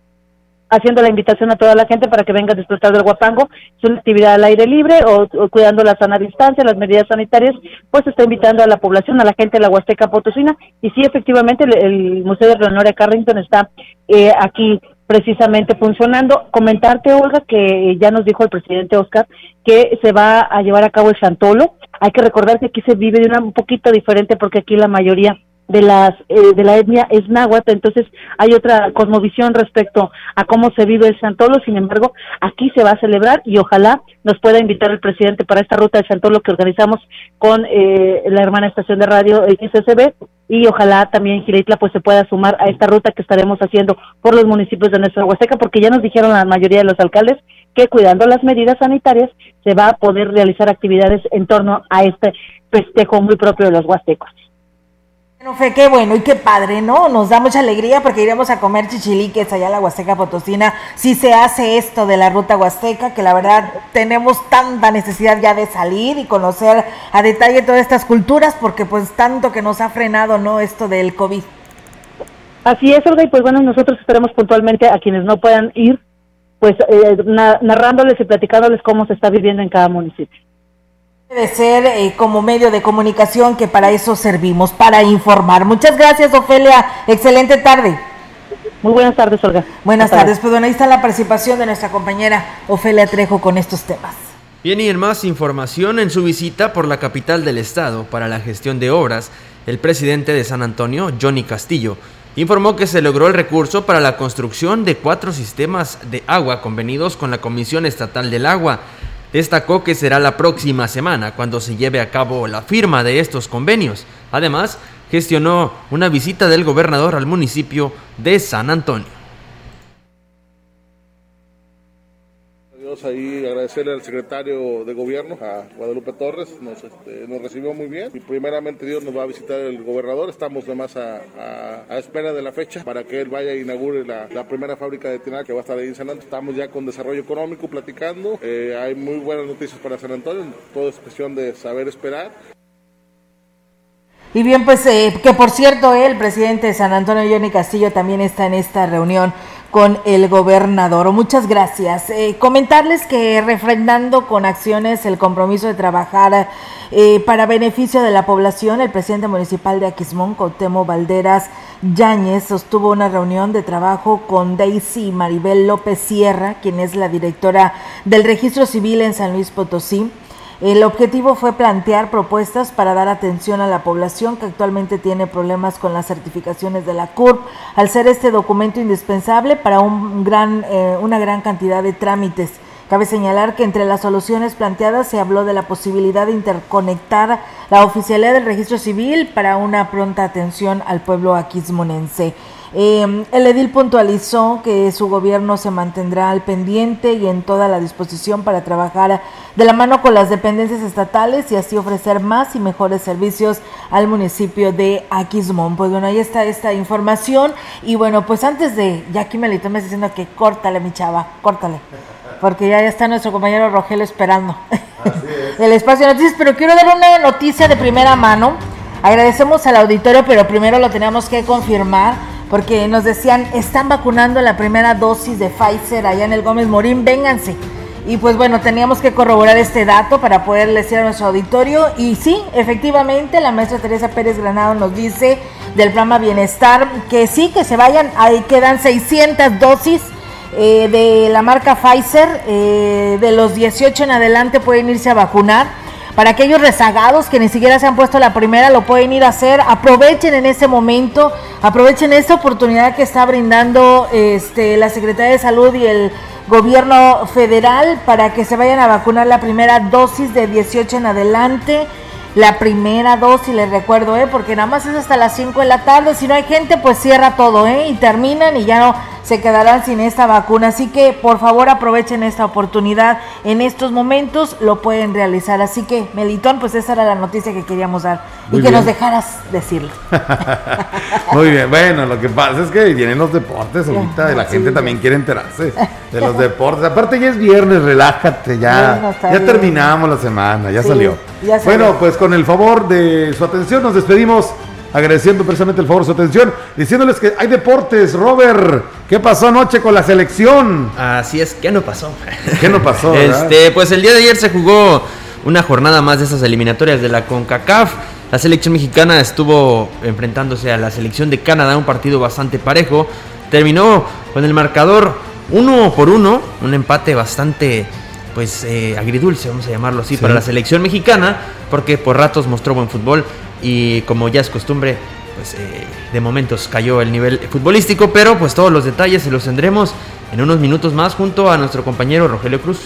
haciendo 0.70 1.02
la 1.02 1.10
invitación 1.10 1.52
a 1.52 1.56
toda 1.56 1.76
la 1.76 1.86
gente 1.86 2.10
para 2.10 2.24
que 2.24 2.34
venga 2.34 2.54
a 2.54 2.58
disfrutar 2.58 2.92
del 2.94 3.04
guapango. 3.04 3.50
Es 3.78 3.90
una 3.90 4.00
actividad 4.00 4.36
al 4.36 4.44
aire 4.44 4.66
libre 4.66 5.00
o, 5.06 5.28
cuidando 5.50 5.84
la 5.84 5.98
sana 5.98 6.18
distancia, 6.18 6.64
las 6.64 6.78
medidas 6.78 7.08
sanitarias, 7.08 7.56
pues 7.90 8.06
está 8.08 8.24
invitando 8.24 8.64
a 8.64 8.68
la 8.68 8.78
población, 8.78 9.20
a 9.22 9.26
la 9.26 9.34
gente 9.38 9.58
de 9.58 9.62
la 9.62 9.70
Huasteca 9.70 10.10
Potosina. 10.10 10.56
Y 10.82 10.90
sí, 10.92 11.02
efectivamente, 11.02 11.64
el, 11.64 11.78
el 11.78 12.24
Museo 12.24 12.50
de 12.50 12.60
Leonora 12.60 12.94
Carrington 12.94 13.38
está 13.38 13.70
eh, 14.08 14.32
aquí 14.40 14.80
precisamente 15.08 15.76
funcionando. 15.78 16.48
Comentarte, 16.52 17.14
Olga, 17.14 17.42
que 17.48 17.98
ya 18.00 18.12
nos 18.12 18.26
dijo 18.26 18.44
el 18.44 18.50
presidente 18.50 18.98
Oscar 18.98 19.26
que 19.66 19.98
se 20.02 20.12
va 20.12 20.42
a 20.42 20.62
llevar 20.62 20.84
a 20.84 20.90
cabo 20.90 21.10
el 21.10 21.20
Chantolo. 21.20 21.76
Hay 22.00 22.12
que 22.12 22.22
recordar 22.22 22.60
que 22.60 22.68
aquí 22.68 22.82
se 22.82 22.96
vive 22.96 23.20
de 23.20 23.28
una 23.28 23.40
un 23.40 23.54
poquito 23.54 23.92
diferente 23.92 24.36
porque 24.36 24.60
aquí 24.60 24.76
la 24.76 24.88
mayoría 24.88 25.38
de 25.68 25.82
las 25.82 26.12
eh, 26.30 26.54
de 26.56 26.64
la 26.64 26.78
etnia 26.78 27.08
es 27.10 27.28
náhuatl, 27.28 27.72
entonces 27.72 28.06
hay 28.38 28.54
otra 28.54 28.92
cosmovisión 28.94 29.54
respecto 29.54 30.12
a 30.36 30.46
cómo 30.46 30.72
se 30.78 30.86
vive 30.86 31.08
el 31.08 31.20
Santolo, 31.20 31.56
sin 31.66 31.78
embargo, 31.78 32.14
aquí 32.42 32.72
se 32.76 32.84
va 32.84 32.92
a 32.92 33.00
celebrar 33.00 33.42
y 33.46 33.58
ojalá 33.58 34.02
nos 34.24 34.40
pueda 34.40 34.60
invitar 34.60 34.92
el 34.92 35.00
presidente 35.00 35.46
para 35.46 35.62
esta 35.62 35.76
ruta 35.76 36.00
del 36.00 36.08
Santolo 36.08 36.42
que 36.42 36.52
organizamos 36.52 37.00
con 37.38 37.66
eh, 37.66 38.24
la 38.28 38.42
hermana 38.42 38.68
estación 38.68 39.00
de 39.00 39.06
radio 39.06 39.44
eh, 39.46 39.58
XSB 39.60 40.14
y 40.50 40.66
ojalá 40.68 41.10
también 41.12 41.44
Giritla 41.44 41.78
pues 41.78 41.92
se 41.92 42.00
pueda 42.00 42.28
sumar 42.30 42.56
a 42.60 42.70
esta 42.70 42.88
ruta 42.88 43.12
que 43.12 43.22
estaremos 43.22 43.60
haciendo 43.60 43.98
por 44.22 44.34
los 44.34 44.46
municipios 44.46 44.92
de 44.92 45.00
nuestra 45.00 45.26
Huasteca 45.26 45.58
porque 45.58 45.82
ya 45.82 45.90
nos 45.90 46.02
dijeron 46.02 46.32
la 46.32 46.46
mayoría 46.46 46.80
de 46.80 46.86
los 46.86 47.00
alcaldes 47.00 47.38
que 47.76 47.88
cuidando 47.88 48.26
las 48.26 48.44
medidas 48.44 48.78
sanitarias 48.80 49.30
se 49.64 49.74
va 49.74 49.90
a 49.90 49.98
poder 49.98 50.32
realizar 50.32 50.70
actividades 50.70 51.22
en 51.32 51.46
torno 51.46 51.84
a 51.90 52.04
este 52.04 52.34
festejo 52.72 53.22
muy 53.22 53.36
propio 53.36 53.68
de 53.68 53.74
los 53.74 53.86
huastecos. 53.86 54.30
Qué 55.56 55.88
bueno 55.88 56.14
y 56.16 56.20
qué 56.22 56.36
padre, 56.36 56.82
¿no? 56.82 57.08
Nos 57.08 57.30
da 57.30 57.40
mucha 57.40 57.60
alegría 57.60 58.02
porque 58.02 58.22
iremos 58.22 58.50
a 58.50 58.60
comer 58.60 58.90
chichiliques 58.90 59.54
allá 59.54 59.68
a 59.68 59.70
la 59.70 59.80
Huasteca 59.80 60.18
Potosina. 60.18 60.74
Si 60.96 61.16
se 61.16 61.34
hace 61.34 61.78
esto 61.78 62.06
de 62.06 62.18
la 62.18 62.30
ruta 62.30 62.58
Huasteca, 62.58 63.14
que 63.14 63.24
la 63.24 63.34
verdad 63.34 63.72
tenemos 63.94 64.38
tanta 64.50 64.92
necesidad 64.92 65.40
ya 65.40 65.54
de 65.54 65.66
salir 65.68 66.18
y 66.18 66.26
conocer 66.26 66.84
a 67.14 67.22
detalle 67.22 67.62
todas 67.62 67.80
estas 67.80 68.04
culturas, 68.04 68.58
porque 68.60 68.86
pues 68.86 69.12
tanto 69.12 69.54
que 69.54 69.62
nos 69.62 69.80
ha 69.80 69.90
frenado, 69.90 70.38
¿no? 70.38 70.60
Esto 70.60 70.90
del 70.90 71.16
COVID. 71.16 71.44
Así 72.66 72.92
es, 72.92 73.06
Olga, 73.06 73.24
y 73.24 73.28
pues 73.28 73.42
bueno, 73.42 73.62
nosotros 73.62 73.98
esperamos 74.02 74.32
puntualmente 74.34 74.90
a 74.90 75.00
quienes 75.00 75.24
no 75.24 75.38
puedan 75.38 75.72
ir, 75.76 76.02
pues 76.60 76.76
eh, 76.90 77.18
na- 77.26 77.60
narrándoles 77.62 78.20
y 78.20 78.26
platicándoles 78.26 78.82
cómo 78.82 79.06
se 79.06 79.14
está 79.14 79.30
viviendo 79.30 79.62
en 79.62 79.70
cada 79.70 79.88
municipio. 79.88 80.42
Debe 81.30 81.48
ser 81.50 81.86
eh, 81.86 82.14
como 82.16 82.42
medio 82.42 82.72
de 82.72 82.82
comunicación 82.82 83.58
que 83.58 83.68
para 83.68 83.92
eso 83.92 84.16
servimos, 84.16 84.72
para 84.72 85.04
informar. 85.04 85.66
Muchas 85.66 85.98
gracias, 85.98 86.34
Ofelia. 86.34 86.86
Excelente 87.06 87.58
tarde. 87.58 88.00
Muy 88.82 88.94
buenas 88.94 89.14
tardes, 89.14 89.44
Olga. 89.44 89.66
Buenas 89.84 90.10
tardes. 90.10 90.40
Pues 90.40 90.52
bueno, 90.52 90.68
ahí 90.68 90.72
está 90.72 90.88
la 90.88 91.02
participación 91.02 91.60
de 91.60 91.66
nuestra 91.66 91.92
compañera 91.92 92.46
Ofelia 92.70 93.06
Trejo 93.08 93.42
con 93.42 93.58
estos 93.58 93.82
temas. 93.82 94.16
Bien, 94.64 94.80
y 94.80 94.88
en 94.88 94.98
más 94.98 95.26
información, 95.26 96.00
en 96.00 96.12
su 96.12 96.24
visita 96.24 96.72
por 96.72 96.88
la 96.88 96.98
capital 96.98 97.44
del 97.44 97.58
estado 97.58 98.06
para 98.06 98.30
la 98.30 98.40
gestión 98.40 98.80
de 98.80 98.90
obras, 98.90 99.30
el 99.66 99.80
presidente 99.80 100.32
de 100.32 100.46
San 100.46 100.62
Antonio, 100.62 101.12
Johnny 101.22 101.44
Castillo, 101.44 101.98
informó 102.38 102.78
que 102.78 102.88
se 102.88 103.02
logró 103.02 103.28
el 103.28 103.34
recurso 103.34 103.86
para 103.86 104.00
la 104.00 104.16
construcción 104.16 104.86
de 104.86 104.96
cuatro 104.96 105.34
sistemas 105.34 106.00
de 106.10 106.24
agua 106.26 106.62
convenidos 106.62 107.18
con 107.18 107.32
la 107.32 107.42
Comisión 107.42 107.86
Estatal 107.86 108.32
del 108.32 108.46
Agua. 108.46 108.80
Destacó 109.34 109.84
que 109.84 109.96
será 109.96 110.20
la 110.20 110.38
próxima 110.38 110.88
semana 110.88 111.36
cuando 111.36 111.60
se 111.60 111.76
lleve 111.76 112.00
a 112.00 112.12
cabo 112.12 112.48
la 112.48 112.62
firma 112.62 113.04
de 113.04 113.20
estos 113.20 113.48
convenios. 113.48 114.06
Además, 114.32 114.78
gestionó 115.12 115.74
una 115.92 116.10
visita 116.10 116.48
del 116.48 116.64
gobernador 116.64 117.16
al 117.16 117.26
municipio 117.26 117.92
de 118.18 118.40
San 118.40 118.70
Antonio. 118.70 119.17
Dios 122.98 123.06
ahí 123.06 123.46
agradecerle 123.46 123.94
al 123.94 124.02
secretario 124.02 124.84
de 124.84 124.94
gobierno, 124.94 125.38
a 125.40 125.66
Guadalupe 125.78 126.14
Torres, 126.14 126.50
nos, 126.62 126.84
este, 126.84 127.28
nos 127.28 127.42
recibió 127.42 127.74
muy 127.74 127.88
bien. 127.88 128.10
Y 128.14 128.20
primeramente 128.20 128.86
Dios 128.86 129.04
nos 129.04 129.16
va 129.16 129.24
a 129.24 129.26
visitar 129.28 129.60
el 129.60 129.84
gobernador, 129.84 130.30
estamos 130.30 130.64
además 130.66 130.98
a, 130.98 131.22
a, 131.90 131.98
espera 132.00 132.34
de 132.34 132.42
la 132.42 132.52
fecha 132.52 132.84
para 132.84 133.04
que 133.04 133.22
él 133.22 133.30
vaya 133.30 133.52
e 133.52 133.60
inaugure 133.60 134.04
la, 134.04 134.28
la 134.34 134.48
primera 134.48 134.76
fábrica 134.78 135.10
de 135.10 135.20
tinaja 135.20 135.44
que 135.44 135.54
va 135.54 135.60
a 135.60 135.62
estar 135.62 135.78
ahí 135.78 135.88
en 135.88 135.96
San 135.96 136.10
Antonio. 136.10 136.24
Estamos 136.24 136.56
ya 136.56 136.70
con 136.70 136.86
desarrollo 136.86 137.22
económico 137.22 137.68
platicando, 137.68 138.40
eh, 138.42 138.76
hay 138.80 138.96
muy 138.96 139.20
buenas 139.20 139.46
noticias 139.46 139.80
para 139.80 139.98
San 139.98 140.12
Antonio, 140.12 140.46
todo 140.74 140.90
es 140.90 140.96
cuestión 140.96 141.36
de 141.36 141.54
saber 141.54 141.88
esperar. 141.88 142.32
Y 144.34 144.44
bien, 144.44 144.66
pues 144.66 144.86
eh, 144.86 145.14
que 145.24 145.34
por 145.34 145.50
cierto, 145.50 145.94
el 145.94 146.18
presidente 146.18 146.68
de 146.68 146.74
San 146.74 146.94
Antonio, 146.94 147.24
Johnny 147.30 147.50
Castillo, 147.50 147.92
también 147.92 148.22
está 148.22 148.46
en 148.46 148.56
esta 148.56 148.86
reunión 148.86 149.34
con 149.78 150.00
el 150.06 150.28
gobernador. 150.28 151.12
Muchas 151.12 151.46
gracias. 151.46 152.10
Eh, 152.10 152.38
comentarles 152.40 153.06
que 153.06 153.42
refrendando 153.42 154.26
con 154.26 154.44
acciones 154.44 155.06
el 155.06 155.20
compromiso 155.20 155.68
de 155.68 155.76
trabajar 155.76 156.50
eh, 156.90 157.20
para 157.28 157.46
beneficio 157.46 158.02
de 158.02 158.10
la 158.10 158.26
población, 158.26 158.82
el 158.82 158.90
presidente 158.90 159.28
municipal 159.28 159.80
de 159.80 159.86
Aquismón, 159.86 160.34
Cautemo 160.34 160.84
Valderas 160.84 161.52
Yáñez, 161.94 162.46
sostuvo 162.46 162.90
una 162.90 163.08
reunión 163.08 163.54
de 163.54 163.62
trabajo 163.62 164.24
con 164.26 164.58
Daisy 164.58 165.12
Maribel 165.12 165.68
López 165.68 166.00
Sierra, 166.00 166.56
quien 166.60 166.80
es 166.80 166.96
la 166.96 167.08
directora 167.08 167.76
del 168.04 168.24
Registro 168.24 168.66
Civil 168.66 169.02
en 169.02 169.14
San 169.14 169.34
Luis 169.34 169.52
Potosí 169.52 170.12
el 170.60 170.84
objetivo 170.84 171.36
fue 171.36 171.54
plantear 171.54 172.10
propuestas 172.10 172.72
para 172.72 172.96
dar 172.96 173.08
atención 173.08 173.62
a 173.62 173.68
la 173.68 173.84
población 173.84 174.38
que 174.38 174.48
actualmente 174.48 174.98
tiene 174.98 175.28
problemas 175.28 175.78
con 175.78 175.94
las 175.94 176.08
certificaciones 176.08 176.84
de 176.86 176.96
la 176.96 177.08
CURP, 177.08 177.46
al 177.76 177.90
ser 177.90 178.08
este 178.08 178.32
documento 178.32 178.80
indispensable 178.80 179.56
para 179.56 179.82
un 179.82 180.24
gran, 180.24 180.66
eh, 180.68 180.98
una 181.00 181.20
gran 181.20 181.42
cantidad 181.42 181.84
de 181.84 181.94
trámites. 181.94 182.52
Cabe 182.90 183.06
señalar 183.06 183.56
que 183.56 183.66
entre 183.66 183.86
las 183.86 184.02
soluciones 184.02 184.56
planteadas 184.56 185.08
se 185.08 185.20
habló 185.20 185.46
de 185.46 185.54
la 185.54 185.64
posibilidad 185.64 186.26
de 186.26 186.32
interconectar 186.32 187.42
la 187.70 187.84
oficialidad 187.84 188.34
del 188.34 188.46
registro 188.46 188.80
civil 188.80 189.28
para 189.28 189.58
una 189.58 189.92
pronta 189.92 190.24
atención 190.24 190.82
al 190.88 191.02
pueblo 191.02 191.36
aquismonense. 191.36 192.34
Eh, 192.74 193.26
el 193.32 193.48
edil 193.48 193.70
puntualizó 193.70 194.62
que 194.64 194.92
su 194.92 195.08
gobierno 195.08 195.58
se 195.58 195.72
mantendrá 195.72 196.30
al 196.32 196.42
pendiente 196.42 197.14
y 197.14 197.28
en 197.28 197.42
toda 197.42 197.68
la 197.68 197.80
disposición 197.80 198.44
para 198.44 198.64
trabajar 198.64 199.22
de 199.56 199.66
la 199.66 199.74
mano 199.74 200.02
con 200.02 200.14
las 200.14 200.30
dependencias 200.30 200.82
estatales 200.82 201.52
y 201.52 201.56
así 201.56 201.78
ofrecer 201.78 202.20
más 202.20 202.56
y 202.56 202.60
mejores 202.60 203.02
servicios 203.02 203.60
al 203.90 204.08
municipio 204.08 204.74
de 204.74 205.06
Aquismón. 205.10 205.78
Pues 205.78 205.92
bueno, 205.92 206.08
ahí 206.08 206.20
está 206.20 206.44
esta 206.44 206.74
información. 206.74 207.54
Y 207.84 207.96
bueno, 207.96 208.26
pues 208.26 208.44
antes 208.44 208.76
de, 208.76 209.06
ya 209.14 209.22
aquí 209.22 209.38
me 209.38 209.54
está 209.54 209.70
diciendo 209.70 210.12
que 210.14 210.28
córtale 210.28 210.80
mi 210.80 210.92
chava, 210.92 211.28
córtale, 211.42 211.80
porque 212.42 212.68
ya, 212.68 212.82
está 212.82 213.08
nuestro 213.08 213.32
compañero 213.32 213.70
Rogelio 213.70 214.04
esperando. 214.04 214.56
El 215.60 215.72
espacio 215.72 216.06
de 216.06 216.14
noticias, 216.14 216.36
pero 216.38 216.56
quiero 216.56 216.76
dar 216.76 216.96
una 216.96 217.18
noticia 217.20 217.68
de 217.68 217.78
primera 217.78 218.16
mano. 218.16 218.58
Agradecemos 219.02 219.66
al 219.68 219.78
auditorio, 219.78 220.26
pero 220.26 220.48
primero 220.48 220.80
lo 220.80 220.90
tenemos 220.90 221.30
que 221.30 221.44
confirmar 221.44 222.16
porque 222.50 222.88
nos 222.88 223.04
decían, 223.04 223.48
están 223.54 223.90
vacunando 223.90 224.42
la 224.42 224.58
primera 224.58 224.94
dosis 224.94 225.40
de 225.40 225.50
Pfizer 225.50 226.06
allá 226.06 226.26
en 226.26 226.34
el 226.34 226.42
Gómez 226.42 226.68
Morín, 226.68 227.04
vénganse. 227.04 227.56
Y 228.08 228.16
pues 228.16 228.38
bueno, 228.38 228.62
teníamos 228.62 229.00
que 229.00 229.14
corroborar 229.14 229.58
este 229.58 229.84
dato 229.84 230.22
para 230.22 230.46
poder 230.46 230.74
decir 230.74 230.98
a 230.98 231.04
nuestro 231.04 231.28
auditorio. 231.28 231.88
Y 231.98 232.16
sí, 232.16 232.42
efectivamente, 232.54 233.42
la 233.42 233.52
maestra 233.52 233.80
Teresa 233.80 234.08
Pérez 234.08 234.38
Granado 234.38 234.76
nos 234.76 234.96
dice 234.96 235.38
del 235.76 235.90
programa 235.90 236.18
Bienestar 236.18 236.88
que 237.10 237.28
sí, 237.28 237.52
que 237.54 237.66
se 237.66 237.76
vayan, 237.76 238.10
ahí 238.18 238.46
quedan 238.48 238.80
600 238.80 239.60
dosis 239.60 240.02
eh, 240.56 240.88
de 240.90 241.30
la 241.30 241.42
marca 241.42 241.76
Pfizer, 241.76 242.44
eh, 242.48 243.18
de 243.20 243.32
los 243.34 243.54
18 243.54 244.06
en 244.06 244.12
adelante 244.12 244.62
pueden 244.62 244.90
irse 244.90 245.10
a 245.10 245.14
vacunar. 245.14 245.68
Para 246.18 246.32
aquellos 246.32 246.60
rezagados 246.60 247.28
que 247.28 247.40
ni 247.40 247.48
siquiera 247.48 247.78
se 247.78 247.86
han 247.86 247.96
puesto 247.96 248.18
la 248.18 248.34
primera, 248.34 248.72
lo 248.72 248.88
pueden 248.88 249.14
ir 249.14 249.24
a 249.24 249.28
hacer. 249.28 249.62
Aprovechen 249.62 250.34
en 250.34 250.48
este 250.48 250.66
momento, 250.66 251.32
aprovechen 251.62 252.12
esta 252.12 252.34
oportunidad 252.34 252.96
que 252.96 253.04
está 253.04 253.24
brindando 253.28 254.08
este, 254.12 254.78
la 254.78 254.90
Secretaría 254.90 255.34
de 255.34 255.38
Salud 255.38 255.76
y 255.76 255.86
el 255.86 256.12
gobierno 256.48 257.28
federal 257.28 258.02
para 258.04 258.34
que 258.34 258.46
se 258.46 258.56
vayan 258.56 258.80
a 258.80 258.88
vacunar 258.88 259.28
la 259.28 259.40
primera 259.40 259.80
dosis 259.80 260.34
de 260.34 260.48
18 260.48 260.98
en 260.98 261.06
adelante. 261.06 261.88
La 262.34 262.58
primera 262.58 263.18
dosis, 263.18 263.54
les 263.54 263.70
recuerdo, 263.70 264.18
¿eh? 264.18 264.26
porque 264.26 264.56
nada 264.56 264.66
más 264.66 264.88
es 264.88 264.96
hasta 264.96 265.18
las 265.18 265.36
5 265.36 265.60
de 265.60 265.68
la 265.68 265.84
tarde. 265.84 266.16
Si 266.16 266.28
no 266.28 266.34
hay 266.34 266.44
gente, 266.44 266.78
pues 266.78 266.98
cierra 266.98 267.36
todo 267.36 267.68
¿eh? 267.68 267.90
y 267.90 267.94
terminan 267.94 268.58
y 268.58 268.66
ya 268.66 268.80
no 268.80 268.96
se 269.28 269.42
quedarán 269.42 269.84
sin 269.84 270.00
esta 270.00 270.26
vacuna. 270.26 270.70
Así 270.70 270.88
que 270.88 271.12
por 271.12 271.40
favor 271.40 271.68
aprovechen 271.68 272.24
esta 272.24 272.46
oportunidad. 272.46 273.20
En 273.44 273.60
estos 273.60 273.92
momentos 273.92 274.56
lo 274.62 274.82
pueden 274.82 275.14
realizar. 275.14 275.62
Así 275.62 275.84
que, 275.84 276.08
Melitón, 276.14 276.60
pues 276.60 276.74
esa 276.76 276.94
era 276.94 277.04
la 277.04 277.16
noticia 277.16 277.52
que 277.52 277.66
queríamos 277.66 278.04
dar 278.04 278.22
y 278.54 278.62
que 278.62 278.72
nos 278.72 278.86
dejaras 278.86 279.40
decirlo. 279.52 279.90
Muy 281.34 281.52
bien, 281.52 281.70
bueno, 281.70 282.06
lo 282.06 282.22
que 282.22 282.30
pasa 282.30 282.64
es 282.64 282.72
que 282.72 282.94
vienen 282.94 283.18
los 283.18 283.34
deportes 283.34 283.90
ahorita 283.90 284.32
y 284.32 284.36
la 284.36 284.46
gente 284.46 284.72
también 284.72 285.00
quiere 285.00 285.18
enterarse 285.18 285.74
de 286.10 286.22
los 286.22 286.38
deportes. 286.38 286.86
Aparte 286.86 287.20
ya 287.20 287.28
es 287.28 287.38
viernes, 287.38 287.82
relájate, 287.82 288.58
ya, 288.58 289.14
ya 289.22 289.46
terminamos 289.46 290.10
la 290.10 290.18
semana, 290.18 290.72
ya 290.72 290.84
salió. 290.84 291.18
bueno, 291.66 291.98
pues 292.00 292.16
con 292.16 292.34
el 292.34 292.46
favor 292.46 292.88
de 292.88 293.34
su 293.34 293.44
atención 293.44 293.84
nos 293.84 293.94
despedimos 293.94 294.54
agradeciendo 294.94 295.44
precisamente 295.44 295.82
el 295.82 295.88
favor 295.88 296.04
de 296.04 296.06
su 296.08 296.12
atención, 296.12 296.54
diciéndoles 296.76 297.20
que 297.20 297.34
hay 297.38 297.48
deportes. 297.48 298.14
Robert, 298.14 298.84
¿qué 299.10 299.20
pasó 299.20 299.50
anoche 299.50 299.82
con 299.82 299.94
la 299.94 300.04
selección? 300.04 300.92
Así 300.98 301.42
es, 301.42 301.54
¿qué 301.54 301.72
no 301.72 301.82
pasó? 301.82 302.12
¿Qué 302.60 302.70
no 302.70 302.82
pasó? 302.82 303.14
este, 303.14 303.72
pues 303.72 303.92
el 303.92 304.02
día 304.02 304.14
de 304.14 304.20
ayer 304.20 304.36
se 304.36 304.50
jugó 304.50 305.04
una 305.46 305.64
jornada 305.64 306.02
más 306.02 306.20
de 306.20 306.26
esas 306.26 306.42
eliminatorias 306.42 307.02
de 307.02 307.10
la 307.10 307.26
CONCACAF. 307.26 307.94
La 308.32 308.40
selección 308.40 308.74
mexicana 308.74 309.22
estuvo 309.22 309.90
enfrentándose 310.04 310.72
a 310.72 310.78
la 310.78 310.92
selección 310.92 311.30
de 311.30 311.40
Canadá, 311.40 311.78
un 311.78 311.86
partido 311.86 312.20
bastante 312.20 312.60
parejo. 312.60 313.08
Terminó 313.50 314.04
con 314.34 314.44
el 314.44 314.54
marcador 314.54 315.16
uno 315.52 315.94
por 315.96 316.10
uno, 316.10 316.42
un 316.62 316.74
empate 316.74 317.16
bastante 317.16 317.86
pues 318.36 318.66
eh, 318.66 318.96
agridulce, 318.98 319.50
vamos 319.50 319.66
a 319.66 319.72
llamarlo 319.72 320.02
así, 320.02 320.16
para 320.16 320.34
la 320.34 320.42
selección 320.42 320.82
mexicana, 320.84 321.38
porque 321.72 321.98
por 321.98 322.18
ratos 322.18 322.46
mostró 322.46 322.76
buen 322.76 322.88
fútbol 322.88 323.26
y 323.62 324.02
como 324.02 324.28
ya 324.30 324.42
es 324.42 324.50
costumbre, 324.50 324.98
pues 325.36 325.54
eh, 325.54 325.86
de 326.12 326.20
momentos 326.20 326.68
cayó 326.68 327.02
el 327.02 327.12
nivel 327.12 327.40
futbolístico, 327.52 328.12
pero 328.12 328.38
pues 328.38 328.56
todos 328.56 328.72
los 328.72 328.86
detalles 328.86 329.24
se 329.24 329.32
los 329.32 329.44
tendremos 329.44 329.94
en 330.32 330.42
unos 330.42 330.60
minutos 330.60 330.94
más 330.94 331.16
junto 331.16 331.52
a 331.52 331.58
nuestro 331.58 331.84
compañero 331.84 332.28
Rogelio 332.28 332.62
Cruz. 332.62 332.80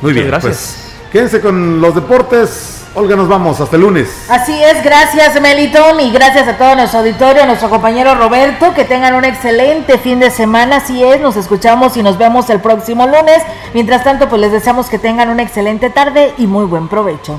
Muy 0.00 0.12
bien, 0.12 0.26
gracias. 0.26 0.52
Pues, 0.52 1.10
quédense 1.12 1.40
con 1.40 1.80
los 1.80 1.94
deportes. 1.94 2.74
Olga, 2.94 3.14
nos 3.14 3.28
vamos 3.28 3.60
hasta 3.60 3.76
el 3.76 3.82
lunes. 3.82 4.08
Así 4.28 4.52
es, 4.60 4.82
gracias 4.82 5.40
Melitón 5.40 6.00
y 6.00 6.10
gracias 6.10 6.48
a 6.48 6.56
todo 6.56 6.74
nuestro 6.74 7.00
auditorio, 7.00 7.42
a 7.42 7.46
nuestro 7.46 7.68
compañero 7.68 8.14
Roberto, 8.14 8.72
que 8.74 8.84
tengan 8.84 9.14
un 9.14 9.24
excelente 9.24 9.98
fin 9.98 10.18
de 10.18 10.30
semana, 10.30 10.76
así 10.76 11.04
es, 11.04 11.20
nos 11.20 11.36
escuchamos 11.36 11.96
y 11.96 12.02
nos 12.02 12.18
vemos 12.18 12.48
el 12.50 12.60
próximo 12.60 13.06
lunes. 13.06 13.42
Mientras 13.74 14.02
tanto, 14.02 14.28
pues 14.28 14.40
les 14.40 14.52
deseamos 14.52 14.88
que 14.88 14.98
tengan 14.98 15.28
una 15.28 15.42
excelente 15.42 15.90
tarde 15.90 16.32
y 16.38 16.46
muy 16.46 16.64
buen 16.64 16.88
provecho. 16.88 17.38